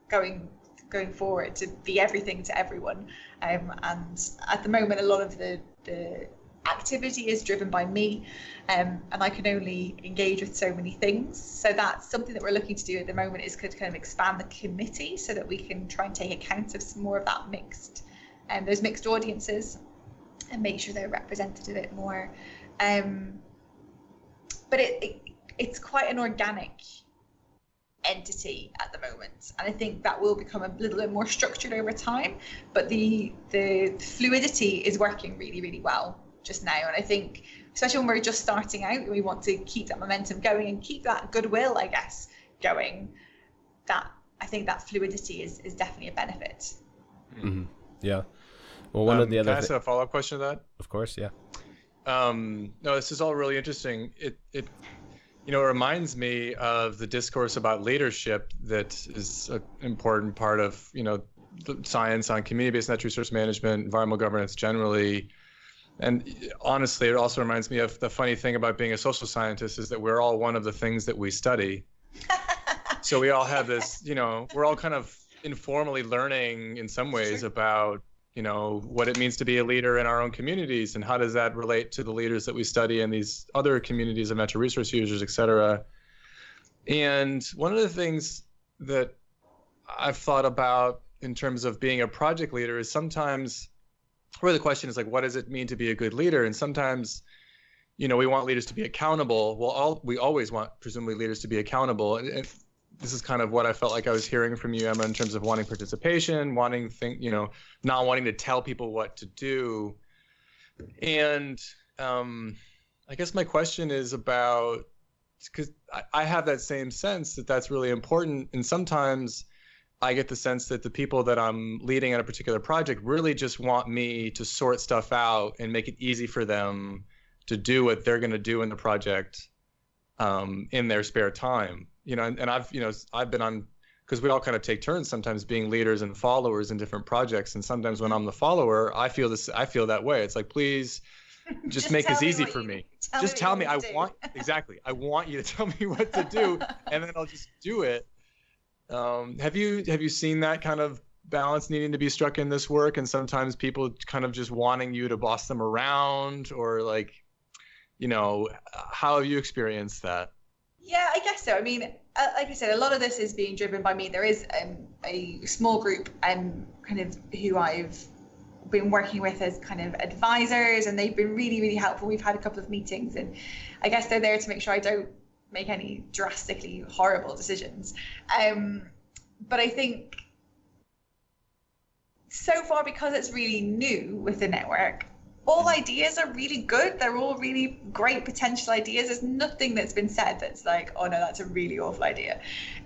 going 0.09 0.49
going 0.90 1.12
forward 1.12 1.57
to 1.57 1.68
be 1.85 1.99
everything 1.99 2.42
to 2.42 2.59
everyone. 2.59 3.07
Um, 3.40 3.73
and 3.83 4.31
at 4.49 4.62
the 4.62 4.68
moment, 4.68 5.01
a 5.01 5.05
lot 5.05 5.23
of 5.23 5.38
the 5.38 5.61
the 5.85 6.29
activity 6.71 7.23
is 7.23 7.42
driven 7.42 7.71
by 7.71 7.85
me 7.85 8.25
um, 8.68 9.03
and 9.11 9.21
I 9.21 9.29
can 9.31 9.47
only 9.49 9.97
engage 10.05 10.40
with 10.40 10.57
so 10.57 10.73
many 10.73 10.92
things. 10.92 11.42
So 11.42 11.73
that's 11.73 12.09
something 12.09 12.35
that 12.35 12.42
we're 12.42 12.53
looking 12.53 12.77
to 12.77 12.85
do 12.85 12.99
at 12.99 13.07
the 13.07 13.14
moment 13.14 13.45
is 13.45 13.57
to 13.57 13.68
kind 13.68 13.88
of 13.88 13.95
expand 13.95 14.38
the 14.38 14.45
committee 14.45 15.16
so 15.16 15.35
that 15.35 15.47
we 15.47 15.59
can 15.59 15.88
try 15.88 16.07
and 16.07 16.14
take 16.14 16.33
account 16.33 16.75
of 16.75 16.83
some 16.83 17.03
more 17.03 17.18
of 17.18 17.25
that 17.25 17.51
mixed 17.51 18.05
and 18.49 18.61
um, 18.61 18.66
those 18.66 18.83
mixed 18.83 19.07
audiences 19.07 19.79
and 20.51 20.63
make 20.63 20.79
sure 20.79 20.94
they're 20.94 21.09
represented 21.09 21.69
a 21.69 21.81
bit 21.81 21.92
more. 21.94 22.33
Um, 22.81 23.40
but 24.71 24.81
it, 24.81 25.02
it 25.02 25.21
it's 25.63 25.79
quite 25.79 26.10
an 26.10 26.19
organic 26.19 26.73
entity 28.04 28.73
at 28.81 28.92
the 28.92 28.98
moment 28.98 29.52
and 29.58 29.69
i 29.69 29.71
think 29.71 30.02
that 30.02 30.21
will 30.21 30.35
become 30.35 30.63
a 30.63 30.71
little 30.79 30.98
bit 30.98 31.13
more 31.13 31.27
structured 31.27 31.73
over 31.73 31.92
time 31.92 32.35
but 32.75 32.88
the 32.88 33.33
the 33.50 33.94
fluidity 34.00 34.79
is 34.79 34.98
working 34.98 35.38
really 35.38 35.60
really 35.60 35.81
well 35.81 36.19
just 36.42 36.65
now. 36.65 36.81
And 36.87 36.96
I 36.96 37.00
think, 37.00 37.44
especially 37.75 37.98
when 37.98 38.08
we're 38.08 38.21
just 38.21 38.40
starting 38.40 38.85
out, 38.85 38.96
and 38.96 39.08
we 39.10 39.21
want 39.21 39.42
to 39.44 39.56
keep 39.58 39.88
that 39.88 39.98
momentum 39.98 40.40
going 40.40 40.69
and 40.69 40.83
keep 40.83 41.04
that 41.04 41.33
goodwill, 41.33 41.79
I 41.79 41.87
guess, 41.87 42.29
going. 42.63 43.10
That 43.87 44.10
I 44.40 44.46
think 44.46 44.67
that 44.67 44.88
fluidity 44.88 45.42
is 45.42 45.60
is 45.60 45.75
definitely 45.75 46.08
a 46.08 46.13
benefit. 46.13 46.75
Mm-hmm. 47.37 47.65
Yeah. 48.00 48.23
Well, 48.92 49.06
one 49.06 49.17
um, 49.17 49.23
of 49.23 49.31
the 49.31 49.38
other. 49.38 49.50
Can 49.50 49.56
I 49.56 49.58
ask 49.58 49.71
a 49.71 49.81
follow 49.81 50.02
up 50.02 50.10
question 50.10 50.38
to 50.38 50.44
that? 50.44 50.65
Of 50.79 50.88
course, 50.88 51.17
yeah. 51.17 51.31
Um, 52.04 52.75
no, 52.83 52.96
this 52.96 53.13
is 53.13 53.21
all 53.21 53.35
really 53.35 53.56
interesting. 53.56 54.13
It 54.17 54.38
it 54.52 54.67
you 55.47 55.53
know 55.53 55.61
it 55.63 55.67
reminds 55.67 56.17
me 56.17 56.55
of 56.55 56.99
the 56.99 57.07
discourse 57.07 57.57
about 57.57 57.83
leadership 57.83 58.53
that 58.65 58.95
is 59.15 59.49
an 59.49 59.63
important 59.81 60.37
part 60.37 60.61
of 60.61 60.88
you 60.93 61.03
know 61.03 61.23
the 61.65 61.79
science 61.85 62.31
on 62.31 62.43
community-based 62.43 62.88
natural 62.88 63.09
resource 63.09 63.33
management, 63.33 63.85
environmental 63.85 64.19
governance 64.19 64.55
generally. 64.55 65.29
And 66.01 66.25
honestly, 66.61 67.09
it 67.09 67.17
also 67.17 67.40
reminds 67.40 67.71
me 67.71 67.79
of 67.79 67.99
the 68.01 68.11
funny 68.11 68.35
thing 68.35 68.57
about 68.57 68.79
being 68.79 68.93
a 68.93 68.99
social 68.99 69.27
scientist 69.27 69.79
is 69.79 69.88
that 69.90 70.01
we're 70.01 70.21
all 70.21 70.38
one 70.38 70.57
of 70.57 70.65
the 70.65 70.73
things 70.73 71.05
that 71.07 71.17
we 71.17 71.31
study. 71.31 71.85
so 73.03 73.21
we 73.21 73.31
all 73.31 73.45
have 73.45 73.67
this, 73.67 74.03
you 74.05 74.15
know, 74.15 74.47
we're 74.55 74.65
all 74.65 74.77
kind 74.77 74.95
of 74.95 75.17
informally 75.45 76.03
learning 76.03 76.79
in 76.79 76.88
some 76.88 77.13
ways 77.13 77.43
about 77.43 78.03
you 78.35 78.43
know 78.43 78.81
what 78.85 79.09
it 79.09 79.19
means 79.19 79.37
to 79.37 79.45
be 79.45 79.59
a 79.59 79.65
leader 79.65 79.99
in 79.99 80.07
our 80.07 80.21
own 80.23 80.31
communities 80.31 80.95
and 80.95 81.05
how 81.05 81.19
does 81.19 81.35
that 81.35 81.55
relate 81.55 81.93
to 81.93 82.03
the 82.03 82.13
leaders 82.13 82.47
that 82.47 82.55
we 82.55 82.65
study 82.65 83.01
in 83.01 83.11
these 83.11 83.47
other 83.55 83.79
communities 83.79 84.31
of 84.31 84.37
natural 84.37 84.61
resource 84.61 84.93
users 84.93 85.23
et 85.23 85.31
cetera. 85.31 85.85
And 86.89 87.45
one 87.55 87.73
of 87.73 87.79
the 87.79 87.89
things 87.89 88.45
that 88.81 89.15
i've 89.99 90.17
thought 90.17 90.45
about 90.45 91.03
in 91.21 91.35
terms 91.35 91.65
of 91.65 91.79
being 91.79 92.01
a 92.01 92.09
project 92.09 92.53
leader 92.53 92.79
is 92.79 92.91
sometimes 92.91 93.69
where 94.41 94.53
the 94.53 94.59
question 94.59 94.89
is 94.89 94.97
like 94.97 95.07
what 95.07 95.23
does 95.23 95.37
it 95.37 95.49
mean 95.49 95.67
to 95.67 95.77
be 95.77 95.91
a 95.91 95.95
good 95.95 96.15
leader? 96.15 96.45
And 96.45 96.55
sometimes 96.55 97.23
you 97.99 98.09
know 98.09 98.17
we 98.17 98.27
want 98.27 98.47
leaders 98.47 98.67
to 98.67 98.75
be 98.75 98.83
accountable. 98.83 99.57
Well 99.59 99.71
all 99.71 100.01
we 100.03 100.19
always 100.19 100.51
want 100.51 100.71
presumably 100.81 101.15
leaders 101.15 101.41
to 101.41 101.49
be 101.49 101.59
accountable. 101.59 102.17
And, 102.17 102.29
and 102.29 102.49
this 103.03 103.13
is 103.13 103.21
kind 103.21 103.42
of 103.42 103.50
what 103.50 103.67
I 103.67 103.73
felt 103.73 103.90
like 103.90 104.07
I 104.07 104.13
was 104.13 104.25
hearing 104.25 104.55
from 104.55 104.73
you, 104.73 104.88
Emma, 104.88 105.03
in 105.03 105.13
terms 105.13 105.35
of 105.35 105.42
wanting 105.42 105.67
participation, 105.67 106.55
wanting 106.55 106.88
think, 106.88 107.21
you 107.21 107.33
know, 107.33 107.48
not 107.83 108.07
wanting 108.07 108.25
to 108.25 108.33
tell 108.33 108.63
people 108.63 108.92
what 108.92 109.17
to 109.19 109.27
do. 109.27 109.96
And 111.03 111.61
um, 111.98 112.57
I 113.09 113.17
guess 113.17 113.35
my 113.35 113.44
question 113.44 113.90
is 113.90 114.13
about 114.13 114.85
because 115.44 115.73
I, 115.92 116.03
I 116.15 116.25
have 116.25 116.46
that 116.46 116.61
same 116.61 116.92
sense 116.92 117.35
that 117.35 117.48
that's 117.48 117.71
really 117.71 117.90
important, 117.90 118.50
and 118.53 118.65
sometimes 118.65 119.44
I 120.00 120.15
get 120.15 120.29
the 120.29 120.37
sense 120.37 120.69
that 120.69 120.85
the 120.85 120.90
people 120.90 121.25
that 121.25 121.38
I'm 121.38 121.81
leading 121.83 122.15
on 122.15 122.21
a 122.21 122.25
particular 122.25 122.61
project 122.61 123.03
really 123.03 123.35
just 123.35 123.59
want 123.59 123.88
me 123.88 124.31
to 124.33 124.44
sort 124.44 124.81
stuff 124.81 125.13
out 125.13 125.57
and 125.59 125.73
make 125.73 125.88
it 125.88 125.96
easy 125.98 126.29
for 126.29 126.44
them 126.44 127.05
to 127.46 127.57
do 127.57 127.85
what 127.85 128.05
they're 128.05 128.21
going 128.21 128.31
to 128.31 128.38
do 128.38 128.63
in 128.63 128.69
the 128.69 128.77
project 128.77 129.48
um, 130.21 130.69
in 130.71 130.87
their 130.87 131.03
spare 131.03 131.31
time 131.33 131.88
you 132.05 132.17
know, 132.17 132.25
and, 132.25 132.38
and 132.38 132.50
I've, 132.50 132.73
you 132.73 132.81
know, 132.81 132.90
I've 133.13 133.31
been 133.31 133.42
on 133.42 133.67
because 134.05 134.21
we 134.21 134.29
all 134.29 134.40
kind 134.40 134.57
of 134.57 134.63
take 134.63 134.83
turns 134.83 135.09
sometimes 135.09 135.44
being 135.44 135.71
leaders 135.71 136.03
and 136.03 136.17
followers 136.17 136.71
in 136.71 136.77
different 136.77 137.07
projects. 137.07 137.55
And 137.55 137.65
sometimes 137.65 138.00
when 138.00 138.13
I'm 138.13 138.25
the 138.25 138.33
follower, 138.33 138.94
I 138.96 139.09
feel 139.09 139.29
this, 139.29 139.48
I 139.48 139.65
feel 139.65 139.87
that 139.87 140.05
way. 140.05 140.23
It's 140.23 140.37
like, 140.37 140.48
please 140.48 141.00
just, 141.46 141.73
just 141.73 141.90
make 141.90 142.07
this 142.07 142.23
easy 142.23 142.44
for 142.44 142.63
me. 142.63 142.85
Tell 143.00 143.21
just 143.21 143.37
me 143.37 143.40
tell 143.40 143.57
me, 143.57 143.67
I 143.67 143.79
do. 143.79 143.94
want, 143.94 144.13
exactly. 144.35 144.81
I 144.85 144.92
want 144.92 145.29
you 145.29 145.42
to 145.42 145.55
tell 145.57 145.67
me 145.67 145.87
what 145.87 146.13
to 146.13 146.25
do 146.25 146.61
and 146.90 147.03
then 147.03 147.13
I'll 147.17 147.27
just 147.27 147.48
do 147.63 147.83
it. 147.83 148.07
Um, 148.90 149.38
have 149.38 149.57
you, 149.57 149.85
have 149.87 150.03
you 150.03 150.09
seen 150.09 150.40
that 150.40 150.61
kind 150.61 150.81
of 150.81 151.00
balance 151.25 151.71
needing 151.71 151.92
to 151.92 151.98
be 151.98 152.11
struck 152.11 152.38
in 152.38 152.48
this 152.48 152.69
work? 152.69 152.98
And 152.98 153.09
sometimes 153.09 153.57
people 153.57 153.94
kind 154.07 154.25
of 154.25 154.33
just 154.33 154.50
wanting 154.50 154.92
you 154.92 155.09
to 155.09 155.17
boss 155.17 155.48
them 155.48 155.63
around 155.63 156.53
or 156.53 156.83
like, 156.83 157.13
you 157.98 158.09
know, 158.09 158.48
how 158.73 159.17
have 159.17 159.27
you 159.27 159.38
experienced 159.38 160.03
that? 160.03 160.33
Yeah, 160.85 161.09
I 161.15 161.21
guess 161.21 161.43
so. 161.43 161.57
I 161.57 161.61
mean, 161.61 161.95
uh, 162.17 162.27
like 162.35 162.49
I 162.49 162.55
said, 162.55 162.75
a 162.75 162.77
lot 162.77 162.93
of 162.93 163.01
this 163.01 163.19
is 163.19 163.33
being 163.33 163.57
driven 163.57 163.83
by 163.83 163.95
me. 163.95 164.09
There 164.09 164.25
is 164.25 164.47
um, 164.61 164.77
a 165.05 165.45
small 165.47 165.81
group, 165.81 166.09
um, 166.23 166.67
kind 166.87 167.01
of 167.01 167.17
who 167.41 167.57
I've 167.57 167.97
been 168.71 168.91
working 168.91 169.21
with 169.21 169.41
as 169.41 169.59
kind 169.59 169.81
of 169.81 169.95
advisors, 169.95 170.87
and 170.87 170.99
they've 170.99 171.15
been 171.15 171.35
really, 171.35 171.61
really 171.61 171.77
helpful. 171.77 172.09
We've 172.09 172.21
had 172.21 172.35
a 172.35 172.39
couple 172.39 172.59
of 172.59 172.69
meetings, 172.69 173.17
and 173.17 173.37
I 173.83 173.89
guess 173.89 174.09
they're 174.09 174.21
there 174.21 174.39
to 174.39 174.49
make 174.49 174.61
sure 174.61 174.75
I 174.75 174.81
don't 174.81 175.09
make 175.53 175.69
any 175.69 176.03
drastically 176.13 176.85
horrible 176.91 177.37
decisions. 177.37 177.95
Um, 178.41 178.83
but 179.49 179.61
I 179.61 179.69
think 179.69 180.17
so 182.29 182.63
far, 182.65 182.83
because 182.83 183.15
it's 183.15 183.33
really 183.33 183.61
new 183.61 184.17
with 184.17 184.41
the 184.41 184.49
network, 184.49 185.07
all 185.45 185.69
ideas 185.69 186.19
are 186.19 186.33
really 186.33 186.63
good. 186.63 187.01
They're 187.01 187.17
all 187.17 187.37
really 187.37 187.81
great 187.93 188.25
potential 188.25 188.73
ideas. 188.73 189.09
There's 189.09 189.25
nothing 189.25 189.75
that's 189.75 189.93
been 189.93 190.09
said 190.09 190.38
that's 190.38 190.65
like, 190.65 190.93
oh 190.95 191.07
no, 191.07 191.19
that's 191.19 191.40
a 191.40 191.47
really 191.47 191.81
awful 191.81 192.05
idea. 192.05 192.40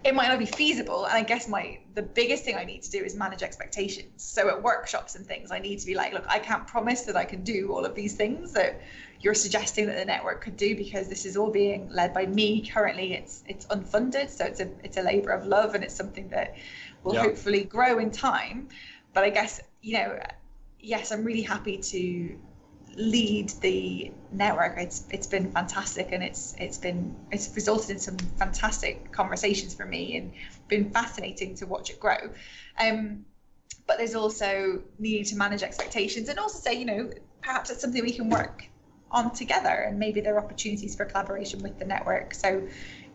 It 0.05 0.15
might 0.15 0.29
not 0.29 0.39
be 0.39 0.47
feasible. 0.47 1.05
And 1.05 1.15
I 1.15 1.23
guess 1.23 1.49
my 1.49 1.79
the 1.95 2.03
biggest 2.03 2.45
thing 2.45 2.57
I 2.57 2.65
need 2.65 2.83
to 2.85 2.91
do 2.91 3.05
is 3.05 3.15
manage 3.15 3.43
expectations. 3.43 4.23
So 4.23 4.49
at 4.49 4.63
workshops 4.63 5.17
and 5.17 5.27
things, 5.27 5.51
I 5.53 5.59
need 5.59 5.81
to 5.81 5.87
be 5.87 5.95
like, 5.95 6.15
look, 6.15 6.25
I 6.29 6.39
can't 6.39 6.67
promise 6.67 7.03
that 7.03 7.17
I 7.17 7.27
can 7.27 7.43
do 7.43 7.73
all 7.73 7.85
of 7.85 7.95
these 7.95 8.15
things 8.15 8.53
that 8.55 8.81
you're 9.21 9.35
suggesting 9.35 9.87
that 9.87 9.97
the 9.97 10.05
network 10.05 10.43
could 10.43 10.57
do 10.57 10.77
because 10.77 11.09
this 11.09 11.27
is 11.27 11.37
all 11.37 11.51
being 11.51 11.91
led 11.91 12.15
by 12.15 12.25
me 12.25 12.67
currently. 12.67 13.13
It's 13.13 13.45
it's 13.47 13.67
unfunded, 13.67 14.31
so 14.31 14.47
it's 14.47 14.61
a 14.61 14.71
it's 14.83 14.97
a 14.97 15.03
labor 15.03 15.31
of 15.31 15.47
love 15.47 15.75
and 15.75 15.85
it's 15.85 15.95
something 15.95 16.29
that 16.31 16.55
will 17.05 17.15
yeah. 17.15 17.23
hopefully 17.23 17.65
grow 17.65 17.99
in 17.99 18.11
time. 18.11 18.69
But 19.13 19.25
I 19.25 19.31
guess 19.31 19.61
you 19.83 19.99
know 19.99 20.19
yes, 20.87 21.13
I'm 21.13 21.25
really 21.25 21.43
happy 21.43 21.79
to 21.79 22.39
lead 22.97 23.51
the 23.61 24.11
network. 24.33 24.79
It's 24.79 25.05
it's 25.11 25.27
been 25.27 25.51
fantastic, 25.53 26.09
and 26.13 26.23
it's 26.23 26.55
it's 26.59 26.79
been 26.79 27.15
it's 27.31 27.55
resulted 27.55 27.91
in 27.91 27.99
some 27.99 28.17
fantastic 28.39 29.13
conversations 29.13 29.75
for 29.75 29.85
me, 29.85 30.17
and 30.17 30.33
been 30.69 30.91
fascinating 30.91 31.55
to 31.57 31.67
watch 31.67 31.91
it 31.91 32.01
grow. 32.01 32.31
Um, 32.79 33.27
but 33.87 33.99
there's 33.99 34.15
also 34.15 34.83
needing 34.99 35.25
to 35.25 35.37
manage 35.37 35.63
expectations, 35.63 36.29
and 36.29 36.39
also 36.39 36.59
say, 36.59 36.75
you 36.75 36.85
know, 36.85 37.11
perhaps 37.43 37.71
it's 37.71 37.81
something 37.81 38.03
we 38.03 38.13
can 38.13 38.31
work 38.31 38.65
on 39.11 39.33
together, 39.33 39.69
and 39.69 39.99
maybe 39.99 40.21
there 40.21 40.35
are 40.35 40.45
opportunities 40.45 40.97
for 40.97 41.05
collaboration 41.05 41.63
with 41.63 41.79
the 41.79 41.85
network. 41.85 42.35
So, 42.35 42.67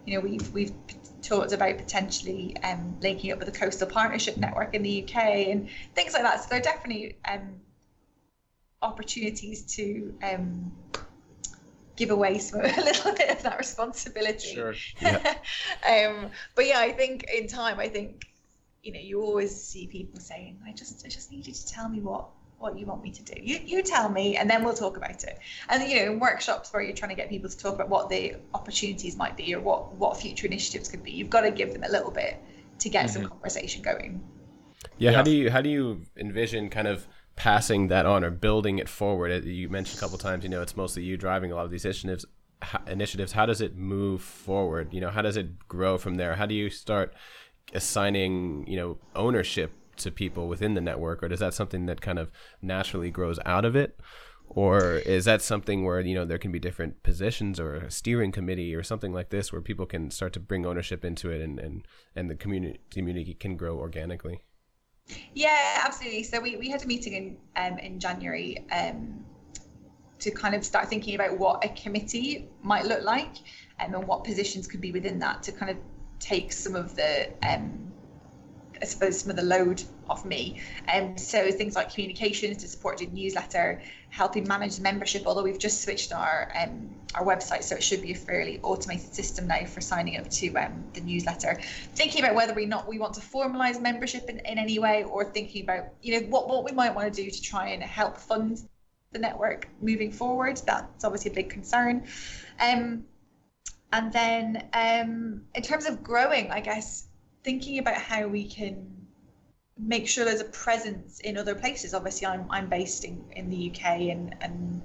you 0.06 0.14
know, 0.14 0.20
we've 0.22 0.54
we've 0.54 0.74
talked 1.22 1.54
about 1.54 1.78
potentially 1.78 2.56
um, 2.64 2.98
linking 3.02 3.32
up 3.32 3.40
with 3.40 3.52
the 3.52 3.58
Coastal 3.58 3.88
Partnership 3.88 4.38
Network 4.38 4.74
in 4.74 4.84
the 4.84 5.04
UK 5.04 5.16
and 5.50 5.70
things 5.96 6.14
like 6.14 6.24
that. 6.24 6.42
So 6.44 6.48
there 6.50 6.60
are 6.60 6.64
definitely 6.64 7.18
um, 7.26 7.62
opportunities 8.82 9.64
to 9.76 10.14
um, 10.24 10.72
give 11.96 12.10
away 12.10 12.40
some, 12.40 12.62
a 12.64 12.82
little 12.82 13.14
bit 13.14 13.30
of 13.30 13.44
that 13.44 13.58
responsibility. 13.58 14.56
Sure. 14.56 14.74
Yeah. 15.02 15.36
um, 15.88 16.32
but 16.56 16.66
yeah, 16.66 16.80
I 16.80 16.92
think 16.92 17.26
in 17.34 17.48
time, 17.48 17.80
I 17.80 17.88
think 17.88 18.28
you 18.84 18.92
know 18.94 19.00
you 19.00 19.22
always 19.22 19.52
see 19.64 19.88
people 19.88 20.20
saying, 20.20 20.60
"I 20.66 20.74
just, 20.74 21.06
I 21.06 21.10
just 21.10 21.32
need 21.32 21.48
you 21.48 21.54
to 21.54 21.68
tell 21.68 21.88
me 21.88 22.00
what 22.00 22.30
what 22.58 22.78
you 22.78 22.86
want 22.86 23.04
me 23.04 23.12
to 23.12 23.24
do. 23.24 23.34
You 23.42 23.60
you 23.64 23.84
tell 23.84 24.10
me, 24.10 24.38
and 24.38 24.50
then 24.50 24.64
we'll 24.64 24.74
talk 24.74 24.98
about 24.98 25.24
it." 25.24 25.38
And 25.70 25.90
you 25.90 25.98
know, 25.98 26.12
in 26.14 26.20
workshops 26.20 26.74
where 26.74 26.82
you're 26.82 26.96
trying 26.96 27.10
to 27.10 27.16
get 27.16 27.30
people 27.30 27.50
to 27.50 27.58
talk 27.58 27.76
about 27.76 27.90
what 27.90 28.10
the 28.10 28.36
opportunities 28.54 29.16
might 29.16 29.38
be 29.38 29.54
or 29.54 29.62
what 29.62 29.94
what 29.94 30.18
future 30.18 30.48
initiatives 30.48 30.90
could 30.90 31.04
be, 31.04 31.12
you've 31.12 31.30
got 31.30 31.42
to 31.42 31.52
give 31.52 31.74
them 31.74 31.84
a 31.84 31.90
little 31.90 32.12
bit 32.12 32.38
to 32.80 32.90
get 32.90 33.06
mm-hmm. 33.06 33.22
some 33.22 33.30
conversation 33.30 33.82
going. 33.84 34.22
Yeah, 34.98 35.12
yeah. 35.12 35.18
How 35.18 35.24
do 35.24 35.32
you 35.32 35.52
how 35.52 35.62
do 35.62 35.70
you 35.70 36.02
envision 36.18 36.70
kind 36.70 36.88
of 36.88 37.08
passing 37.42 37.88
that 37.88 38.06
on 38.06 38.24
or 38.24 38.30
building 38.30 38.78
it 38.78 38.88
forward? 38.88 39.44
You 39.44 39.68
mentioned 39.68 39.98
a 39.98 40.00
couple 40.00 40.20
times, 40.20 40.44
you 40.44 40.50
know, 40.50 40.62
it's 40.62 40.78
mostly 40.78 41.02
you 41.02 41.18
driving 41.18 41.52
a 41.52 41.56
lot 41.56 41.66
of 41.66 41.72
these 41.72 41.86
initiatives. 41.86 42.24
Initiatives. 42.86 43.32
How 43.32 43.48
does 43.48 43.62
it 43.62 43.76
move 43.76 44.22
forward? 44.22 44.94
You 44.94 45.02
know, 45.02 45.10
how 45.10 45.24
does 45.24 45.38
it 45.38 45.68
grow 45.68 45.98
from 45.98 46.16
there? 46.16 46.36
How 46.36 46.46
do 46.46 46.54
you 46.54 46.70
start 46.70 47.16
assigning, 47.74 48.68
you 48.68 48.78
know, 48.78 49.00
ownership 49.16 49.72
to 49.98 50.12
people 50.12 50.48
within 50.48 50.76
the 50.76 50.82
network, 50.82 51.24
or 51.24 51.30
does 51.30 51.40
that 51.40 51.56
something 51.56 51.88
that 51.88 52.00
kind 52.00 52.20
of 52.20 52.30
naturally 52.62 53.10
grows 53.10 53.40
out 53.44 53.66
of 53.66 53.76
it? 53.76 54.00
or 54.54 54.96
is 55.06 55.24
that 55.24 55.42
something 55.42 55.86
where 55.86 56.02
you 56.02 56.14
know 56.14 56.26
there 56.26 56.38
can 56.38 56.52
be 56.52 56.60
different 56.60 57.02
positions 57.04 57.58
or 57.58 57.76
a 57.76 57.90
steering 57.90 58.34
committee 58.34 58.76
or 58.76 58.84
something 58.84 59.14
like 59.14 59.30
this 59.30 59.50
where 59.50 59.62
people 59.62 59.86
can 59.86 60.12
start 60.12 60.34
to 60.34 60.42
bring 60.42 60.66
ownership 60.66 61.06
into 61.06 61.32
it 61.32 61.40
and 61.40 61.58
and, 61.58 61.88
and 62.18 62.30
the 62.30 62.36
community 62.36 62.78
community 62.90 63.34
can 63.34 63.56
grow 63.56 63.78
organically 63.80 64.42
yeah, 65.34 65.82
absolutely. 65.86 66.24
So 66.24 66.40
we, 66.40 66.56
we 66.58 66.70
had 66.70 66.84
a 66.84 66.88
meeting 66.88 67.14
in 67.14 67.38
um, 67.56 67.78
in 67.80 68.00
January 68.00 68.66
um, 68.72 69.26
to 70.20 70.32
kind 70.32 70.56
of 70.56 70.64
start 70.64 70.88
thinking 70.88 71.16
about 71.16 71.38
what 71.38 71.64
a 71.66 71.70
committee 71.70 72.48
might 72.62 72.86
look 72.86 73.04
like 73.04 73.38
um, 73.80 73.94
and 73.96 74.08
what 74.08 74.24
positions 74.24 74.68
could 74.68 74.82
be 74.82 74.92
within 74.92 75.20
that 75.20 75.44
to 75.44 75.52
kind 75.52 75.72
of 75.72 75.78
take 76.20 76.52
some 76.52 76.76
of 76.76 76.96
the 76.96 77.30
um, 77.48 77.92
I 78.82 78.86
suppose 78.86 79.20
some 79.20 79.30
of 79.30 79.36
the 79.36 79.44
load 79.44 79.84
off 80.12 80.26
me. 80.26 80.62
Um, 80.94 81.18
so 81.18 81.52
things 81.52 81.76
like 81.76 81.92
communications 81.94 82.58
to 82.58 82.68
support 82.68 82.98
the 82.98 83.08
newsletter, 83.08 83.82
helping 84.10 84.48
manage 84.48 84.80
membership. 84.80 85.24
Although 85.26 85.44
we've 85.44 85.58
just 85.58 85.82
switched 85.84 86.14
our 86.14 86.52
um, 86.62 86.90
our 87.16 87.26
website, 87.26 87.64
so 87.64 87.76
it 87.76 87.84
should 87.84 88.02
be 88.02 88.12
a 88.12 88.16
fairly 88.16 88.60
automated 88.62 89.14
system 89.14 89.48
now 89.48 89.66
for 89.66 89.82
signing 89.82 90.18
up 90.18 90.30
to 90.30 90.54
um, 90.56 90.84
the 90.94 91.02
newsletter. 91.02 91.60
Thinking 91.96 92.24
about 92.24 92.36
whether 92.36 92.58
or 92.58 92.66
not 92.66 92.88
we 92.88 93.00
want 93.00 93.14
to 93.16 93.22
formalise 93.22 93.82
membership 93.82 94.30
in, 94.30 94.40
in 94.40 94.58
any 94.58 94.78
way, 94.78 95.04
or 95.04 95.26
thinking 95.26 95.64
about 95.64 95.86
you 96.02 96.20
know 96.20 96.28
what 96.28 96.48
what 96.48 96.64
we 96.66 96.72
might 96.72 96.94
want 96.94 97.14
to 97.14 97.24
do 97.24 97.30
to 97.32 97.42
try 97.42 97.70
and 97.70 97.82
help 97.82 98.18
fund 98.18 98.62
the 99.12 99.20
network 99.20 99.68
moving 99.82 100.12
forward. 100.12 100.62
That's 100.66 101.04
obviously 101.04 101.32
a 101.32 101.34
big 101.34 101.50
concern. 101.50 102.06
Um, 102.60 103.06
and 103.94 104.14
then 104.14 104.70
um, 104.74 105.42
in 105.54 105.62
terms 105.62 105.86
of 105.86 106.02
growing, 106.02 106.50
I 106.50 106.62
guess 106.62 107.08
thinking 107.44 107.80
about 107.80 107.96
how 107.96 108.28
we 108.28 108.48
can 108.48 109.01
make 109.78 110.08
sure 110.08 110.26
there's 110.26 110.42
a 110.42 110.46
presence 110.46 111.20
in 111.22 111.38
other 111.38 111.56
places. 111.56 111.94
Obviously, 111.94 112.28
I'm, 112.28 112.46
I'm 112.50 112.70
based 112.70 113.04
in, 113.04 113.24
in 113.36 113.50
the 113.50 113.72
UK 113.72 113.86
and, 114.12 114.36
and 114.42 114.82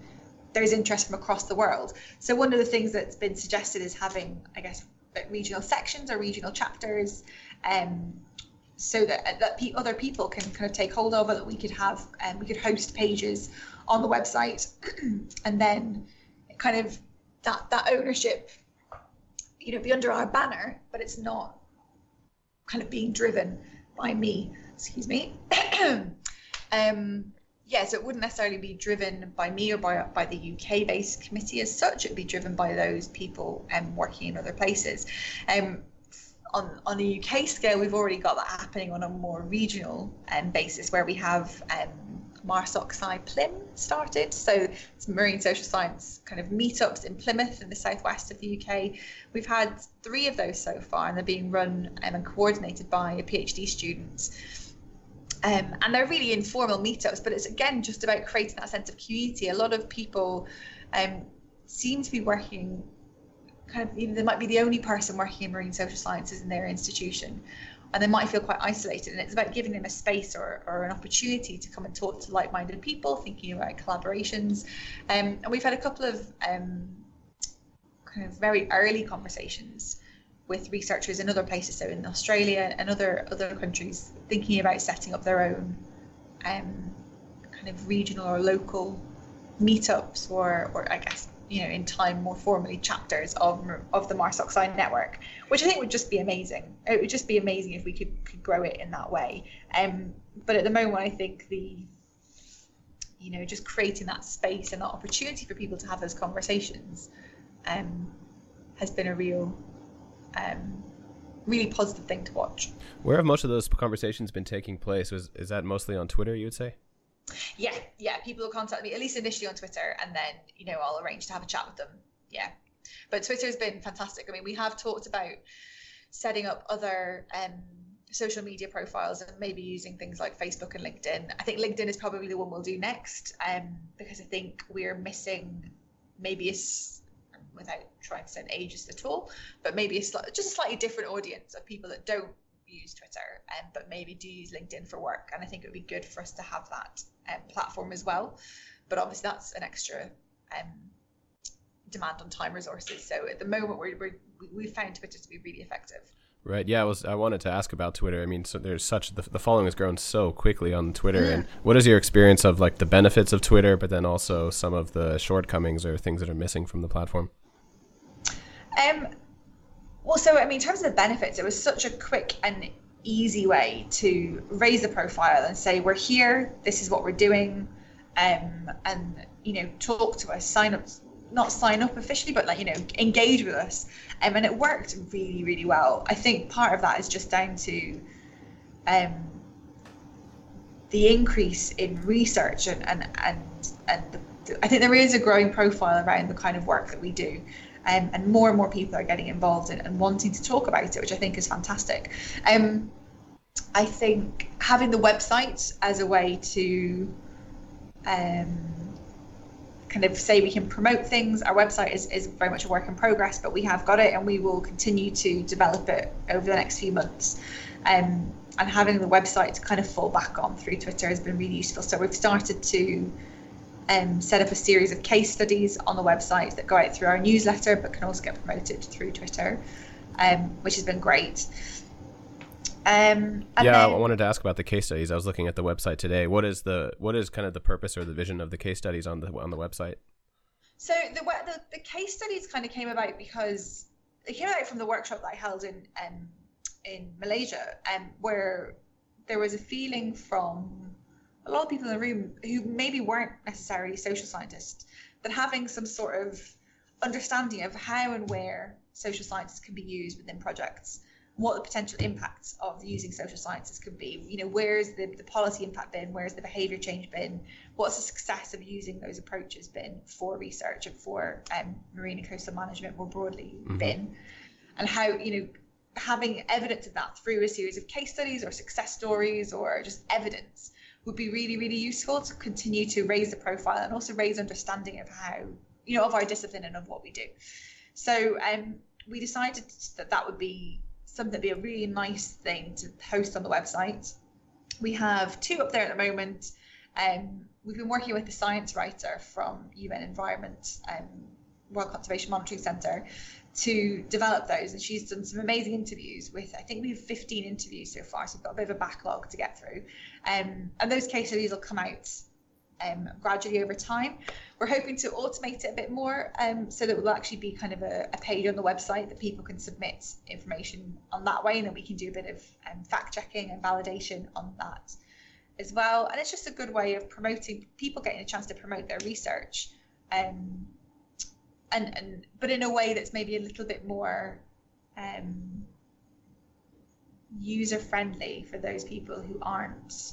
there's 0.52 0.72
interest 0.72 1.06
from 1.06 1.16
across 1.16 1.44
the 1.44 1.54
world. 1.54 1.92
So, 2.18 2.34
one 2.34 2.52
of 2.52 2.58
the 2.58 2.64
things 2.64 2.92
that's 2.92 3.16
been 3.16 3.36
suggested 3.36 3.82
is 3.82 3.94
having, 3.94 4.40
I 4.56 4.60
guess, 4.60 4.84
regional 5.30 5.62
sections 5.62 6.10
or 6.10 6.18
regional 6.18 6.52
chapters. 6.52 7.24
Um, 7.64 8.14
so 8.78 9.06
that 9.06 9.40
that 9.40 9.58
pe- 9.58 9.72
other 9.72 9.94
people 9.94 10.28
can 10.28 10.50
kind 10.52 10.70
of 10.70 10.76
take 10.76 10.92
hold 10.92 11.14
of 11.14 11.30
it, 11.30 11.34
that 11.34 11.46
we 11.46 11.56
could 11.56 11.70
have, 11.70 12.06
um, 12.26 12.38
we 12.38 12.46
could 12.46 12.58
host 12.58 12.94
pages 12.94 13.50
on 13.88 14.02
the 14.02 14.08
website, 14.08 14.68
and 15.44 15.60
then 15.60 16.06
kind 16.58 16.86
of 16.86 16.98
that 17.42 17.70
that 17.70 17.88
ownership, 17.90 18.50
you 19.60 19.72
know, 19.72 19.82
be 19.82 19.92
under 19.92 20.12
our 20.12 20.26
banner, 20.26 20.80
but 20.92 21.00
it's 21.00 21.18
not 21.18 21.58
kind 22.66 22.82
of 22.82 22.90
being 22.90 23.12
driven 23.12 23.58
by 23.96 24.12
me. 24.12 24.52
Excuse 24.76 25.08
me. 25.08 25.32
Um, 26.72 27.32
yeah, 27.64 27.84
so 27.84 27.96
it 27.96 28.04
wouldn't 28.04 28.22
necessarily 28.22 28.58
be 28.58 28.74
driven 28.74 29.32
by 29.36 29.50
me 29.50 29.72
or 29.72 29.78
by 29.78 30.02
by 30.02 30.26
the 30.26 30.36
UK 30.36 30.86
based 30.86 31.22
committee 31.22 31.60
as 31.60 31.76
such. 31.76 32.04
It'd 32.04 32.16
be 32.16 32.24
driven 32.24 32.54
by 32.56 32.74
those 32.74 33.06
people 33.08 33.66
um, 33.72 33.94
working 33.94 34.28
in 34.28 34.36
other 34.36 34.52
places. 34.52 35.06
Um, 35.48 35.82
on 36.54 36.80
on 36.86 37.00
a 37.00 37.20
UK 37.20 37.46
scale, 37.46 37.78
we've 37.78 37.94
already 37.94 38.18
got 38.18 38.36
that 38.36 38.48
happening 38.48 38.92
on 38.92 39.02
a 39.04 39.08
more 39.08 39.42
regional 39.42 40.12
um, 40.36 40.50
basis 40.50 40.90
where 40.90 41.04
we 41.04 41.14
have 41.14 41.62
um, 41.70 42.16
MARSOC 42.46 42.92
started. 43.74 44.32
So 44.32 44.52
it's 44.52 45.08
marine 45.08 45.40
social 45.40 45.64
science 45.64 46.20
kind 46.24 46.40
of 46.40 46.48
meetups 46.48 47.04
in 47.04 47.16
Plymouth 47.16 47.62
in 47.62 47.68
the 47.68 47.76
southwest 47.76 48.30
of 48.30 48.38
the 48.38 48.60
UK. 48.60 48.92
We've 49.32 49.46
had 49.46 49.80
three 50.02 50.28
of 50.28 50.36
those 50.36 50.60
so 50.60 50.80
far, 50.80 51.08
and 51.08 51.16
they're 51.16 51.24
being 51.24 51.50
run 51.50 51.98
um, 52.02 52.14
and 52.14 52.24
coordinated 52.24 52.88
by 52.88 53.14
a 53.14 53.22
PhD 53.22 53.66
student. 53.66 54.30
Um, 55.42 55.74
and 55.82 55.94
they're 55.94 56.06
really 56.06 56.32
informal 56.32 56.78
meetups, 56.78 57.22
but 57.22 57.32
it's 57.32 57.46
again 57.46 57.82
just 57.82 58.04
about 58.04 58.24
creating 58.26 58.56
that 58.56 58.68
sense 58.68 58.88
of 58.88 58.96
community. 58.96 59.48
A 59.48 59.54
lot 59.54 59.72
of 59.72 59.88
people 59.88 60.46
um, 60.92 61.22
seem 61.66 62.02
to 62.02 62.10
be 62.10 62.20
working 62.20 62.82
kind 63.66 63.88
of, 63.88 63.98
you 63.98 64.08
know, 64.08 64.14
they 64.14 64.22
might 64.22 64.38
be 64.38 64.46
the 64.46 64.60
only 64.60 64.78
person 64.78 65.16
working 65.16 65.46
in 65.46 65.52
marine 65.52 65.72
social 65.72 65.96
sciences 65.96 66.42
in 66.42 66.48
their 66.48 66.66
institution, 66.66 67.42
and 67.92 68.02
they 68.02 68.06
might 68.06 68.28
feel 68.28 68.40
quite 68.40 68.58
isolated. 68.60 69.12
And 69.12 69.20
it's 69.20 69.32
about 69.32 69.52
giving 69.52 69.72
them 69.72 69.84
a 69.84 69.90
space 69.90 70.34
or, 70.34 70.62
or 70.66 70.84
an 70.84 70.92
opportunity 70.92 71.58
to 71.58 71.68
come 71.70 71.84
and 71.84 71.94
talk 71.94 72.20
to 72.22 72.32
like 72.32 72.52
minded 72.52 72.80
people, 72.80 73.16
thinking 73.16 73.52
about 73.52 73.76
collaborations. 73.76 74.64
Um, 75.08 75.38
and 75.42 75.48
we've 75.50 75.62
had 75.62 75.74
a 75.74 75.78
couple 75.78 76.04
of 76.04 76.26
um, 76.48 76.88
kind 78.04 78.26
of 78.26 78.38
very 78.38 78.70
early 78.70 79.02
conversations 79.02 80.00
with 80.48 80.70
researchers 80.70 81.18
in 81.18 81.28
other 81.28 81.42
places, 81.42 81.76
so 81.76 81.86
in 81.86 82.06
Australia 82.06 82.74
and 82.78 82.88
other 82.88 83.26
other 83.30 83.54
countries, 83.56 84.12
thinking 84.28 84.60
about 84.60 84.80
setting 84.80 85.14
up 85.14 85.24
their 85.24 85.42
own 85.42 85.76
um, 86.44 86.94
kind 87.52 87.68
of 87.68 87.88
regional 87.88 88.26
or 88.26 88.40
local 88.40 89.00
meetups, 89.60 90.30
or 90.30 90.70
or 90.74 90.90
I 90.92 90.98
guess 90.98 91.28
you 91.48 91.62
know 91.62 91.68
in 91.68 91.84
time 91.84 92.22
more 92.22 92.36
formally 92.36 92.78
chapters 92.78 93.34
of 93.34 93.68
of 93.92 94.08
the 94.08 94.14
MarSocSci 94.14 94.76
network, 94.76 95.18
which 95.48 95.62
I 95.62 95.66
think 95.66 95.80
would 95.80 95.90
just 95.90 96.10
be 96.10 96.18
amazing. 96.18 96.76
It 96.86 97.00
would 97.00 97.10
just 97.10 97.26
be 97.26 97.38
amazing 97.38 97.72
if 97.72 97.84
we 97.84 97.92
could, 97.92 98.24
could 98.24 98.42
grow 98.42 98.62
it 98.62 98.78
in 98.80 98.90
that 98.92 99.10
way. 99.10 99.44
Um, 99.76 100.14
but 100.44 100.56
at 100.56 100.64
the 100.64 100.70
moment, 100.70 100.98
I 100.98 101.08
think 101.08 101.48
the 101.48 101.76
you 103.18 103.30
know 103.32 103.44
just 103.44 103.64
creating 103.64 104.06
that 104.06 104.24
space 104.24 104.72
and 104.72 104.82
that 104.82 104.88
opportunity 104.88 105.44
for 105.46 105.54
people 105.54 105.76
to 105.78 105.88
have 105.88 106.00
those 106.00 106.14
conversations 106.14 107.10
um, 107.66 108.12
has 108.76 108.90
been 108.90 109.08
a 109.08 109.14
real 109.14 109.56
um, 110.36 110.84
really 111.46 111.66
positive 111.66 112.04
thing 112.04 112.24
to 112.24 112.32
watch. 112.32 112.70
Where 113.02 113.16
have 113.16 113.26
most 113.26 113.44
of 113.44 113.50
those 113.50 113.68
conversations 113.68 114.30
been 114.30 114.44
taking 114.44 114.78
place? 114.78 115.10
Was 115.10 115.30
is 115.34 115.48
that 115.48 115.64
mostly 115.64 115.96
on 115.96 116.08
Twitter? 116.08 116.34
You 116.34 116.46
would 116.46 116.54
say? 116.54 116.74
Yeah, 117.56 117.74
yeah. 117.98 118.18
People 118.18 118.44
will 118.44 118.52
contact 118.52 118.82
me 118.82 118.92
at 118.92 119.00
least 119.00 119.16
initially 119.16 119.48
on 119.48 119.54
Twitter, 119.54 119.96
and 120.02 120.14
then 120.14 120.34
you 120.56 120.66
know 120.66 120.78
I'll 120.82 121.00
arrange 121.02 121.26
to 121.26 121.32
have 121.32 121.42
a 121.42 121.46
chat 121.46 121.66
with 121.66 121.76
them. 121.76 121.88
Yeah, 122.30 122.48
but 123.10 123.22
Twitter 123.22 123.46
has 123.46 123.56
been 123.56 123.80
fantastic. 123.80 124.26
I 124.28 124.32
mean, 124.32 124.44
we 124.44 124.54
have 124.54 124.76
talked 124.76 125.06
about 125.06 125.34
setting 126.10 126.46
up 126.46 126.64
other 126.68 127.26
um, 127.34 127.52
social 128.10 128.42
media 128.42 128.68
profiles 128.68 129.22
and 129.22 129.38
maybe 129.38 129.62
using 129.62 129.98
things 129.98 130.20
like 130.20 130.38
Facebook 130.38 130.74
and 130.74 130.84
LinkedIn. 130.84 131.32
I 131.38 131.42
think 131.42 131.58
LinkedIn 131.58 131.88
is 131.88 131.96
probably 131.96 132.28
the 132.28 132.38
one 132.38 132.50
we'll 132.50 132.62
do 132.62 132.78
next 132.78 133.34
um, 133.46 133.76
because 133.98 134.20
I 134.20 134.24
think 134.24 134.62
we're 134.68 134.96
missing 134.96 135.70
maybe 136.18 136.48
a 136.48 136.54
without 137.56 137.84
trying 138.00 138.24
to 138.24 138.30
sound 138.30 138.48
ageist 138.50 138.88
at 138.88 139.04
all, 139.04 139.30
but 139.62 139.74
maybe 139.74 139.96
a 139.96 140.00
just 140.00 140.38
a 140.38 140.42
slightly 140.42 140.76
different 140.76 141.10
audience 141.10 141.54
of 141.54 141.64
people 141.64 141.90
that 141.90 142.06
don't 142.06 142.28
use 142.66 142.94
Twitter, 142.94 143.42
um, 143.58 143.70
but 143.72 143.88
maybe 143.88 144.14
do 144.14 144.28
use 144.28 144.52
LinkedIn 144.52 144.88
for 144.88 145.00
work. 145.00 145.30
And 145.34 145.42
I 145.42 145.46
think 145.46 145.64
it 145.64 145.68
would 145.68 145.74
be 145.74 145.80
good 145.80 146.04
for 146.04 146.20
us 146.20 146.32
to 146.32 146.42
have 146.42 146.68
that 146.70 147.02
um, 147.28 147.40
platform 147.48 147.92
as 147.92 148.04
well. 148.04 148.38
But 148.88 148.98
obviously, 148.98 149.28
that's 149.28 149.52
an 149.52 149.62
extra 149.62 150.10
um, 150.56 150.72
demand 151.90 152.20
on 152.20 152.30
time 152.30 152.52
resources. 152.52 153.04
So 153.04 153.26
at 153.28 153.38
the 153.38 153.44
moment, 153.44 153.78
we're, 153.78 153.96
we're, 153.96 154.18
we 154.54 154.66
found 154.68 154.94
Twitter 154.94 155.18
to 155.18 155.28
be 155.28 155.38
really 155.38 155.60
effective. 155.60 156.02
Right. 156.44 156.68
Yeah. 156.68 156.82
I 156.82 156.84
was. 156.84 157.04
I 157.04 157.16
wanted 157.16 157.40
to 157.40 157.50
ask 157.50 157.72
about 157.72 157.96
Twitter. 157.96 158.22
I 158.22 158.26
mean, 158.26 158.44
so 158.44 158.58
there's 158.58 158.84
such 158.84 159.16
the, 159.16 159.22
the 159.22 159.40
following 159.40 159.64
has 159.64 159.74
grown 159.74 159.96
so 159.96 160.30
quickly 160.30 160.72
on 160.72 160.92
Twitter. 160.92 161.24
And 161.24 161.46
what 161.64 161.76
is 161.76 161.88
your 161.88 161.98
experience 161.98 162.44
of 162.44 162.60
like 162.60 162.78
the 162.78 162.86
benefits 162.86 163.32
of 163.32 163.40
Twitter, 163.40 163.76
but 163.76 163.90
then 163.90 164.06
also 164.06 164.50
some 164.50 164.72
of 164.72 164.92
the 164.92 165.18
shortcomings 165.18 165.84
or 165.84 165.98
things 165.98 166.20
that 166.20 166.28
are 166.28 166.34
missing 166.34 166.64
from 166.64 166.82
the 166.82 166.88
platform? 166.88 167.30
Um, 168.76 169.08
well, 170.04 170.18
so 170.18 170.38
I 170.38 170.44
mean, 170.44 170.56
in 170.56 170.60
terms 170.60 170.80
of 170.80 170.90
the 170.90 170.96
benefits, 170.96 171.38
it 171.38 171.44
was 171.44 171.60
such 171.60 171.84
a 171.84 171.90
quick 171.90 172.34
and 172.42 172.70
easy 173.02 173.46
way 173.46 173.86
to 173.90 174.42
raise 174.50 174.82
the 174.82 174.88
profile 174.88 175.44
and 175.44 175.56
say, 175.56 175.80
"We're 175.80 175.94
here. 175.94 176.52
This 176.64 176.82
is 176.82 176.90
what 176.90 177.02
we're 177.02 177.12
doing," 177.12 177.68
um, 178.16 178.70
and 178.84 179.26
you 179.44 179.54
know, 179.54 179.68
talk 179.78 180.18
to 180.18 180.30
us, 180.30 180.44
sign 180.44 180.74
up, 180.74 180.86
not 181.32 181.50
sign 181.52 181.82
up 181.82 181.96
officially, 181.96 182.32
but 182.32 182.46
like 182.46 182.58
you 182.58 182.66
know, 182.66 182.74
engage 182.98 183.44
with 183.44 183.54
us, 183.54 183.86
um, 184.22 184.36
and 184.36 184.44
it 184.44 184.56
worked 184.56 184.96
really, 185.12 185.44
really 185.44 185.64
well. 185.64 186.06
I 186.08 186.14
think 186.14 186.50
part 186.50 186.74
of 186.74 186.82
that 186.82 187.00
is 187.00 187.08
just 187.08 187.30
down 187.30 187.56
to 187.56 188.00
um, 188.86 189.14
the 190.90 191.08
increase 191.08 191.70
in 191.72 192.00
research 192.02 192.66
and 192.68 192.86
and 192.88 193.08
and, 193.24 193.68
and 193.88 194.02
the, 194.12 194.20
I 194.62 194.68
think 194.68 194.80
there 194.82 194.94
is 194.94 195.14
a 195.14 195.18
growing 195.18 195.52
profile 195.52 196.04
around 196.04 196.28
the 196.28 196.34
kind 196.34 196.56
of 196.56 196.66
work 196.66 196.90
that 196.90 197.00
we 197.00 197.10
do 197.10 197.42
um, 197.86 198.10
and 198.12 198.26
more 198.26 198.48
and 198.48 198.56
more 198.56 198.70
people 198.70 198.96
are 198.96 199.04
getting 199.04 199.28
involved 199.28 199.70
in, 199.70 199.80
and 199.80 199.98
wanting 199.98 200.32
to 200.32 200.42
talk 200.42 200.66
about 200.68 200.84
it, 200.84 201.00
which 201.00 201.12
I 201.12 201.16
think 201.16 201.38
is 201.38 201.46
fantastic. 201.46 202.10
Um, 202.46 202.90
I 203.74 203.84
think 203.84 204.50
having 204.60 204.90
the 204.90 204.98
website 204.98 205.72
as 205.82 206.00
a 206.00 206.06
way 206.06 206.38
to 206.42 207.14
um, 208.06 208.76
kind 209.88 210.04
of 210.04 210.16
say 210.16 210.40
we 210.40 210.50
can 210.50 210.68
promote 210.68 211.06
things. 211.06 211.42
Our 211.42 211.54
website 211.54 211.94
is, 211.94 212.06
is 212.06 212.26
very 212.26 212.50
much 212.50 212.64
a 212.64 212.68
work 212.68 212.88
in 212.88 212.94
progress, 212.94 213.38
but 213.38 213.52
we 213.52 213.62
have 213.62 213.84
got 213.84 214.00
it 214.00 214.14
and 214.14 214.26
we 214.26 214.38
will 214.38 214.60
continue 214.60 215.10
to 215.10 215.42
develop 215.42 215.88
it 215.88 216.12
over 216.28 216.44
the 216.44 216.54
next 216.54 216.80
few 216.80 216.92
months. 216.92 217.40
Um, 217.84 218.32
and 218.58 218.68
having 218.68 218.98
the 218.98 219.06
website 219.06 219.54
to 219.54 219.60
kind 219.60 219.78
of 219.78 219.88
fall 219.88 220.08
back 220.08 220.38
on 220.38 220.56
through 220.56 220.76
Twitter 220.78 221.08
has 221.08 221.20
been 221.20 221.38
really 221.38 221.56
useful. 221.56 221.82
So 221.82 221.98
we've 221.98 222.14
started 222.14 222.62
to 222.62 223.12
um, 223.88 224.20
set 224.20 224.40
up 224.40 224.48
a 224.48 224.54
series 224.54 224.92
of 224.92 225.02
case 225.02 225.32
studies 225.32 225.78
on 225.78 225.96
the 225.96 226.02
website 226.02 226.56
that 226.56 226.66
go 226.66 226.76
out 226.76 226.94
through 226.94 227.08
our 227.08 227.18
newsletter, 227.18 227.76
but 227.76 227.92
can 227.92 228.04
also 228.04 228.22
get 228.22 228.42
promoted 228.44 228.82
through 228.82 229.12
Twitter, 229.12 229.60
um, 230.18 230.50
which 230.62 230.74
has 230.76 230.84
been 230.84 230.98
great. 230.98 231.46
Um, 232.84 233.44
yeah, 233.56 233.72
then, 233.72 233.74
I 233.74 233.86
wanted 233.86 234.18
to 234.18 234.24
ask 234.24 234.40
about 234.40 234.56
the 234.56 234.64
case 234.64 234.86
studies. 234.86 235.10
I 235.10 235.16
was 235.16 235.26
looking 235.26 235.48
at 235.48 235.56
the 235.56 235.64
website 235.64 235.96
today. 235.96 236.26
What 236.28 236.44
is 236.44 236.62
the 236.62 236.92
what 236.98 237.16
is 237.16 237.30
kind 237.30 237.46
of 237.46 237.52
the 237.52 237.60
purpose 237.60 237.96
or 237.96 238.04
the 238.04 238.12
vision 238.12 238.40
of 238.40 238.50
the 238.50 238.56
case 238.56 238.78
studies 238.78 239.06
on 239.06 239.20
the 239.20 239.32
on 239.32 239.50
the 239.50 239.56
website? 239.56 239.96
So 240.76 240.94
the 241.14 241.20
the, 241.24 241.60
the 241.72 241.80
case 241.80 242.16
studies 242.16 242.46
kind 242.46 242.64
of 242.64 242.70
came 242.70 242.88
about 242.88 243.18
because 243.18 243.86
they 244.24 244.32
came 244.32 244.48
out 244.48 244.66
from 244.66 244.78
the 244.78 244.86
workshop 244.86 245.20
that 245.22 245.32
I 245.32 245.34
held 245.34 245.64
in 245.64 245.82
um, 246.04 246.28
in 246.84 247.12
Malaysia, 247.18 247.76
um, 247.92 248.10
where 248.20 248.74
there 249.26 249.40
was 249.40 249.54
a 249.54 249.58
feeling 249.58 250.14
from 250.14 250.85
a 251.46 251.50
lot 251.50 251.62
of 251.62 251.68
people 251.68 251.86
in 251.88 251.94
the 251.94 252.00
room 252.00 252.32
who 252.42 252.62
maybe 252.62 253.00
weren't 253.00 253.32
necessarily 253.46 253.96
social 253.96 254.26
scientists, 254.26 254.86
that 255.22 255.32
having 255.32 255.68
some 255.68 255.86
sort 255.86 256.26
of 256.26 256.40
understanding 257.02 257.62
of 257.62 257.74
how 257.74 258.14
and 258.14 258.28
where 258.28 258.76
social 258.92 259.24
sciences 259.24 259.60
can 259.60 259.74
be 259.74 259.82
used 259.82 260.18
within 260.18 260.38
projects, 260.38 261.00
what 261.36 261.54
the 261.54 261.60
potential 261.60 261.98
impacts 262.02 262.56
of 262.60 262.82
using 262.82 263.12
social 263.12 263.36
sciences 263.36 263.78
could 263.78 263.98
be. 263.98 264.24
You 264.26 264.38
know, 264.38 264.48
where's 264.48 264.94
the, 264.94 265.06
the 265.06 265.24
policy 265.24 265.64
impact 265.64 265.92
been? 265.92 266.12
Where's 266.12 266.32
the 266.34 266.42
behaviour 266.42 266.78
change 266.78 267.10
been? 267.10 267.40
What's 267.76 267.96
the 267.96 268.02
success 268.02 268.54
of 268.54 268.62
using 268.62 269.00
those 269.00 269.18
approaches 269.18 269.68
been 269.68 270.00
for 270.06 270.38
research 270.38 270.86
and 270.86 270.96
for 270.96 271.42
um, 271.56 271.76
marine 271.94 272.18
and 272.18 272.28
coastal 272.28 272.54
management 272.54 272.96
more 272.96 273.06
broadly 273.06 273.54
mm-hmm. 273.54 273.76
been? 273.76 274.16
And 274.78 274.88
how, 274.88 275.08
you 275.08 275.40
know, 275.40 275.48
having 275.96 276.44
evidence 276.48 276.86
of 276.86 276.94
that 276.94 277.18
through 277.18 277.42
a 277.44 277.48
series 277.48 277.76
of 277.76 277.86
case 277.86 278.12
studies 278.12 278.44
or 278.44 278.50
success 278.50 278.94
stories 278.94 279.52
or 279.52 279.82
just 279.82 280.02
evidence 280.10 280.72
would 281.06 281.16
be 281.16 281.30
really, 281.30 281.56
really 281.56 281.76
useful 281.76 282.20
to 282.20 282.34
continue 282.34 282.84
to 282.84 283.04
raise 283.04 283.30
the 283.30 283.36
profile 283.36 283.78
and 283.78 283.92
also 283.92 284.12
raise 284.14 284.38
understanding 284.38 285.00
of 285.00 285.08
how, 285.08 285.38
you 285.86 285.96
know, 285.96 286.04
of 286.04 286.14
our 286.14 286.24
discipline 286.24 286.64
and 286.64 286.76
of 286.76 286.88
what 286.88 287.02
we 287.02 287.10
do. 287.12 287.22
So 287.94 288.36
um, 288.40 288.74
we 289.08 289.20
decided 289.20 289.64
that 289.96 290.10
that 290.10 290.26
would 290.26 290.36
be 290.36 290.80
something 291.04 291.30
that'd 291.30 291.42
be 291.42 291.50
a 291.50 291.56
really 291.56 291.86
nice 291.86 292.32
thing 292.32 292.74
to 292.76 292.88
post 293.10 293.36
on 293.36 293.42
the 293.42 293.48
website. 293.48 294.12
We 294.80 294.92
have 294.94 295.40
two 295.40 295.60
up 295.60 295.72
there 295.72 295.82
at 295.82 295.96
the 295.96 296.02
moment. 296.02 296.50
Um, 296.96 297.46
we've 297.64 297.76
been 297.76 297.88
working 297.88 298.14
with 298.14 298.26
the 298.26 298.32
science 298.32 298.76
writer 298.76 299.18
from 299.32 299.70
UN 299.74 300.02
Environment, 300.02 300.78
um, 300.88 301.08
World 301.70 301.92
Conservation 301.92 302.30
Monitoring 302.30 302.60
Centre, 302.60 303.06
to 303.56 304.04
develop 304.08 304.46
those. 304.48 304.72
And 304.72 304.82
she's 304.82 305.08
done 305.08 305.24
some 305.24 305.40
amazing 305.40 305.72
interviews 305.72 306.30
with, 306.32 306.54
I 306.58 306.62
think 306.62 306.82
we 306.82 306.90
have 306.90 307.00
15 307.00 307.44
interviews 307.44 307.92
so 307.94 308.02
far, 308.02 308.26
so 308.26 308.38
we've 308.38 308.44
got 308.44 308.52
a 308.52 308.56
bit 308.56 308.70
of 308.70 308.76
a 308.76 308.78
backlog 308.78 309.30
to 309.30 309.36
get 309.36 309.58
through. 309.58 309.82
Um, 310.26 310.70
and 310.80 310.90
those 310.90 311.06
case 311.06 311.28
studies 311.28 311.50
will 311.50 311.58
come 311.58 311.78
out 311.78 312.10
um, 312.80 313.08
gradually 313.20 313.62
over 313.62 313.74
time. 313.74 314.18
We're 314.58 314.66
hoping 314.66 314.96
to 314.98 315.10
automate 315.10 315.64
it 315.64 315.70
a 315.72 315.74
bit 315.74 315.90
more 315.90 316.32
um, 316.38 316.70
so 316.70 316.86
that 316.86 316.96
will 316.96 317.08
actually 317.08 317.38
be 317.38 317.52
kind 317.52 317.72
of 317.72 317.82
a, 317.82 318.08
a, 318.12 318.18
page 318.18 318.46
on 318.46 318.56
the 318.56 318.62
website 318.62 319.08
that 319.08 319.18
people 319.18 319.44
can 319.44 319.58
submit 319.58 320.04
information 320.26 320.96
on 321.12 321.24
that 321.24 321.44
way, 321.44 321.58
and 321.58 321.66
then 321.66 321.74
we 321.74 321.82
can 321.82 321.96
do 321.96 322.08
a 322.08 322.12
bit 322.12 322.26
of 322.26 322.42
um, 322.70 322.82
fact 322.84 323.14
checking 323.14 323.50
and 323.50 323.62
validation 323.62 324.26
on 324.34 324.52
that 324.58 324.94
as 325.58 325.72
well. 325.72 326.06
And 326.06 326.20
it's 326.20 326.30
just 326.30 326.46
a 326.48 326.52
good 326.52 326.72
way 326.72 326.94
of 326.94 327.08
promoting 327.08 327.66
people 327.76 328.02
getting 328.02 328.20
a 328.20 328.24
chance 328.24 328.46
to 328.46 328.54
promote 328.54 328.88
their 328.88 328.98
research. 329.04 329.70
Um, 330.12 330.66
and, 331.72 331.96
and 331.96 332.26
but 332.40 332.50
in 332.50 332.62
a 332.62 332.72
way 332.72 332.94
that's 332.94 333.12
maybe 333.12 333.36
a 333.36 333.40
little 333.40 333.64
bit 333.64 333.86
more 333.86 334.38
um, 334.96 335.66
user 337.40 337.78
friendly 337.78 338.46
for 338.50 338.58
those 338.58 338.84
people 338.84 339.20
who 339.20 339.38
aren't 339.42 340.12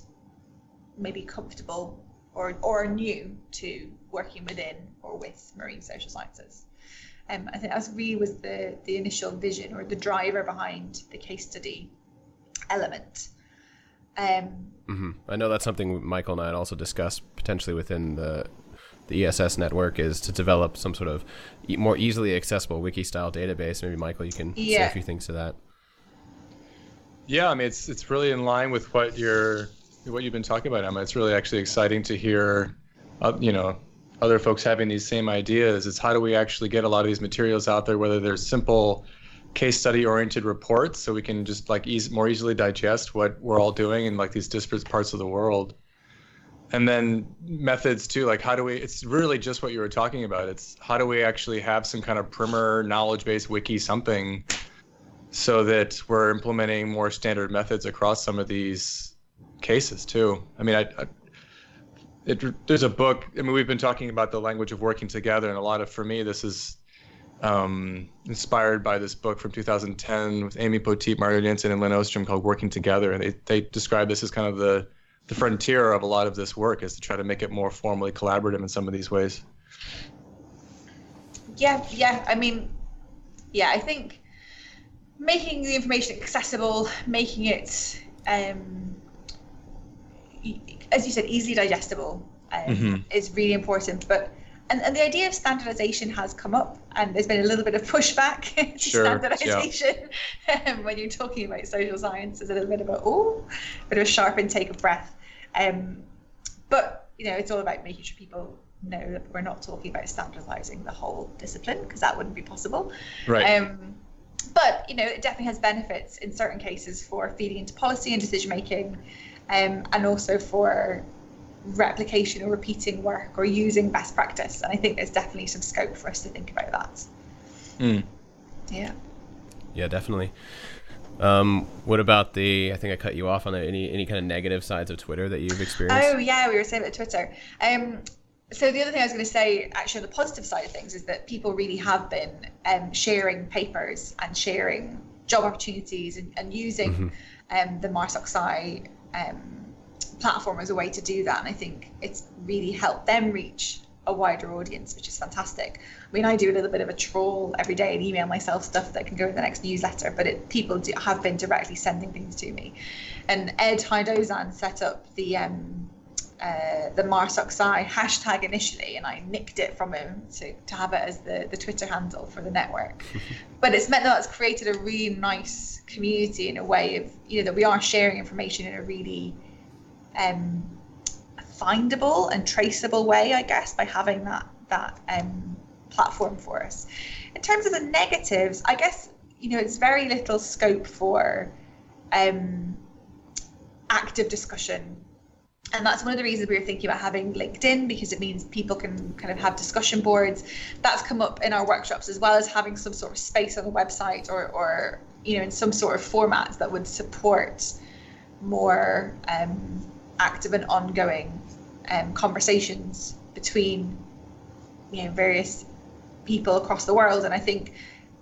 maybe 0.97 1.23
comfortable 1.23 2.03
or, 2.35 2.57
or 2.61 2.87
new 2.87 3.35
to 3.51 3.91
working 4.11 4.45
within 4.45 4.75
or 5.01 5.17
with 5.17 5.53
marine 5.55 5.81
social 5.81 6.09
sciences. 6.09 6.65
Um, 7.29 7.49
I 7.53 7.57
think 7.57 7.71
that 7.71 7.87
really 7.93 8.15
was 8.17 8.37
the, 8.37 8.77
the 8.85 8.97
initial 8.97 9.31
vision 9.31 9.73
or 9.73 9.83
the 9.83 9.95
driver 9.95 10.43
behind 10.43 11.03
the 11.11 11.17
case 11.17 11.49
study 11.49 11.89
element. 12.69 13.29
Um, 14.17 14.67
mm-hmm. 14.87 15.11
I 15.27 15.35
know 15.35 15.49
that's 15.49 15.63
something 15.63 16.05
Michael 16.05 16.33
and 16.33 16.41
I 16.41 16.45
had 16.47 16.55
also 16.55 16.75
discussed 16.75 17.23
potentially 17.35 17.73
within 17.73 18.15
the 18.15 18.47
the 19.07 19.25
ESS 19.25 19.57
network 19.57 19.99
is 19.99 20.21
to 20.21 20.31
develop 20.31 20.77
some 20.77 20.93
sort 20.93 21.09
of 21.09 21.25
more 21.77 21.97
easily 21.97 22.35
accessible 22.35 22.81
wiki 22.81 23.03
style 23.03 23.31
database. 23.31 23.83
Maybe 23.83 23.97
Michael, 23.97 24.25
you 24.25 24.31
can 24.31 24.53
yeah. 24.55 24.79
say 24.79 24.85
a 24.85 24.89
few 24.91 25.01
things 25.01 25.25
to 25.25 25.33
that. 25.33 25.55
Yeah, 27.25 27.49
I 27.49 27.55
mean 27.55 27.67
it's 27.67 27.89
it's 27.89 28.09
really 28.09 28.31
in 28.31 28.43
line 28.43 28.71
with 28.71 28.93
what 28.93 29.17
you're 29.17 29.69
what 30.05 30.23
you've 30.23 30.33
been 30.33 30.43
talking 30.43 30.71
about, 30.71 30.83
Emma. 30.83 31.01
It's 31.01 31.15
really 31.15 31.33
actually 31.33 31.59
exciting 31.59 32.03
to 32.03 32.17
hear, 32.17 32.75
uh, 33.21 33.33
you 33.39 33.53
know, 33.53 33.77
other 34.21 34.39
folks 34.39 34.63
having 34.63 34.87
these 34.89 35.07
same 35.07 35.29
ideas. 35.29 35.87
It's 35.87 35.97
how 35.97 36.13
do 36.13 36.19
we 36.19 36.35
actually 36.35 36.69
get 36.69 36.83
a 36.83 36.89
lot 36.89 37.01
of 37.01 37.07
these 37.07 37.21
materials 37.21 37.67
out 37.67 37.85
there, 37.85 37.97
whether 37.97 38.19
they're 38.19 38.37
simple 38.37 39.05
case 39.53 39.79
study 39.79 40.05
oriented 40.05 40.45
reports, 40.45 40.99
so 40.99 41.13
we 41.13 41.21
can 41.21 41.45
just 41.45 41.69
like 41.69 41.87
ease, 41.87 42.09
more 42.09 42.27
easily 42.27 42.55
digest 42.55 43.13
what 43.13 43.39
we're 43.39 43.59
all 43.59 43.71
doing 43.71 44.05
in 44.05 44.17
like 44.17 44.31
these 44.31 44.47
disparate 44.47 44.89
parts 44.89 45.13
of 45.13 45.19
the 45.19 45.27
world. 45.27 45.75
And 46.71 46.87
then 46.87 47.27
methods 47.45 48.07
too, 48.07 48.25
like 48.25 48.41
how 48.41 48.55
do 48.55 48.63
we? 48.63 48.75
It's 48.75 49.03
really 49.03 49.37
just 49.37 49.61
what 49.61 49.71
you 49.73 49.79
were 49.79 49.89
talking 49.89 50.23
about. 50.23 50.49
It's 50.49 50.75
how 50.79 50.97
do 50.97 51.05
we 51.05 51.23
actually 51.23 51.59
have 51.61 51.85
some 51.85 52.01
kind 52.01 52.17
of 52.17 52.31
primer 52.31 52.81
knowledge 52.83 53.25
base 53.25 53.47
wiki 53.47 53.77
something, 53.77 54.43
so 55.33 55.63
that 55.63 55.99
we're 56.07 56.29
implementing 56.29 56.87
more 56.87 57.09
standard 57.09 57.49
methods 57.51 57.87
across 57.87 58.23
some 58.23 58.37
of 58.37 58.47
these 58.47 59.15
cases 59.61 60.05
too. 60.05 60.43
I 60.59 60.63
mean, 60.63 60.75
I, 60.75 60.81
I 60.81 61.07
it, 62.25 62.67
there's 62.67 62.83
a 62.83 62.89
book. 62.89 63.25
I 63.37 63.41
mean, 63.41 63.51
we've 63.51 63.67
been 63.67 63.79
talking 63.79 64.11
about 64.11 64.31
the 64.31 64.39
language 64.39 64.71
of 64.71 64.79
working 64.79 65.07
together, 65.07 65.49
and 65.49 65.57
a 65.57 65.61
lot 65.61 65.81
of 65.81 65.89
for 65.89 66.05
me, 66.05 66.21
this 66.21 66.43
is 66.43 66.77
um, 67.41 68.09
inspired 68.25 68.83
by 68.83 68.99
this 68.99 69.15
book 69.15 69.39
from 69.39 69.51
2010 69.51 70.45
with 70.45 70.57
Amy 70.59 70.79
Poteete, 70.79 71.17
Marco 71.17 71.41
Janssen, 71.41 71.71
and 71.71 71.81
Lin 71.81 71.91
Ostrom 71.91 72.25
called 72.25 72.43
"Working 72.43 72.69
Together," 72.69 73.11
and 73.11 73.23
they 73.23 73.35
they 73.45 73.61
describe 73.61 74.09
this 74.09 74.21
as 74.21 74.29
kind 74.29 74.47
of 74.47 74.57
the 74.57 74.87
the 75.27 75.35
frontier 75.35 75.93
of 75.93 76.03
a 76.03 76.05
lot 76.05 76.27
of 76.27 76.35
this 76.35 76.55
work 76.55 76.83
is 76.83 76.93
to 76.93 77.01
try 77.01 77.15
to 77.15 77.23
make 77.23 77.41
it 77.41 77.49
more 77.49 77.71
formally 77.71 78.11
collaborative 78.11 78.59
in 78.59 78.69
some 78.69 78.87
of 78.87 78.93
these 78.93 79.09
ways. 79.09 79.43
Yeah, 81.57 81.83
yeah. 81.89 82.23
I 82.27 82.35
mean, 82.35 82.69
yeah, 83.51 83.71
I 83.73 83.79
think 83.79 84.22
making 85.23 85.63
the 85.63 85.75
information 85.75 86.17
accessible, 86.17 86.89
making 87.07 87.45
it 87.45 88.01
um, 88.27 88.95
as 90.91 91.05
you 91.05 91.11
said, 91.11 91.25
easily 91.25 91.55
digestible 91.55 92.27
um, 92.51 92.61
mm-hmm. 92.61 92.95
is 93.11 93.31
really 93.33 93.53
important. 93.53 94.07
But 94.07 94.33
and, 94.69 94.81
and 94.81 94.95
the 94.95 95.03
idea 95.03 95.27
of 95.27 95.33
standardization 95.33 96.09
has 96.11 96.33
come 96.33 96.55
up, 96.55 96.77
and 96.95 97.13
there's 97.13 97.27
been 97.27 97.41
a 97.41 97.47
little 97.47 97.65
bit 97.65 97.75
of 97.75 97.83
pushback 97.83 98.53
to 98.73 98.79
sure, 98.79 99.05
standardization 99.05 100.09
yeah. 100.47 100.73
um, 100.73 100.83
when 100.83 100.97
you're 100.97 101.09
talking 101.09 101.45
about 101.45 101.67
social 101.67 101.97
science. 101.97 102.39
There's 102.39 102.49
a 102.49 102.53
little 102.53 102.69
bit 102.69 102.81
of 102.81 102.89
a 102.89 103.01
oh, 103.03 103.45
bit 103.89 103.97
of 103.97 104.03
a 104.03 104.09
sharp 104.09 104.39
intake 104.39 104.69
of 104.69 104.77
breath. 104.77 105.15
Um, 105.55 106.03
but 106.69 107.09
you 107.17 107.25
know, 107.25 107.33
it's 107.33 107.51
all 107.51 107.59
about 107.59 107.83
making 107.83 108.03
sure 108.03 108.17
people 108.17 108.57
know 108.81 109.11
that 109.11 109.23
we're 109.33 109.41
not 109.41 109.61
talking 109.61 109.91
about 109.91 110.09
standardizing 110.09 110.83
the 110.83 110.91
whole 110.91 111.31
discipline 111.37 111.81
because 111.81 112.01
that 112.01 112.17
wouldn't 112.17 112.35
be 112.35 112.41
possible. 112.41 112.91
Right. 113.27 113.59
But 114.47 114.85
you 114.89 114.95
know, 114.95 115.05
it 115.05 115.21
definitely 115.21 115.45
has 115.45 115.59
benefits 115.59 116.17
in 116.17 116.35
certain 116.35 116.59
cases 116.59 117.03
for 117.03 117.29
feeding 117.31 117.57
into 117.57 117.73
policy 117.73 118.13
and 118.13 118.21
decision 118.21 118.49
making 118.49 118.97
um, 119.49 119.83
and 119.91 120.05
also 120.05 120.37
for 120.37 121.03
replication 121.65 122.43
or 122.43 122.51
repeating 122.51 123.03
work 123.03 123.37
or 123.37 123.45
using 123.45 123.89
best 123.89 124.15
practice. 124.15 124.61
And 124.61 124.71
I 124.71 124.75
think 124.75 124.97
there's 124.97 125.11
definitely 125.11 125.47
some 125.47 125.61
scope 125.61 125.95
for 125.95 126.09
us 126.09 126.23
to 126.23 126.29
think 126.29 126.51
about 126.51 126.71
that. 126.71 127.05
Mm. 127.79 128.03
Yeah. 128.69 128.91
Yeah, 129.73 129.87
definitely. 129.87 130.31
Um, 131.19 131.65
what 131.85 131.99
about 131.99 132.33
the? 132.33 132.73
I 132.73 132.77
think 132.77 132.93
I 132.93 132.95
cut 132.95 133.15
you 133.15 133.27
off 133.27 133.45
on 133.45 133.53
any 133.55 133.91
any 133.91 134.05
kind 134.05 134.17
of 134.17 134.23
negative 134.23 134.63
sides 134.63 134.89
of 134.89 134.97
Twitter 134.97 135.29
that 135.29 135.41
you've 135.41 135.61
experienced. 135.61 136.15
Oh 136.15 136.17
yeah, 136.17 136.49
we 136.49 136.55
were 136.55 136.63
saying 136.63 136.83
about 136.83 136.93
Twitter. 136.93 137.31
Um, 137.61 137.99
so 138.53 138.71
the 138.71 138.81
other 138.81 138.91
thing 138.91 139.01
I 139.01 139.05
was 139.05 139.13
going 139.13 139.25
to 139.25 139.31
say, 139.31 139.69
actually, 139.73 140.01
on 140.01 140.07
the 140.07 140.13
positive 140.13 140.45
side 140.45 140.65
of 140.65 140.71
things, 140.71 140.95
is 140.95 141.03
that 141.05 141.27
people 141.27 141.53
really 141.53 141.77
have 141.77 142.09
been 142.09 142.47
um, 142.65 142.93
sharing 142.93 143.47
papers 143.47 144.15
and 144.19 144.35
sharing 144.37 145.01
job 145.27 145.43
opportunities 145.43 146.17
and, 146.17 146.33
and 146.37 146.53
using 146.53 146.93
mm-hmm. 146.93 147.69
um, 147.69 147.81
the 147.81 147.89
MarSocSci 147.89 148.87
um, 149.13 149.65
platform 150.19 150.59
as 150.59 150.69
a 150.69 150.75
way 150.75 150.89
to 150.89 151.01
do 151.01 151.23
that. 151.25 151.39
And 151.39 151.47
I 151.47 151.53
think 151.53 151.91
it's 152.01 152.23
really 152.45 152.71
helped 152.71 153.05
them 153.05 153.31
reach 153.31 153.79
a 154.05 154.13
wider 154.13 154.53
audience, 154.53 154.95
which 154.95 155.07
is 155.07 155.17
fantastic. 155.17 155.79
I 155.79 156.11
mean, 156.11 156.25
I 156.25 156.35
do 156.35 156.51
a 156.51 156.53
little 156.53 156.69
bit 156.69 156.81
of 156.81 156.89
a 156.89 156.93
troll 156.93 157.55
every 157.57 157.75
day 157.75 157.93
and 157.95 158.03
email 158.03 158.27
myself 158.27 158.63
stuff 158.63 158.93
that 158.93 159.05
can 159.05 159.15
go 159.15 159.27
in 159.27 159.35
the 159.35 159.41
next 159.41 159.63
newsletter, 159.63 160.13
but 160.15 160.27
it, 160.27 160.49
people 160.49 160.77
do, 160.77 160.91
have 160.99 161.23
been 161.23 161.37
directly 161.37 161.75
sending 161.75 162.11
things 162.11 162.35
to 162.37 162.51
me. 162.51 162.73
And 163.29 163.53
Ed 163.57 163.79
Haidozan 163.79 164.53
set 164.53 164.81
up 164.81 165.13
the 165.15 165.37
um, 165.37 165.89
uh, 166.43 166.89
the 166.95 167.03
MarSocSci 167.03 167.87
hashtag 167.87 168.43
initially, 168.43 168.97
and 168.97 169.05
I 169.05 169.23
nicked 169.29 169.59
it 169.59 169.77
from 169.77 169.93
him 169.93 170.23
to, 170.33 170.53
to 170.53 170.75
have 170.75 170.91
it 170.91 171.01
as 171.01 171.19
the, 171.19 171.47
the 171.49 171.55
Twitter 171.55 171.85
handle 171.85 172.25
for 172.25 172.41
the 172.41 172.51
network. 172.51 173.05
but 173.61 173.73
it's 173.73 173.87
meant 173.87 174.03
that 174.03 174.17
it's 174.17 174.27
created 174.27 174.75
a 174.75 174.77
really 174.79 175.15
nice 175.15 175.81
community 175.87 176.49
in 176.49 176.57
a 176.57 176.63
way 176.63 176.97
of, 176.97 177.09
you 177.29 177.39
know, 177.39 177.45
that 177.45 177.55
we 177.55 177.63
are 177.63 177.79
sharing 177.79 178.17
information 178.17 178.67
in 178.67 178.75
a 178.75 178.81
really 178.81 179.33
um, 180.17 180.61
findable 181.57 182.29
and 182.29 182.45
traceable 182.45 183.05
way, 183.05 183.33
I 183.33 183.43
guess, 183.43 183.73
by 183.73 183.85
having 183.85 184.25
that, 184.25 184.45
that 184.67 184.99
um, 185.07 185.55
platform 185.91 186.35
for 186.35 186.61
us. 186.61 186.87
In 187.33 187.41
terms 187.41 187.65
of 187.65 187.71
the 187.71 187.79
negatives, 187.79 188.61
I 188.65 188.75
guess, 188.75 189.07
you 189.39 189.51
know, 189.51 189.59
it's 189.59 189.77
very 189.77 190.09
little 190.09 190.39
scope 190.39 190.87
for 190.87 191.49
um, 192.11 192.77
active 193.89 194.27
discussion 194.27 195.02
and 195.73 195.83
that's 195.83 196.03
one 196.03 196.13
of 196.13 196.17
the 196.17 196.23
reasons 196.23 196.47
we 196.47 196.57
were 196.57 196.65
thinking 196.65 196.87
about 196.87 197.01
having 197.01 197.33
LinkedIn 197.33 197.87
because 197.87 198.13
it 198.13 198.19
means 198.19 198.43
people 198.43 198.75
can 198.75 199.13
kind 199.15 199.31
of 199.31 199.39
have 199.39 199.55
discussion 199.55 200.01
boards. 200.01 200.43
That's 200.83 201.01
come 201.01 201.19
up 201.19 201.41
in 201.41 201.51
our 201.51 201.67
workshops 201.67 202.09
as 202.09 202.19
well 202.19 202.35
as 202.35 202.45
having 202.45 202.77
some 202.77 202.93
sort 202.93 203.11
of 203.11 203.17
space 203.17 203.57
on 203.57 203.65
the 203.65 203.71
website 203.71 204.29
or, 204.29 204.49
or 204.49 204.99
you 205.25 205.37
know, 205.37 205.43
in 205.43 205.51
some 205.51 205.71
sort 205.71 205.95
of 205.95 206.01
formats 206.01 206.59
that 206.59 206.71
would 206.71 206.85
support 206.85 207.73
more 208.41 209.15
um, 209.27 209.83
active 210.19 210.53
and 210.53 210.65
ongoing 210.65 211.41
um, 211.89 212.13
conversations 212.13 213.15
between 213.33 213.97
you 214.91 215.05
know 215.05 215.11
various 215.11 215.65
people 216.23 216.57
across 216.57 216.85
the 216.85 216.93
world. 216.93 217.25
And 217.25 217.33
I 217.33 217.39
think 217.39 217.73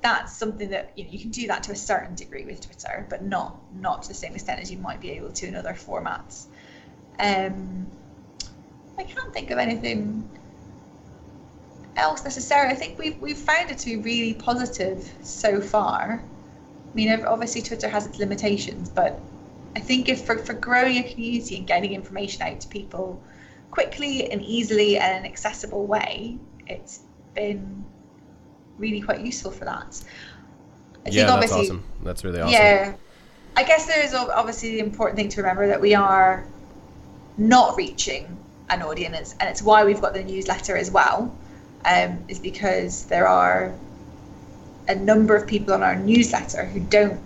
that's 0.01 0.37
something 0.37 0.69
that 0.69 0.93
you 0.95 1.03
know 1.03 1.09
you 1.11 1.19
can 1.19 1.31
do 1.31 1.47
that 1.47 1.63
to 1.63 1.73
a 1.73 1.75
certain 1.75 2.15
degree 2.15 2.45
with 2.45 2.65
Twitter, 2.65 3.05
but 3.09 3.23
not 3.23 3.57
not 3.73 4.03
to 4.03 4.07
the 4.07 4.13
same 4.13 4.35
extent 4.35 4.61
as 4.61 4.71
you 4.71 4.77
might 4.77 5.01
be 5.01 5.11
able 5.11 5.31
to 5.33 5.47
in 5.47 5.55
other 5.55 5.73
formats. 5.73 6.45
Um, 7.19 7.87
I 8.97 9.03
can't 9.03 9.33
think 9.33 9.51
of 9.51 9.57
anything 9.57 10.29
else 11.95 12.23
necessarily. 12.23 12.73
I 12.73 12.75
think 12.75 12.97
we've 12.97 13.19
we've 13.19 13.37
found 13.37 13.71
it 13.71 13.77
to 13.79 13.85
be 13.85 13.97
really 13.97 14.33
positive 14.33 15.09
so 15.21 15.61
far. 15.61 16.23
I 16.91 16.95
mean, 16.95 17.09
obviously 17.25 17.61
Twitter 17.61 17.87
has 17.87 18.05
its 18.05 18.19
limitations, 18.19 18.89
but 18.89 19.19
I 19.75 19.79
think 19.79 20.09
if 20.09 20.25
for, 20.25 20.37
for 20.37 20.53
growing 20.53 20.97
a 20.97 21.03
community 21.03 21.55
and 21.57 21.65
getting 21.65 21.93
information 21.93 22.41
out 22.41 22.59
to 22.61 22.67
people 22.67 23.21
quickly 23.71 24.29
and 24.29 24.41
easily 24.41 24.97
and 24.97 25.11
in 25.11 25.19
an 25.19 25.25
accessible 25.25 25.85
way, 25.85 26.37
it's 26.67 27.01
been 27.33 27.85
really 28.77 29.01
quite 29.01 29.21
useful 29.21 29.51
for 29.51 29.65
that. 29.65 30.03
I 31.05 31.09
yeah, 31.09 31.25
that's 31.25 31.51
awesome. 31.53 31.83
That's 32.03 32.23
really 32.23 32.41
awesome. 32.41 32.51
Yeah, 32.51 32.93
I 33.55 33.63
guess 33.63 33.85
there 33.87 34.03
is 34.03 34.13
obviously 34.13 34.71
the 34.71 34.79
important 34.79 35.17
thing 35.17 35.29
to 35.29 35.41
remember 35.41 35.67
that 35.67 35.79
we 35.79 35.95
are 35.95 36.45
not 37.47 37.75
reaching 37.75 38.37
an 38.69 38.81
audience, 38.81 39.35
and 39.39 39.49
it's 39.49 39.61
why 39.61 39.83
we've 39.83 40.01
got 40.01 40.13
the 40.13 40.23
newsletter 40.23 40.77
as 40.77 40.89
well, 40.89 41.35
um, 41.85 42.23
is 42.27 42.39
because 42.39 43.05
there 43.05 43.27
are 43.27 43.73
a 44.87 44.95
number 44.95 45.35
of 45.35 45.47
people 45.47 45.73
on 45.73 45.83
our 45.83 45.95
newsletter 45.95 46.65
who 46.65 46.79
don't 46.79 47.19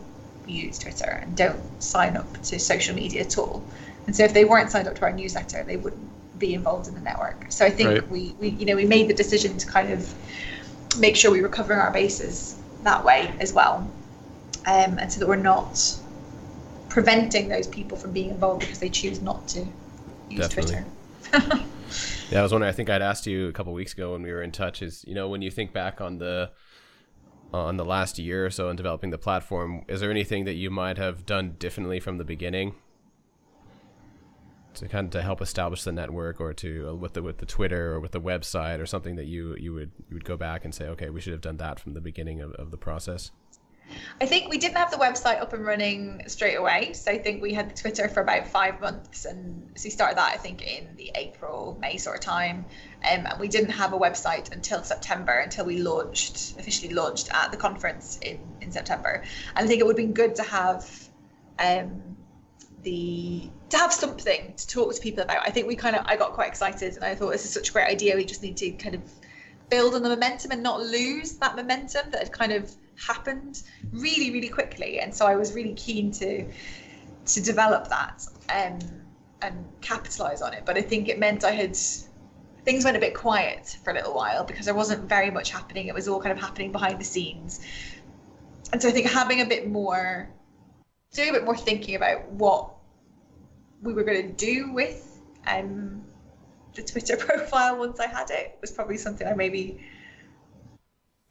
use 0.47 0.78
Twitter 0.78 1.20
and 1.22 1.36
don't 1.36 1.59
sign 1.82 2.18
up 2.18 2.32
to 2.43 2.59
social 2.59 2.95
media 2.95 3.22
at 3.22 3.38
all. 3.38 3.63
And 4.07 4.16
so 4.16 4.24
if 4.24 4.34
they 4.34 4.45
weren't 4.45 4.72
signed 4.72 4.88
up 4.88 4.95
to 4.95 5.01
our 5.03 5.11
newsletter, 5.11 5.63
they 5.63 5.78
wouldn't 5.78 6.39
be 6.39 6.53
involved 6.53 6.88
in 6.88 6.93
the 6.93 7.01
network. 7.01 7.45
So 7.49 7.66
I 7.66 7.70
think 7.70 7.89
right. 7.89 8.09
we, 8.09 8.36
we, 8.39 8.49
you 8.49 8.66
know, 8.66 8.76
we 8.76 8.86
made 8.86 9.07
the 9.07 9.13
decision 9.13 9.57
to 9.57 9.68
kind 9.68 9.91
of 9.91 10.13
make 10.99 11.16
sure 11.16 11.32
we 11.32 11.41
were 11.41 11.49
covering 11.49 11.80
our 11.80 11.91
bases 11.91 12.55
that 12.84 13.03
way 13.03 13.34
as 13.39 13.51
well, 13.51 13.78
um, 14.68 14.99
and 14.99 15.11
so 15.11 15.20
that 15.20 15.28
we're 15.28 15.36
not 15.36 15.99
preventing 16.89 17.49
those 17.49 17.68
people 17.68 17.97
from 17.97 18.11
being 18.11 18.30
involved 18.30 18.61
because 18.61 18.80
they 18.80 18.89
choose 18.89 19.22
not 19.22 19.47
to 19.49 19.66
use 20.36 20.48
Definitely. 20.48 20.84
Twitter. 21.32 21.66
Yeah, 22.32 22.40
I 22.40 22.44
was 22.44 22.52
wondering. 22.52 22.70
I 22.70 22.74
think 22.74 22.90
I'd 22.90 23.04
asked 23.04 23.28
you 23.28 23.48
a 23.48 23.54
couple 23.54 23.72
weeks 23.74 23.94
ago 23.94 24.14
when 24.14 24.24
we 24.24 24.32
were 24.32 24.42
in 24.42 24.52
touch. 24.52 24.82
Is 24.82 25.06
you 25.08 25.14
know 25.14 25.30
when 25.30 25.42
you 25.42 25.52
think 25.52 25.74
back 25.74 26.02
on 26.02 26.18
the 26.18 26.50
on 27.54 27.78
the 27.78 27.86
last 27.86 28.18
year 28.18 28.46
or 28.46 28.50
so 28.50 28.70
in 28.70 28.76
developing 28.76 29.12
the 29.12 29.18
platform, 29.18 29.86
is 29.88 30.02
there 30.02 30.10
anything 30.10 30.46
that 30.46 30.56
you 30.56 30.70
might 30.72 30.98
have 30.98 31.26
done 31.26 31.56
differently 31.60 32.00
from 32.00 32.18
the 32.18 32.26
beginning 32.26 32.76
to 34.74 34.88
kind 34.88 35.06
of 35.06 35.12
to 35.12 35.22
help 35.22 35.42
establish 35.42 35.84
the 35.84 35.92
network, 35.92 36.42
or 36.42 36.52
to 36.54 36.90
uh, 36.90 36.96
with 36.96 37.14
the 37.14 37.22
with 37.22 37.38
the 37.38 37.46
Twitter 37.46 37.94
or 37.94 38.00
with 38.00 38.12
the 38.12 38.22
website, 38.22 38.80
or 38.80 38.88
something 38.88 39.16
that 39.16 39.26
you 39.26 39.56
you 39.60 39.74
would 39.74 39.92
you 40.10 40.16
would 40.16 40.26
go 40.26 40.36
back 40.36 40.66
and 40.66 40.74
say, 40.74 40.88
okay, 40.88 41.12
we 41.12 41.22
should 41.22 41.34
have 41.34 41.42
done 41.42 41.58
that 41.58 41.80
from 41.80 41.94
the 41.94 42.02
beginning 42.02 42.42
of, 42.42 42.54
of 42.54 42.72
the 42.72 42.78
process. 42.78 43.32
I 44.20 44.26
think 44.26 44.50
we 44.50 44.58
didn't 44.58 44.78
have 44.78 44.92
the 44.92 44.98
website 44.98 45.42
up 45.42 45.54
and 45.54 45.66
running 45.66 46.24
straight 46.28 46.56
away. 46.56 46.94
So 46.94 47.12
I 47.12 47.18
think 47.18 47.42
we 47.42 47.54
had 47.54 47.70
the 47.70 47.74
Twitter 47.74 48.08
for 48.08 48.22
about 48.22 48.48
five 48.48 48.80
months, 48.80 49.26
and 49.26 49.72
so 49.76 49.86
we 49.86 49.90
started 49.90 50.18
that 50.18 50.34
I 50.34 50.38
think 50.38 50.62
in 50.62 50.96
the 50.96 51.12
April 51.16 51.78
May 51.80 51.98
sort 51.98 52.18
of 52.18 52.24
time. 52.24 52.66
Um, 53.10 53.26
and 53.26 53.40
we 53.40 53.48
didn't 53.48 53.72
have 53.72 53.94
a 53.94 54.00
website 54.00 54.52
until 54.52 54.84
September, 54.84 55.34
until 55.34 55.66
we 55.66 55.80
launched 55.80 56.58
officially 56.58 56.94
launched 56.94 57.30
at 57.34 57.52
the 57.52 57.58
conference 57.58 58.18
in 58.22 58.40
in 58.62 58.72
September. 58.72 59.24
And 59.56 59.66
I 59.66 59.68
think 59.68 59.82
it 59.82 59.86
would 59.86 59.98
have 59.98 60.06
been 60.06 60.14
good 60.14 60.36
to 60.36 60.44
have 60.44 61.10
um, 61.60 62.02
the 62.84 63.50
to 63.70 63.78
have 63.78 63.92
something 63.92 64.54
to 64.56 64.68
talk 64.68 64.96
to 64.96 65.02
people 65.02 65.24
about. 65.24 65.46
I 65.46 65.52
think 65.52 65.68
we 65.68 65.76
kind 65.76 65.96
of 65.96 66.06
I 66.06 66.16
got 66.16 66.34
quite 66.34 66.48
excited, 66.48 66.96
and 66.96 67.04
I 67.04 67.16
thought 67.16 67.32
this 67.32 67.44
is 67.44 67.52
such 67.52 67.70
a 67.70 67.74
great 67.74 67.88
idea. 67.88 68.16
We 68.16 68.24
just 68.24 68.42
need 68.42 68.58
to 68.58 68.72
kind 68.72 68.96
of 68.96 69.02
build 69.70 69.96
on 69.96 70.04
the 70.04 70.10
momentum 70.10 70.52
and 70.52 70.64
not 70.64 70.82
lose 70.82 71.34
that 71.34 71.56
momentum 71.56 72.12
that 72.12 72.22
had 72.22 72.32
kind 72.32 72.52
of 72.52 72.74
happened 72.98 73.62
really 73.91 74.32
really 74.32 74.48
quickly 74.48 75.00
and 75.00 75.14
so 75.14 75.26
i 75.26 75.36
was 75.36 75.54
really 75.54 75.74
keen 75.74 76.12
to 76.12 76.46
to 77.26 77.41
develop 77.41 77.89
that 77.89 78.26
um, 78.50 78.80
and 79.41 79.66
capitalize 79.82 80.41
on 80.41 80.54
it. 80.54 80.64
But 80.66 80.78
i 80.78 80.82
think 80.82 81.10
it 81.10 81.20
meant 81.20 81.43
i 81.43 81.52
had 81.52 81.78
things 82.64 82.84
went 82.84 82.98
a 82.98 83.00
bit 83.00 83.14
quiet 83.14 83.78
for 83.84 83.91
a 83.91 83.93
little 83.93 84.14
while 84.14 84.43
because 84.43 84.66
there 84.66 84.74
wasn't 84.74 85.08
very 85.08 85.30
much 85.30 85.52
happening. 85.52 85.86
It 85.88 85.93
was 85.93 86.08
all 86.08 86.20
kind 86.20 86.32
of 86.32 86.39
happening 86.43 86.72
behind 86.72 87.00
the 87.00 87.04
scenes. 87.04 87.60
And 88.74 88.82
so 88.82 88.89
i 88.89 88.91
think 88.91 89.08
having 89.08 89.41
a 89.41 89.46
bit 89.46 89.68
more 89.68 90.30
doing 91.14 91.30
a 91.30 91.34
bit 91.34 91.46
more 91.46 91.56
thinking 91.56 91.96
about 91.96 92.30
what 92.32 92.72
we 93.82 93.93
were 93.93 94.04
going 94.04 94.36
to 94.36 94.46
do 94.46 94.74
with 94.74 95.22
um, 95.48 96.04
the 96.74 96.82
twitter 96.82 97.16
profile 97.28 97.78
once 97.78 98.00
i 98.00 98.08
had 98.08 98.30
it 98.32 98.58
was 98.60 98.72
probably 98.72 98.98
something 98.98 99.26
i 99.28 99.34
maybe 99.34 99.80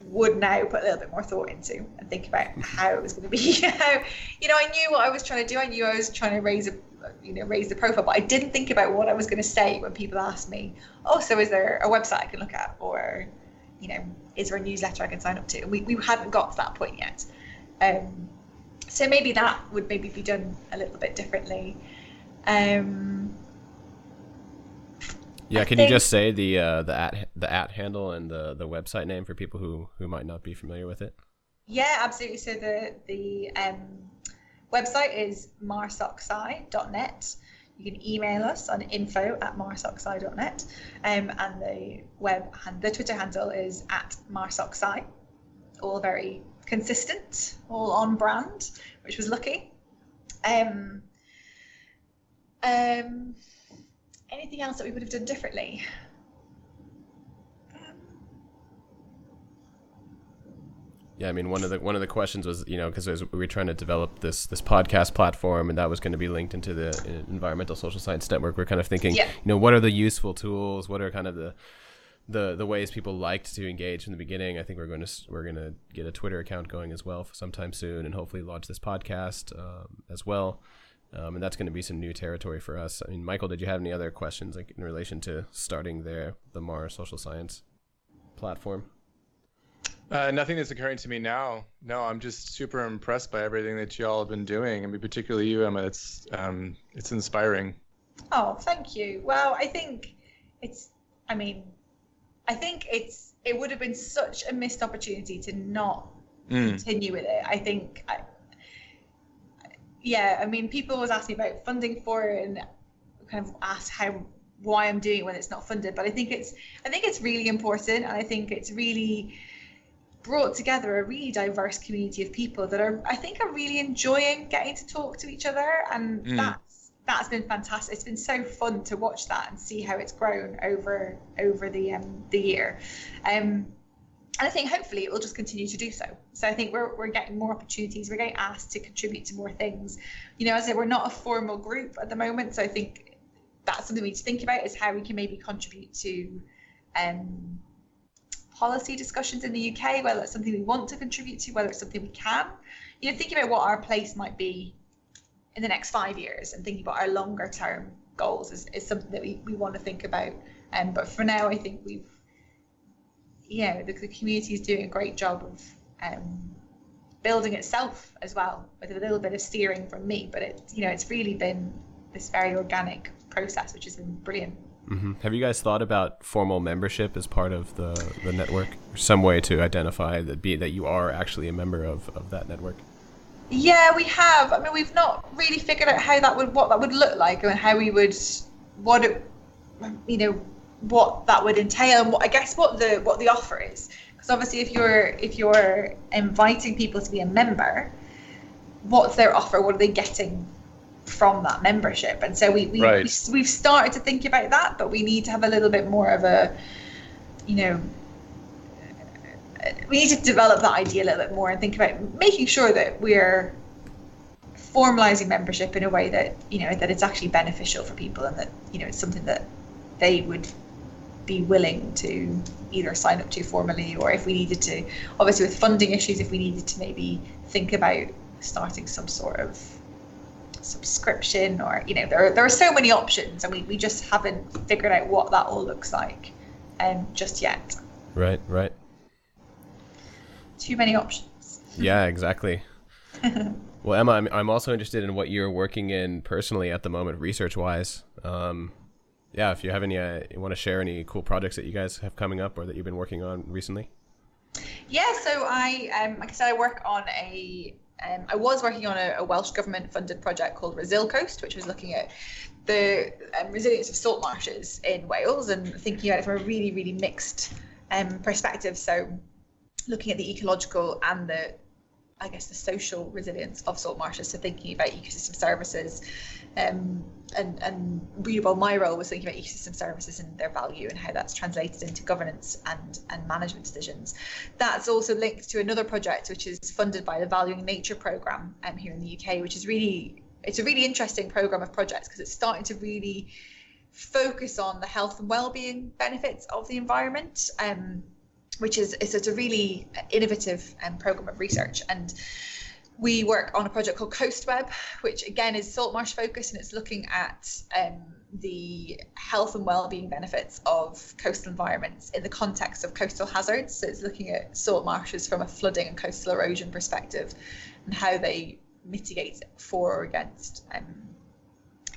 would 0.02 0.36
now 0.36 0.64
put 0.64 0.80
a 0.80 0.84
little 0.84 0.98
bit 0.98 1.10
more 1.10 1.22
thought 1.22 1.50
into 1.50 1.84
and 1.98 2.08
think 2.10 2.28
about 2.28 2.48
how 2.60 2.90
it 2.94 3.02
was 3.02 3.12
going 3.12 3.24
to 3.24 3.28
be. 3.28 3.38
you 4.40 4.48
know, 4.48 4.54
I 4.56 4.68
knew 4.72 4.90
what 4.90 5.00
I 5.00 5.10
was 5.10 5.22
trying 5.22 5.46
to 5.46 5.54
do. 5.54 5.58
I 5.58 5.66
knew 5.66 5.84
I 5.84 5.96
was 5.96 6.10
trying 6.10 6.32
to 6.32 6.40
raise 6.40 6.68
a, 6.68 6.74
you 7.22 7.32
know, 7.32 7.44
raise 7.44 7.68
the 7.68 7.74
profile, 7.74 8.04
but 8.04 8.16
I 8.16 8.20
didn't 8.20 8.52
think 8.52 8.70
about 8.70 8.92
what 8.92 9.08
I 9.08 9.14
was 9.14 9.26
going 9.26 9.42
to 9.42 9.48
say 9.48 9.80
when 9.80 9.92
people 9.92 10.18
asked 10.18 10.50
me, 10.50 10.74
"Oh, 11.04 11.20
so 11.20 11.38
is 11.38 11.50
there 11.50 11.80
a 11.82 11.88
website 11.88 12.20
I 12.20 12.26
can 12.26 12.40
look 12.40 12.54
at, 12.54 12.76
or, 12.80 13.26
you 13.80 13.88
know, 13.88 14.04
is 14.36 14.50
there 14.50 14.58
a 14.58 14.62
newsletter 14.62 15.02
I 15.02 15.06
can 15.06 15.20
sign 15.20 15.38
up 15.38 15.48
to?" 15.48 15.64
We 15.66 15.82
we 15.82 15.96
hadn't 16.02 16.30
got 16.30 16.52
to 16.52 16.56
that 16.58 16.74
point 16.74 16.98
yet. 16.98 17.24
Um, 17.80 18.28
so 18.88 19.08
maybe 19.08 19.32
that 19.32 19.60
would 19.72 19.88
maybe 19.88 20.08
be 20.08 20.22
done 20.22 20.56
a 20.72 20.78
little 20.78 20.98
bit 20.98 21.16
differently. 21.16 21.76
Um, 22.46 23.23
Yeah, 25.54 25.64
can 25.64 25.78
you 25.78 25.88
just 25.88 26.08
say 26.08 26.30
the 26.32 26.58
uh, 26.58 26.82
the 26.82 26.94
at 26.94 27.28
the 27.36 27.52
at 27.52 27.70
handle 27.70 28.12
and 28.12 28.30
the 28.30 28.54
the 28.54 28.68
website 28.68 29.06
name 29.06 29.24
for 29.24 29.34
people 29.34 29.60
who 29.60 29.88
who 29.98 30.08
might 30.08 30.26
not 30.26 30.42
be 30.42 30.54
familiar 30.54 30.86
with 30.86 31.02
it? 31.02 31.14
Yeah, 31.66 31.98
absolutely. 32.00 32.38
So 32.38 32.54
the 32.54 32.94
the 33.06 33.50
um, 33.56 34.10
website 34.72 35.16
is 35.16 35.48
marsocsci.net. 35.62 37.36
You 37.76 37.90
can 37.90 38.06
email 38.06 38.44
us 38.44 38.68
on 38.68 38.82
info 38.82 39.36
at 39.40 39.56
marsocsci.net, 39.58 40.64
um, 41.04 41.32
and 41.38 41.62
the 41.62 42.02
web 42.18 42.54
and 42.66 42.80
the 42.80 42.90
Twitter 42.90 43.14
handle 43.14 43.50
is 43.50 43.84
at 43.90 44.16
marsocsci. 44.30 45.04
All 45.82 46.00
very 46.00 46.42
consistent, 46.66 47.54
all 47.68 47.92
on 47.92 48.16
brand, 48.16 48.70
which 49.02 49.16
was 49.16 49.28
lucky. 49.28 49.72
Um, 50.44 51.02
um, 52.62 53.34
anything 54.34 54.60
else 54.62 54.76
that 54.78 54.84
we 54.84 54.90
would 54.90 55.02
have 55.02 55.10
done 55.10 55.24
differently? 55.24 55.82
Yeah, 61.16 61.28
I 61.28 61.32
mean 61.32 61.48
one 61.48 61.62
of 61.62 61.70
the 61.70 61.78
one 61.78 61.94
of 61.94 62.00
the 62.00 62.08
questions 62.08 62.44
was 62.44 62.64
you 62.66 62.76
know 62.76 62.90
because 62.90 63.06
we 63.06 63.38
were 63.38 63.46
trying 63.46 63.68
to 63.68 63.74
develop 63.74 64.18
this 64.18 64.46
this 64.46 64.60
podcast 64.60 65.14
platform 65.14 65.68
and 65.70 65.78
that 65.78 65.88
was 65.88 66.00
going 66.00 66.12
to 66.12 66.18
be 66.18 66.26
linked 66.28 66.54
into 66.54 66.74
the 66.74 66.88
uh, 66.88 67.30
environmental 67.32 67.76
social 67.76 68.00
science 68.00 68.28
network. 68.30 68.56
We're 68.58 68.64
kind 68.64 68.80
of 68.80 68.88
thinking, 68.88 69.14
Yeah. 69.14 69.26
you 69.26 69.42
know, 69.44 69.56
what 69.56 69.72
are 69.74 69.80
the 69.80 69.92
useful 69.92 70.34
tools? 70.34 70.88
What 70.88 71.00
are 71.00 71.10
kind 71.12 71.28
of 71.28 71.36
the 71.36 71.54
the 72.28 72.56
the 72.56 72.66
ways 72.66 72.90
people 72.90 73.16
liked 73.16 73.54
to 73.54 73.68
engage 73.70 74.02
from 74.04 74.12
the 74.12 74.16
beginning? 74.16 74.58
I 74.58 74.64
think 74.64 74.76
we're 74.76 74.86
going 74.88 75.04
to 75.04 75.22
we're 75.28 75.44
going 75.44 75.54
to 75.54 75.74
get 75.92 76.04
a 76.04 76.10
Twitter 76.12 76.40
account 76.40 76.66
going 76.66 76.90
as 76.90 77.04
well 77.04 77.22
for 77.22 77.34
sometime 77.34 77.72
soon, 77.72 78.06
and 78.06 78.14
hopefully 78.14 78.42
launch 78.42 78.66
this 78.66 78.80
podcast 78.80 79.56
um, 79.56 80.02
as 80.10 80.26
well. 80.26 80.60
Um, 81.16 81.36
and 81.36 81.42
that's 81.42 81.54
going 81.56 81.66
to 81.66 81.72
be 81.72 81.82
some 81.82 82.00
new 82.00 82.12
territory 82.12 82.58
for 82.58 82.76
us. 82.76 83.00
I 83.06 83.10
mean, 83.10 83.24
Michael, 83.24 83.46
did 83.48 83.60
you 83.60 83.66
have 83.68 83.80
any 83.80 83.92
other 83.92 84.10
questions 84.10 84.56
like 84.56 84.72
in 84.76 84.82
relation 84.82 85.20
to 85.22 85.46
starting 85.52 86.02
their 86.02 86.34
the 86.52 86.60
Mars 86.60 86.94
social 86.94 87.18
science 87.18 87.62
platform? 88.36 88.84
Uh, 90.10 90.30
nothing 90.32 90.56
that's 90.56 90.70
occurring 90.70 90.96
to 90.98 91.08
me 91.08 91.18
now. 91.18 91.64
No, 91.82 92.02
I'm 92.02 92.20
just 92.20 92.52
super 92.54 92.84
impressed 92.84 93.30
by 93.30 93.42
everything 93.42 93.76
that 93.76 93.98
y'all 93.98 94.20
have 94.20 94.28
been 94.28 94.44
doing. 94.44 94.84
I 94.84 94.86
mean, 94.86 95.00
particularly 95.00 95.48
you, 95.48 95.64
Emma. 95.64 95.84
It's 95.84 96.26
um, 96.32 96.76
it's 96.92 97.10
inspiring. 97.12 97.74
Oh, 98.32 98.54
thank 98.60 98.94
you. 98.96 99.20
Well, 99.24 99.56
I 99.58 99.66
think 99.66 100.14
it's. 100.62 100.90
I 101.28 101.34
mean, 101.34 101.62
I 102.48 102.54
think 102.54 102.86
it's. 102.92 103.34
It 103.44 103.58
would 103.58 103.70
have 103.70 103.80
been 103.80 103.94
such 103.94 104.44
a 104.48 104.52
missed 104.52 104.82
opportunity 104.82 105.38
to 105.40 105.52
not 105.54 106.08
Mm. 106.50 106.68
continue 106.76 107.12
with 107.12 107.24
it. 107.24 107.42
I 107.46 107.56
think. 107.56 108.04
I, 108.08 108.18
yeah, 110.04 110.40
I 110.42 110.46
mean, 110.46 110.68
people 110.70 110.96
always 110.96 111.10
ask 111.10 111.28
me 111.28 111.36
about 111.36 111.64
funding 111.66 112.02
for 112.02 112.24
it 112.24 112.46
and 112.46 112.60
kind 113.30 113.46
of 113.46 113.54
ask 113.62 113.92
how 113.92 114.26
why 114.62 114.88
I'm 114.88 115.00
doing 115.00 115.20
it 115.20 115.26
when 115.26 115.36
it's 115.36 115.50
not 115.50 115.68
funded. 115.68 115.96
But 115.96 116.06
I 116.06 116.10
think 116.10 116.32
it's. 116.32 116.54
I 116.86 116.90
think 116.90 117.04
it's 117.04 117.22
really 117.22 117.48
important, 117.48 118.04
and 118.04 118.12
I 118.12 118.24
think 118.24 118.52
it's 118.52 118.72
really 118.72 119.34
brought 120.22 120.54
together 120.56 120.98
a 120.98 121.04
really 121.04 121.32
diverse 121.32 121.78
community 121.78 122.22
of 122.22 122.32
people 122.32 122.66
that 122.68 122.80
are 122.80 123.02
I 123.06 123.16
think 123.16 123.40
are 123.40 123.52
really 123.52 123.78
enjoying 123.80 124.48
getting 124.48 124.74
to 124.76 124.86
talk 124.86 125.18
to 125.18 125.28
each 125.30 125.46
other 125.46 125.68
and 125.92 126.26
Mm. 126.26 126.36
that's 126.36 126.92
that's 127.06 127.28
been 127.28 127.42
fantastic. 127.42 127.94
It's 127.94 128.04
been 128.04 128.16
so 128.16 128.44
fun 128.44 128.84
to 128.84 128.96
watch 128.96 129.28
that 129.28 129.48
and 129.50 129.60
see 129.60 129.82
how 129.82 129.96
it's 129.98 130.12
grown 130.12 130.58
over 130.62 131.18
over 131.38 131.70
the 131.70 131.94
um 131.94 132.24
the 132.30 132.40
year. 132.40 132.78
Um 133.24 133.66
and 134.38 134.48
I 134.48 134.50
think 134.50 134.68
hopefully 134.68 135.04
it 135.04 135.12
will 135.12 135.20
just 135.20 135.36
continue 135.36 135.68
to 135.68 135.76
do 135.76 135.92
so. 135.92 136.04
So 136.32 136.48
I 136.48 136.54
think 136.54 136.72
we're, 136.72 136.96
we're 136.96 137.08
getting 137.08 137.38
more 137.38 137.52
opportunities. 137.52 138.10
We're 138.10 138.16
getting 138.16 138.34
asked 138.34 138.72
to 138.72 138.80
contribute 138.80 139.26
to 139.26 139.34
more 139.34 139.52
things. 139.52 139.98
You 140.38 140.46
know, 140.46 140.54
as 140.54 140.64
I 140.64 140.66
said, 140.68 140.76
we're 140.76 140.86
not 140.86 141.06
a 141.06 141.10
formal 141.10 141.56
group 141.56 141.96
at 142.02 142.10
the 142.10 142.16
moment. 142.16 142.56
So 142.56 142.62
I 142.62 142.66
think 142.66 143.16
that's 143.64 143.86
something 143.86 144.02
we 144.02 144.10
need 144.10 144.16
to 144.16 144.24
think 144.24 144.42
about 144.42 144.66
is 144.66 144.74
how 144.74 144.92
we 144.92 145.02
can 145.02 145.14
maybe 145.14 145.36
contribute 145.36 145.94
to 145.94 146.42
um, 146.96 147.60
policy 148.54 148.96
discussions 148.96 149.44
in 149.44 149.52
the 149.52 149.70
UK, 149.70 150.02
whether 150.02 150.20
it's 150.22 150.32
something 150.32 150.52
we 150.52 150.62
want 150.62 150.88
to 150.88 150.96
contribute 150.96 151.38
to, 151.40 151.52
whether 151.52 151.68
it's 151.68 151.78
something 151.78 152.02
we 152.02 152.08
can. 152.08 152.46
You 153.00 153.12
know, 153.12 153.18
thinking 153.18 153.38
about 153.38 153.50
what 153.50 153.62
our 153.62 153.80
place 153.80 154.16
might 154.16 154.36
be 154.36 154.74
in 155.54 155.62
the 155.62 155.68
next 155.68 155.90
five 155.90 156.18
years 156.18 156.52
and 156.52 156.64
thinking 156.64 156.82
about 156.82 156.98
our 156.98 157.08
longer 157.08 157.48
term 157.48 157.92
goals 158.16 158.52
is, 158.52 158.66
is 158.72 158.86
something 158.86 159.10
that 159.10 159.22
we, 159.22 159.40
we 159.44 159.54
want 159.54 159.74
to 159.74 159.80
think 159.80 160.04
about. 160.04 160.32
Um, 160.72 160.92
but 160.92 161.06
for 161.06 161.24
now, 161.24 161.48
I 161.48 161.56
think 161.56 161.82
we've, 161.84 162.08
yeah, 163.48 163.82
the, 163.82 163.92
the 163.92 164.08
community 164.08 164.54
is 164.54 164.60
doing 164.60 164.84
a 164.84 164.88
great 164.88 165.16
job 165.16 165.44
of 165.44 165.62
um, 166.02 166.54
building 167.22 167.54
itself 167.54 168.12
as 168.22 168.34
well, 168.34 168.64
with 168.80 168.90
a 168.90 169.00
little 169.00 169.18
bit 169.18 169.32
of 169.32 169.40
steering 169.40 169.86
from 169.88 170.06
me. 170.06 170.28
But 170.32 170.42
it, 170.42 170.62
you 170.72 170.84
know, 170.84 170.90
it's 170.90 171.10
really 171.10 171.34
been 171.34 171.72
this 172.12 172.30
very 172.30 172.54
organic 172.54 173.10
process, 173.30 173.74
which 173.74 173.84
has 173.84 173.96
been 173.96 174.14
brilliant. 174.22 174.54
hmm 174.86 175.12
Have 175.22 175.34
you 175.34 175.40
guys 175.40 175.60
thought 175.60 175.82
about 175.82 176.24
formal 176.24 176.60
membership 176.60 177.16
as 177.16 177.26
part 177.26 177.52
of 177.52 177.74
the, 177.76 177.94
the 178.24 178.32
network, 178.32 178.68
or 178.92 178.96
some 178.96 179.22
way 179.22 179.40
to 179.42 179.60
identify 179.60 180.20
that 180.22 180.40
be 180.42 180.56
that 180.56 180.70
you 180.70 180.86
are 180.86 181.10
actually 181.10 181.48
a 181.48 181.52
member 181.52 181.84
of, 181.84 182.08
of 182.16 182.30
that 182.30 182.48
network? 182.48 182.76
Yeah, 183.50 183.94
we 183.94 184.04
have. 184.04 184.52
I 184.52 184.58
mean, 184.58 184.72
we've 184.72 184.94
not 184.94 185.26
really 185.36 185.58
figured 185.58 185.88
out 185.88 186.00
how 186.00 186.18
that 186.20 186.36
would, 186.36 186.54
what 186.54 186.70
that 186.70 186.80
would 186.80 186.92
look 186.92 187.16
like, 187.16 187.42
and 187.44 187.58
how 187.58 187.76
we 187.76 187.90
would, 187.90 188.16
what 188.76 189.04
it, 189.04 189.30
you 190.06 190.16
know, 190.18 190.46
what 190.88 191.26
that 191.26 191.44
would 191.44 191.58
entail, 191.58 192.02
and 192.02 192.12
what 192.12 192.22
I 192.22 192.28
guess 192.28 192.56
what 192.56 192.78
the 192.78 193.00
what 193.02 193.18
the 193.18 193.28
offer 193.28 193.58
is. 193.58 193.88
Because 194.12 194.30
obviously, 194.30 194.60
if 194.60 194.72
you're 194.72 195.06
if 195.20 195.38
you're 195.38 195.94
inviting 196.12 196.76
people 196.76 197.00
to 197.00 197.10
be 197.10 197.20
a 197.20 197.26
member, 197.26 197.90
what's 198.82 199.16
their 199.16 199.34
offer? 199.34 199.60
What 199.60 199.74
are 199.74 199.78
they 199.78 199.88
getting 199.88 200.46
from 201.04 201.42
that 201.44 201.62
membership? 201.62 202.22
And 202.22 202.36
so 202.36 202.50
we, 202.50 202.66
we 202.66 202.80
Right. 202.80 203.26
we 203.26 203.32
we've 203.32 203.48
started 203.48 203.92
to 203.94 204.00
think 204.00 204.24
about 204.24 204.50
that, 204.50 204.78
but 204.78 204.90
we 204.90 205.02
need 205.02 205.24
to 205.26 205.30
have 205.30 205.44
a 205.44 205.48
little 205.48 205.70
bit 205.70 205.88
more 205.88 206.08
of 206.08 206.24
a, 206.24 206.56
you 207.46 207.56
know, 207.56 207.80
we 209.88 209.98
need 209.98 210.08
to 210.16 210.22
develop 210.22 210.60
that 210.62 210.72
idea 210.72 211.02
a 211.02 211.06
little 211.06 211.24
bit 211.26 211.34
more 211.34 211.50
and 211.50 211.60
think 211.60 211.74
about 211.76 212.00
making 212.14 212.46
sure 212.46 212.72
that 212.72 213.00
we're 213.00 213.54
formalizing 214.56 215.28
membership 215.28 215.76
in 215.76 215.84
a 215.84 215.88
way 215.88 216.08
that 216.08 216.36
you 216.50 216.58
know 216.58 216.74
that 216.74 216.90
it's 216.90 217.02
actually 217.02 217.28
beneficial 217.28 217.84
for 217.84 217.94
people 217.94 218.24
and 218.24 218.36
that 218.36 218.50
you 218.72 218.78
know 218.78 218.86
it's 218.86 218.98
something 218.98 219.24
that 219.24 219.46
they 219.98 220.20
would 220.22 220.46
be 221.26 221.42
willing 221.42 221.92
to 221.94 222.42
either 222.72 222.94
sign 222.94 223.20
up 223.20 223.30
to 223.30 223.42
formally 223.42 223.96
or 223.96 224.10
if 224.12 224.26
we 224.26 224.32
needed 224.32 224.60
to 224.60 224.84
obviously 225.18 225.46
with 225.46 225.58
funding 225.58 225.92
issues 225.92 226.20
if 226.20 226.30
we 226.30 226.38
needed 226.38 226.66
to 226.66 226.78
maybe 226.78 227.20
think 227.48 227.72
about 227.72 228.06
starting 228.40 228.86
some 228.86 229.08
sort 229.08 229.40
of 229.40 229.58
subscription 230.60 231.60
or 231.60 231.84
you 231.86 231.94
know 231.94 232.06
there 232.06 232.26
are, 232.26 232.30
there 232.30 232.44
are 232.44 232.50
so 232.50 232.72
many 232.72 232.90
options 232.90 233.44
and 233.44 233.52
we, 233.52 233.62
we 233.62 233.76
just 233.76 234.08
haven't 234.10 234.68
figured 234.68 234.92
out 234.92 235.06
what 235.08 235.30
that 235.30 235.46
all 235.46 235.64
looks 235.64 235.92
like 235.92 236.32
um, 236.80 237.06
just 237.14 237.40
yet. 237.42 237.76
Right 238.14 238.40
right. 238.48 238.72
Too 240.58 240.76
many 240.76 240.96
options. 240.96 241.60
Yeah 241.76 242.04
exactly. 242.06 242.62
Well 243.84 244.00
emma 244.00 244.12
I'm, 244.12 244.28
I'm 244.32 244.48
also 244.48 244.72
interested 244.72 245.04
in 245.04 245.14
what 245.14 245.28
you're 245.28 245.50
working 245.50 245.90
in 245.90 246.22
personally 246.22 246.70
at 246.70 246.82
the 246.82 246.88
moment 246.88 247.20
research 247.20 247.54
wise 247.54 248.02
um, 248.24 248.72
yeah 249.34 249.52
if 249.52 249.62
you 249.62 249.70
have 249.70 249.82
any 249.82 249.98
uh, 249.98 250.20
you 250.30 250.40
want 250.40 250.52
to 250.52 250.56
share 250.56 250.80
any 250.80 251.04
cool 251.04 251.22
projects 251.22 251.56
that 251.56 251.64
you 251.64 251.72
guys 251.72 251.98
have 251.98 252.16
coming 252.16 252.40
up 252.40 252.56
or 252.56 252.64
that 252.64 252.76
you've 252.76 252.84
been 252.84 252.96
working 252.96 253.22
on 253.22 253.44
recently 253.46 253.90
yeah 254.88 255.12
so 255.22 255.44
i 255.48 255.90
um, 256.02 256.18
like 256.18 256.30
i 256.30 256.32
said 256.32 256.48
i 256.48 256.52
work 256.52 256.80
on 256.84 257.04
a 257.08 257.74
um, 258.02 258.26
I 258.28 258.36
was 258.36 258.62
working 258.62 258.86
on 258.86 258.96
a, 258.96 259.14
a 259.18 259.24
Welsh 259.24 259.52
government 259.52 259.92
funded 259.92 260.20
project 260.20 260.56
called 260.56 260.76
Resil 260.76 261.08
Coast, 261.08 261.42
which 261.42 261.56
was 261.56 261.66
looking 261.66 261.94
at 261.94 262.10
the 262.66 263.12
um, 263.40 263.52
resilience 263.52 263.88
of 263.88 263.96
salt 263.96 264.20
marshes 264.22 264.80
in 264.84 265.06
Wales 265.06 265.48
and 265.48 265.74
thinking 265.80 266.10
about 266.10 266.20
it 266.20 266.24
from 266.24 266.40
a 266.40 266.44
really, 266.44 266.72
really 266.72 266.92
mixed 266.92 267.54
um, 267.90 268.18
perspective. 268.20 268.76
So, 268.76 269.08
looking 269.86 270.12
at 270.12 270.18
the 270.18 270.30
ecological 270.30 270.98
and 271.02 271.28
the, 271.28 271.54
I 272.20 272.28
guess, 272.28 272.46
the 272.46 272.54
social 272.54 273.10
resilience 273.10 273.62
of 273.62 273.78
salt 273.78 273.98
marshes. 273.98 274.28
So, 274.28 274.38
thinking 274.38 274.74
about 274.74 274.88
ecosystem 274.88 275.36
services, 275.36 276.02
um, 276.56 277.04
and 277.36 277.62
and 277.62 278.06
readable 278.18 278.54
my 278.54 278.76
role 278.76 278.96
was 278.96 279.08
thinking 279.08 279.28
about 279.28 279.40
ecosystem 279.40 279.74
services 279.74 280.20
and 280.20 280.36
their 280.38 280.50
value 280.50 280.88
and 280.88 280.98
how 280.98 281.12
that's 281.12 281.34
translated 281.34 281.82
into 281.82 282.02
governance 282.02 282.58
and 282.66 282.98
and 283.10 283.26
management 283.26 283.64
decisions 283.64 284.14
that's 284.58 284.88
also 284.88 285.14
linked 285.14 285.48
to 285.48 285.60
another 285.60 285.84
project 285.84 286.28
which 286.28 286.46
is 286.46 286.58
funded 286.70 287.04
by 287.04 287.18
the 287.18 287.26
valuing 287.26 287.64
nature 287.64 287.94
program 287.94 288.54
um, 288.64 288.76
here 288.76 288.92
in 288.92 289.00
the 289.00 289.18
uk 289.18 289.40
which 289.40 289.56
is 289.56 289.66
really 289.66 290.22
it's 290.42 290.58
a 290.58 290.64
really 290.64 290.84
interesting 290.84 291.28
program 291.28 291.62
of 291.62 291.72
projects 291.72 292.08
because 292.08 292.20
it's 292.20 292.32
starting 292.32 292.62
to 292.62 292.74
really 292.76 293.28
focus 293.90 294.58
on 294.58 294.80
the 294.80 294.86
health 294.86 295.20
and 295.20 295.28
well-being 295.28 295.90
benefits 295.98 296.46
of 296.46 296.68
the 296.68 296.76
environment 296.76 297.50
um, 297.58 298.02
which 298.58 298.78
is 298.78 298.96
it's 299.00 299.26
a 299.26 299.34
really 299.34 299.86
innovative 300.10 300.74
um, 300.82 300.96
program 300.98 301.28
of 301.28 301.40
research 301.40 301.82
and 301.88 302.14
we 302.98 303.24
work 303.24 303.50
on 303.54 303.66
a 303.66 303.68
project 303.68 303.98
called 303.98 304.12
Coast 304.12 304.46
Web, 304.46 304.70
which 305.00 305.26
again 305.26 305.56
is 305.56 305.72
salt 305.72 305.92
marsh 305.92 306.12
focused 306.12 306.52
and 306.52 306.60
it's 306.60 306.72
looking 306.72 307.06
at 307.06 307.48
um, 307.76 308.02
the 308.40 309.00
health 309.14 309.54
and 309.54 309.66
well-being 309.66 310.08
benefits 310.08 310.60
of 310.66 311.14
coastal 311.18 311.50
environments 311.50 312.10
in 312.10 312.22
the 312.22 312.28
context 312.28 312.84
of 312.84 312.94
coastal 312.94 313.26
hazards. 313.26 313.74
So 313.74 313.88
it's 313.88 314.02
looking 314.02 314.30
at 314.30 314.56
salt 314.56 314.84
marshes 314.84 315.28
from 315.28 315.42
a 315.42 315.48
flooding 315.48 315.88
and 315.88 315.96
coastal 315.96 316.32
erosion 316.32 316.70
perspective 316.70 317.34
and 317.84 317.94
how 317.94 318.18
they 318.18 318.60
mitigate 318.84 319.42
for 319.56 320.00
or 320.00 320.04
against 320.04 320.64
um, 320.74 321.13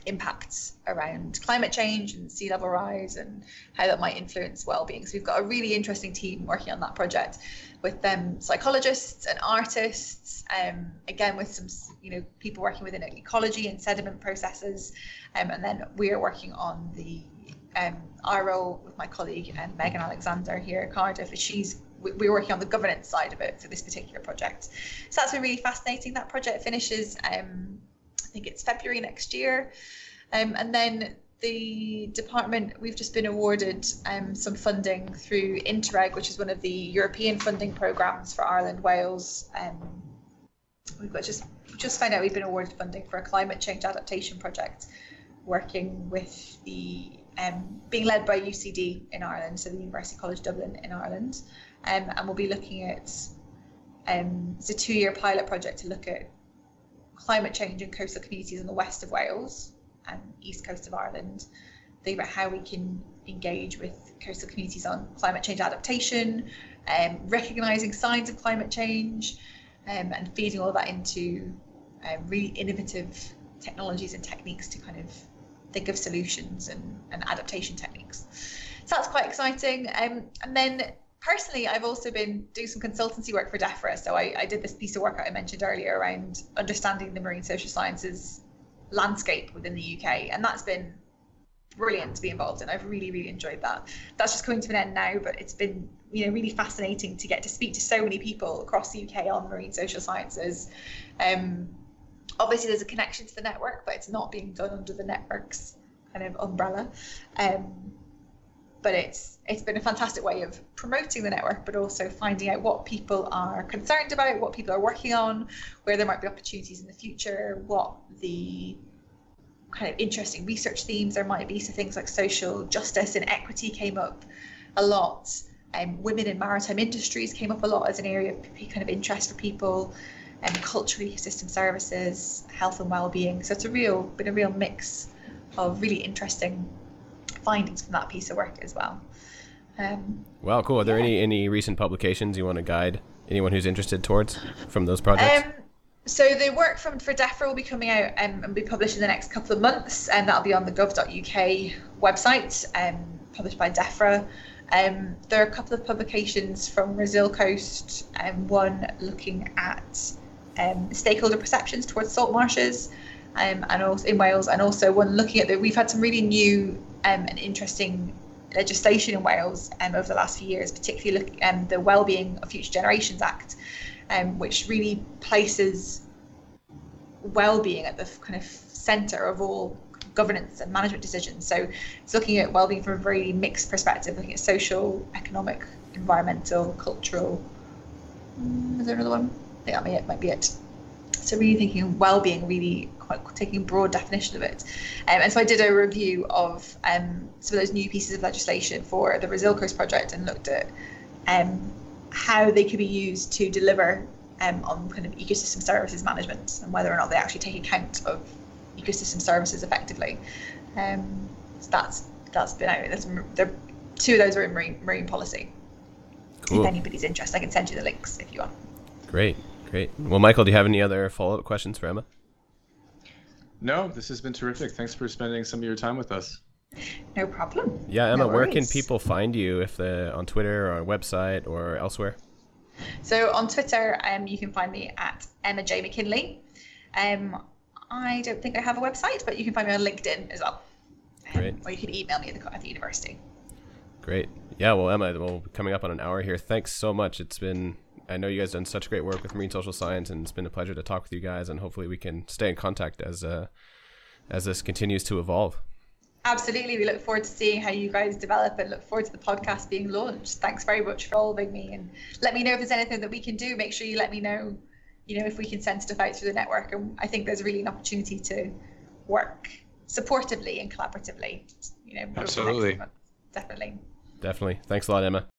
impacts 0.08 0.74
around 0.88 1.40
climate 1.42 1.72
change 1.72 2.14
and 2.14 2.32
sea 2.32 2.50
level 2.50 2.70
rise 2.70 3.18
and 3.18 3.44
how 3.74 3.86
that 3.86 4.00
might 4.00 4.18
influence 4.18 4.66
well-being. 4.66 5.06
So 5.06 5.14
we've 5.14 5.24
got 5.24 5.40
a 5.40 5.44
really 5.44 5.74
interesting 5.74 6.14
team 6.14 6.46
working 6.46 6.74
on 6.74 6.80
that 6.80 6.96
project 6.96 7.40
with 7.82 8.02
them 8.02 8.42
psychologists 8.42 9.26
and 9.28 9.38
artists, 9.44 10.44
um, 10.64 10.92
again 11.08 11.38
with 11.38 11.50
some 11.54 11.68
you 12.02 12.12
know 12.12 12.24
people 12.40 12.64
working 12.64 12.84
within 12.84 13.04
ecology 13.04 13.68
and 13.68 13.82
sediment 13.82 14.20
processes, 14.20 14.94
um, 15.40 15.52
and 15.52 15.64
then 15.64 15.84
we 15.98 16.12
are 16.12 16.20
working 16.20 16.54
on 16.54 16.90
the 16.96 17.22
um, 17.76 17.98
our 18.24 18.46
role 18.46 18.82
with 18.84 18.98
my 18.98 19.06
colleague 19.06 19.56
um, 19.62 19.74
Megan 19.78 20.02
Alexander 20.02 20.58
here 20.58 20.82
at 20.82 20.92
Cardiff. 20.92 21.32
She's 21.38 21.82
we're 22.00 22.32
working 22.32 22.52
on 22.52 22.60
the 22.60 22.66
governance 22.66 23.08
side 23.08 23.34
of 23.34 23.42
it 23.42 23.60
for 23.60 23.68
this 23.68 23.82
particular 23.82 24.20
project. 24.20 24.66
So 25.10 25.22
that's 25.22 25.32
been 25.32 25.42
really 25.42 25.58
fascinating. 25.58 26.14
That 26.14 26.30
project 26.30 26.64
finishes, 26.64 27.18
um, 27.32 27.80
I 28.24 28.28
think 28.30 28.48
it's 28.48 28.64
February 28.64 29.00
next 29.00 29.34
year. 29.34 29.72
Um, 30.34 30.56
and 30.58 30.74
then 30.74 31.16
the 31.40 32.10
department, 32.14 32.80
we've 32.82 32.96
just 32.96 33.14
been 33.14 33.28
awarded 33.28 33.86
um, 34.06 34.34
some 34.34 34.56
funding 34.56 35.14
through 35.14 35.60
Interreg, 35.62 36.16
which 36.16 36.30
is 36.30 36.40
one 36.40 36.50
of 36.50 36.62
the 36.62 36.70
European 36.70 37.40
funding 37.40 37.74
programs 37.74 38.34
for 38.34 38.46
Ireland, 38.46 38.82
Wales. 38.82 39.50
Um, 39.58 40.02
we've 41.00 41.14
got 41.14 41.24
just 41.24 41.44
just 41.78 42.00
found 42.00 42.14
out 42.14 42.22
we've 42.22 42.34
been 42.34 42.44
awarded 42.44 42.74
funding 42.74 43.04
for 43.08 43.18
a 43.18 43.22
climate 43.22 43.62
change 43.62 43.86
adaptation 43.86 44.40
project, 44.40 44.88
working 45.46 46.10
with 46.10 46.64
the 46.64 47.12
um, 47.38 47.82
being 47.92 48.06
led 48.06 48.26
by 48.26 48.40
UCD 48.40 49.04
in 49.12 49.22
Ireland, 49.22 49.60
so 49.60 49.70
the 49.70 49.78
University 49.78 50.20
College 50.20 50.42
Dublin 50.42 50.80
in 50.84 50.92
Ireland, 50.92 51.42
um, 51.84 52.12
and 52.16 52.26
we'll 52.26 52.36
be 52.36 52.48
looking 52.48 52.90
at 52.90 53.12
um, 54.08 54.56
it's 54.58 54.70
a 54.72 54.74
two-year 54.74 55.12
pilot 55.12 55.46
project 55.46 55.80
to 55.80 55.88
look 55.88 56.08
at 56.08 56.32
climate 57.18 57.54
change 57.54 57.82
in 57.82 57.92
coastal 57.92 58.22
communities 58.22 58.62
in 58.62 58.68
the 58.68 58.74
west 58.74 59.04
of 59.04 59.12
Wales 59.12 59.72
and 60.08 60.20
east 60.42 60.66
coast 60.66 60.88
of 60.88 60.94
Ireland, 60.94 61.46
think 62.04 62.20
about 62.20 62.30
how 62.30 62.48
we 62.48 62.60
can 62.60 63.04
engage 63.28 63.78
with 63.80 64.14
coastal 64.24 64.50
communities 64.50 64.86
on 64.86 65.08
climate 65.16 65.44
change 65.44 65.60
adaptation, 65.60 66.50
um, 66.88 67.20
recognizing 67.26 67.92
signs 67.92 68.30
of 68.30 68.38
climate 68.38 68.72
change, 68.72 69.38
um, 69.88 70.14
and 70.14 70.34
feeding 70.36 70.62
all 70.62 70.72
that 70.72 70.88
into 70.88 71.54
um, 72.10 72.28
really 72.28 72.48
innovative 72.48 73.34
technologies 73.60 74.14
and 74.14 74.24
techniques 74.24 74.68
to 74.70 74.80
kind 74.80 74.98
of 74.98 75.12
think 75.74 75.90
of 75.90 75.98
solutions 75.98 76.70
and, 76.70 77.00
and 77.12 77.24
adaptation 77.28 77.76
techniques. 77.76 78.28
So 78.86 78.96
that's 78.96 79.08
quite 79.08 79.26
exciting. 79.26 79.88
Um, 79.94 80.24
and 80.44 80.56
then 80.56 80.94
personally, 81.20 81.68
I've 81.68 81.84
also 81.84 82.12
been 82.12 82.48
doing 82.54 82.68
some 82.68 82.82
consultancy 82.82 83.34
work 83.34 83.50
for 83.50 83.58
DEFRA. 83.58 83.98
So 83.98 84.16
I, 84.16 84.34
I 84.38 84.46
did 84.46 84.62
this 84.62 84.74
piece 84.74 84.96
of 84.96 85.02
work 85.02 85.22
I 85.26 85.30
mentioned 85.30 85.64
earlier 85.64 85.98
around 85.98 86.44
understanding 86.56 87.14
the 87.14 87.20
marine 87.20 87.44
social 87.44 87.70
sciences 87.70 88.42
landscape 88.92 89.54
within 89.54 89.76
the 89.76 89.98
UK, 89.98 90.30
and 90.32 90.44
that's 90.44 90.64
been 90.64 90.94
brilliant 91.78 92.16
to 92.16 92.22
be 92.22 92.30
involved 92.30 92.62
in. 92.62 92.70
I've 92.70 92.86
really, 92.86 93.12
really 93.12 93.30
enjoyed 93.30 93.62
that. 93.62 93.88
That's 94.18 94.34
just 94.34 94.46
coming 94.46 94.62
to 94.62 94.70
an 94.70 94.76
end 94.76 94.94
now, 94.94 95.16
but 95.22 95.40
it's 95.40 95.54
been 95.54 95.90
you 96.12 96.26
know 96.26 96.32
really 96.32 96.50
fascinating 96.50 97.18
to 97.18 97.28
get 97.28 97.44
to 97.44 97.50
speak 97.50 97.74
to 97.74 97.82
so 97.82 98.02
many 98.02 98.18
people 98.18 98.62
across 98.62 98.92
the 98.92 99.08
UK 99.08 99.28
on 99.28 99.50
marine 99.50 99.74
social 99.74 100.02
sciences. 100.02 100.70
Um, 101.20 101.70
obviously, 102.40 102.70
there's 102.70 102.82
a 102.82 102.86
connection 102.86 103.28
to 103.28 103.36
the 103.36 103.42
network, 103.42 103.86
but 103.86 103.96
it's 103.96 104.10
not 104.10 104.32
being 104.32 104.54
done 104.54 104.72
under 104.72 104.94
the 104.94 105.04
network's 105.04 105.76
kind 106.14 106.26
of 106.26 106.42
umbrella. 106.42 106.90
Um, 107.38 107.94
but 108.88 108.96
it's 108.96 109.40
it's 109.50 109.62
been 109.62 109.76
a 109.76 109.82
fantastic 109.82 110.24
way 110.24 110.44
of 110.44 110.58
promoting 110.78 111.22
the 111.22 111.30
network, 111.30 111.66
but 111.66 111.76
also 111.76 112.08
finding 112.08 112.48
out 112.48 112.62
what 112.62 112.86
people 112.86 113.28
are 113.34 113.64
concerned 113.64 114.14
about, 114.14 114.40
what 114.40 114.54
people 114.54 114.74
are 114.74 114.80
working 114.80 115.14
on, 115.14 115.50
where 115.84 115.98
there 115.98 116.06
might 116.06 116.22
be 116.22 116.28
opportunities 116.28 116.80
in 116.80 116.88
the 116.88 116.94
future, 116.94 117.62
what 117.68 117.98
the 118.22 118.78
kind 119.72 119.92
of 119.92 120.00
interesting 120.00 120.46
research 120.46 120.86
themes 120.86 121.16
there 121.16 121.26
might 121.26 121.50
be. 121.50 121.60
So 121.60 121.74
things 121.74 121.98
like 121.98 122.08
social 122.08 122.64
justice 122.64 123.18
and 123.18 123.30
equity 123.30 123.72
came 123.72 123.98
up 123.98 124.24
a 124.78 124.86
lot. 124.86 125.30
Um, 125.74 126.02
women 126.02 126.26
in 126.26 126.40
maritime 126.40 126.80
industries 126.80 127.34
came 127.34 127.52
up 127.52 127.64
a 127.64 127.68
lot 127.68 127.90
as 127.90 128.00
an 128.00 128.06
area 128.06 128.32
of 128.32 128.42
kind 128.70 128.84
of 128.84 128.88
interest 128.88 129.32
for 129.32 129.36
people, 129.36 129.94
and 130.44 130.56
um, 130.56 130.64
cultural 130.64 131.10
ecosystem 131.10 131.50
services, 131.50 132.46
health 132.54 132.80
and 132.80 132.90
well-being. 132.90 133.44
So 133.44 133.54
it's 133.54 133.66
a 133.66 133.70
real 133.70 134.04
been 134.04 134.30
a 134.30 134.32
real 134.32 134.52
mix 134.52 135.10
of 135.58 135.82
really 135.82 135.98
interesting 135.98 136.70
findings 137.48 137.82
from 137.82 137.94
that 137.94 138.10
piece 138.10 138.30
of 138.30 138.36
work 138.36 138.56
as 138.62 138.76
well. 138.76 139.02
Um, 139.80 140.26
wow, 140.42 140.62
cool. 140.62 140.82
Are 140.82 140.84
there 140.84 141.00
yeah. 141.00 141.06
any 141.06 141.20
any 141.20 141.50
recent 141.50 141.78
publications 141.78 142.38
you 142.38 142.46
want 142.46 142.58
to 142.58 142.62
guide 142.62 143.00
anyone 143.30 143.54
who's 143.54 143.66
interested 143.66 144.04
towards 144.04 144.38
from 144.68 144.86
those 144.86 145.00
projects? 145.00 145.48
Um, 145.48 145.54
so 146.06 146.28
the 146.36 146.50
work 146.50 146.78
from 146.78 147.00
for 147.00 147.14
DEFRA 147.14 147.48
will 147.48 147.56
be 147.56 147.64
coming 147.64 147.90
out 147.90 148.12
um, 148.18 148.44
and 148.44 148.54
be 148.54 148.64
published 148.64 148.96
in 148.96 149.02
the 149.02 149.08
next 149.08 149.32
couple 149.32 149.56
of 149.56 149.62
months, 149.62 150.10
and 150.10 150.28
that'll 150.28 150.44
be 150.44 150.54
on 150.54 150.66
the 150.66 150.74
gov.uk 150.74 151.74
website, 152.02 152.66
um, 152.76 153.02
published 153.34 153.58
by 153.58 153.70
DEFRA. 153.70 154.28
Um, 154.74 155.16
there 155.30 155.42
are 155.42 155.48
a 155.48 155.52
couple 155.52 155.74
of 155.74 155.86
publications 155.86 156.68
from 156.68 156.98
Resil 156.98 157.34
Coast, 157.34 158.08
um, 158.20 158.46
one 158.48 158.86
looking 159.00 159.50
at 159.56 160.12
um, 160.58 160.94
stakeholder 160.94 161.38
perceptions 161.38 161.86
towards 161.86 162.12
salt 162.12 162.34
marshes, 162.34 162.90
um, 163.38 163.66
and 163.70 163.84
also 163.84 164.08
in 164.08 164.18
Wales, 164.18 164.48
and 164.48 164.62
also 164.62 164.92
one 164.92 165.16
looking 165.16 165.42
at 165.42 165.48
the. 165.48 165.56
We've 165.56 165.76
had 165.76 165.90
some 165.90 166.02
really 166.02 166.22
new 166.22 166.78
um, 167.06 167.26
and 167.30 167.40
interesting 167.40 168.14
legislation 168.56 169.14
in 169.14 169.24
Wales 169.24 169.70
um, 169.82 169.96
over 169.96 170.08
the 170.08 170.16
last 170.16 170.40
few 170.40 170.48
years, 170.48 170.72
particularly 170.72 171.26
look, 171.26 171.38
um, 171.44 171.68
the 171.68 171.80
Wellbeing 171.80 172.40
of 172.42 172.50
Future 172.50 172.72
Generations 172.72 173.22
Act, 173.22 173.56
um, 174.10 174.40
which 174.40 174.68
really 174.68 175.04
places 175.20 176.02
well-being 177.34 177.86
at 177.86 177.98
the 177.98 178.06
kind 178.22 178.36
of 178.36 178.44
centre 178.44 179.26
of 179.26 179.42
all 179.42 179.78
governance 180.16 180.62
and 180.62 180.72
management 180.72 181.02
decisions. 181.02 181.46
So 181.46 181.68
it's 182.04 182.14
looking 182.14 182.40
at 182.40 182.52
well-being 182.52 182.84
from 182.84 182.94
a 182.94 182.98
very 182.98 183.34
mixed 183.34 183.70
perspective, 183.70 184.16
looking 184.16 184.34
at 184.34 184.40
social, 184.40 185.08
economic, 185.14 185.66
environmental, 185.94 186.74
cultural. 186.74 187.44
Is 188.80 188.86
there 188.86 188.96
another 188.96 189.10
one? 189.10 189.30
I 189.62 189.66
think 189.66 189.78
that 189.78 189.84
may, 189.84 190.02
might 190.08 190.20
be 190.20 190.30
it. 190.30 190.52
So 191.28 191.38
really 191.38 191.56
thinking 191.56 192.00
well-being, 192.00 192.48
really 192.48 192.90
quite 193.00 193.20
taking 193.36 193.62
a 193.62 193.64
broad 193.64 193.92
definition 193.92 194.38
of 194.38 194.42
it. 194.42 194.64
Um, 195.08 195.22
and 195.22 195.32
so 195.32 195.40
I 195.40 195.44
did 195.44 195.60
a 195.60 195.74
review 195.74 196.26
of 196.30 196.76
um, 196.84 197.30
some 197.40 197.58
of 197.58 197.62
those 197.62 197.74
new 197.74 197.90
pieces 197.90 198.16
of 198.16 198.24
legislation 198.24 198.82
for 198.82 199.18
the 199.20 199.28
Resil 199.28 199.58
Coast 199.58 199.76
project 199.76 200.14
and 200.14 200.26
looked 200.26 200.48
at 200.48 200.70
um, 201.28 201.72
how 202.10 202.50
they 202.50 202.64
could 202.64 202.78
be 202.78 202.86
used 202.86 203.34
to 203.34 203.50
deliver 203.50 204.08
um, 204.40 204.64
on 204.64 204.90
kind 204.90 205.06
of 205.06 205.14
ecosystem 205.16 205.62
services 205.62 206.04
management 206.04 206.62
and 206.64 206.72
whether 206.72 206.94
or 206.94 206.98
not 206.98 207.10
they 207.10 207.16
actually 207.16 207.40
take 207.40 207.56
account 207.56 208.06
of 208.06 208.22
ecosystem 208.78 209.22
services 209.22 209.64
effectively. 209.64 210.18
Um, 210.76 211.28
so 211.60 211.70
that's 211.72 212.06
that's 212.32 212.54
been 212.54 212.70
out. 212.70 212.90
That's, 212.90 213.08
there, 213.36 213.52
two 213.96 214.14
of 214.14 214.20
those 214.20 214.38
are 214.38 214.44
in 214.44 214.54
marine, 214.54 214.80
marine 214.84 215.08
policy. 215.08 215.52
Cool. 216.48 216.62
If 216.62 216.68
anybody's 216.68 217.04
interested, 217.04 217.38
I 217.38 217.40
can 217.42 217.52
send 217.52 217.70
you 217.70 217.76
the 217.76 217.84
links 217.84 218.20
if 218.20 218.34
you 218.34 218.42
want. 218.42 218.54
Great, 219.08 219.36
great. 219.70 219.92
Well, 220.00 220.20
Michael, 220.20 220.44
do 220.44 220.52
you 220.52 220.58
have 220.58 220.66
any 220.66 220.82
other 220.82 221.10
follow-up 221.10 221.44
questions 221.44 221.78
for 221.78 221.88
Emma? 221.88 222.04
No, 223.62 223.88
this 223.88 224.08
has 224.10 224.22
been 224.22 224.34
terrific. 224.34 224.72
Thanks 224.72 224.94
for 224.94 225.08
spending 225.08 225.44
some 225.44 225.60
of 225.60 225.64
your 225.64 225.76
time 225.76 225.98
with 225.98 226.12
us. 226.12 226.42
No 227.16 227.26
problem. 227.26 227.80
Yeah, 227.88 228.08
Emma, 228.08 228.26
no 228.26 228.28
where 228.28 228.48
can 228.48 228.66
people 228.66 229.00
find 229.00 229.36
you 229.36 229.62
if 229.62 229.78
the 229.78 230.14
on 230.14 230.26
Twitter 230.26 230.76
or 230.76 230.86
website 230.86 231.48
or 231.48 231.78
elsewhere? 231.78 232.18
So 233.02 233.34
on 233.34 233.48
Twitter, 233.48 234.00
um, 234.04 234.28
you 234.28 234.38
can 234.38 234.52
find 234.52 234.72
me 234.72 234.92
at 234.98 235.26
Emma 235.44 235.64
J 235.64 235.82
McKinley. 235.82 236.42
Um, 236.96 237.42
I 237.90 238.22
don't 238.22 238.42
think 238.42 238.58
I 238.58 238.62
have 238.62 238.78
a 238.78 238.82
website, 238.82 239.26
but 239.26 239.38
you 239.38 239.46
can 239.46 239.54
find 239.54 239.68
me 239.68 239.74
on 239.74 239.82
LinkedIn 239.82 240.30
as 240.30 240.42
well. 240.42 240.62
Um, 241.34 241.42
Great. 241.42 241.56
Or 241.66 241.72
you 241.72 241.78
can 241.78 241.96
email 241.96 242.20
me 242.20 242.30
at 242.30 242.40
the, 242.40 242.54
at 242.54 242.62
the 242.62 242.68
university. 242.68 243.18
Great. 244.02 244.30
Yeah. 244.60 244.74
Well, 244.74 244.90
Emma, 244.90 245.18
well, 245.18 245.44
coming 245.54 245.74
up 245.74 245.84
on 245.84 245.92
an 245.92 246.00
hour 246.00 246.22
here. 246.22 246.38
Thanks 246.38 246.74
so 246.74 246.94
much. 246.94 247.20
It's 247.20 247.40
been. 247.40 247.78
I 248.10 248.18
know 248.18 248.28
you 248.28 248.40
guys 248.40 248.52
done 248.52 248.66
such 248.66 248.90
great 248.90 249.04
work 249.04 249.22
with 249.22 249.36
marine 249.36 249.52
social 249.52 249.74
science, 249.74 250.10
and 250.10 250.22
it's 250.24 250.32
been 250.32 250.46
a 250.46 250.50
pleasure 250.50 250.74
to 250.74 250.84
talk 250.84 251.04
with 251.04 251.12
you 251.12 251.20
guys. 251.20 251.50
And 251.50 251.60
hopefully, 251.60 251.88
we 251.88 251.98
can 251.98 252.28
stay 252.28 252.50
in 252.50 252.56
contact 252.56 253.02
as 253.02 253.24
uh, 253.24 253.48
as 254.30 254.46
this 254.46 254.62
continues 254.62 255.04
to 255.06 255.20
evolve. 255.20 255.62
Absolutely. 256.26 256.78
We 256.78 256.86
look 256.86 257.00
forward 257.00 257.24
to 257.24 257.30
seeing 257.30 257.62
how 257.62 257.72
you 257.72 257.90
guys 257.90 258.18
develop 258.18 258.60
and 258.60 258.70
look 258.70 258.84
forward 258.84 259.06
to 259.06 259.12
the 259.14 259.18
podcast 259.18 259.70
being 259.70 259.90
launched. 259.90 260.40
Thanks 260.40 260.66
very 260.66 260.82
much 260.82 261.06
for 261.06 261.12
following 261.12 261.54
me 261.54 261.74
and 261.74 261.90
let 262.22 262.34
me 262.34 262.44
know 262.44 262.52
if 262.52 262.58
there's 262.58 262.72
anything 262.72 263.00
that 263.00 263.10
we 263.10 263.22
can 263.22 263.38
do. 263.38 263.56
Make 263.56 263.72
sure 263.72 263.88
you 263.88 263.98
let 263.98 264.12
me 264.12 264.20
know, 264.20 264.58
you 265.06 265.20
know, 265.20 265.26
if 265.26 265.38
we 265.38 265.46
can 265.46 265.62
send 265.62 265.82
stuff 265.82 266.02
out 266.02 266.16
through 266.18 266.28
the 266.28 266.34
network. 266.34 266.74
And 266.74 266.98
I 267.00 267.08
think 267.08 267.26
there's 267.26 267.44
really 267.44 267.62
an 267.62 267.70
opportunity 267.70 268.20
to 268.20 268.52
work 269.08 269.50
supportively 269.88 270.60
and 270.60 270.70
collaboratively, 270.70 271.44
you 271.86 271.96
know, 271.96 272.12
absolutely. 272.18 272.78
Definitely. 273.32 273.78
Definitely. 274.20 274.60
Thanks 274.68 274.90
a 274.90 274.92
lot, 274.92 275.06
Emma. 275.06 275.28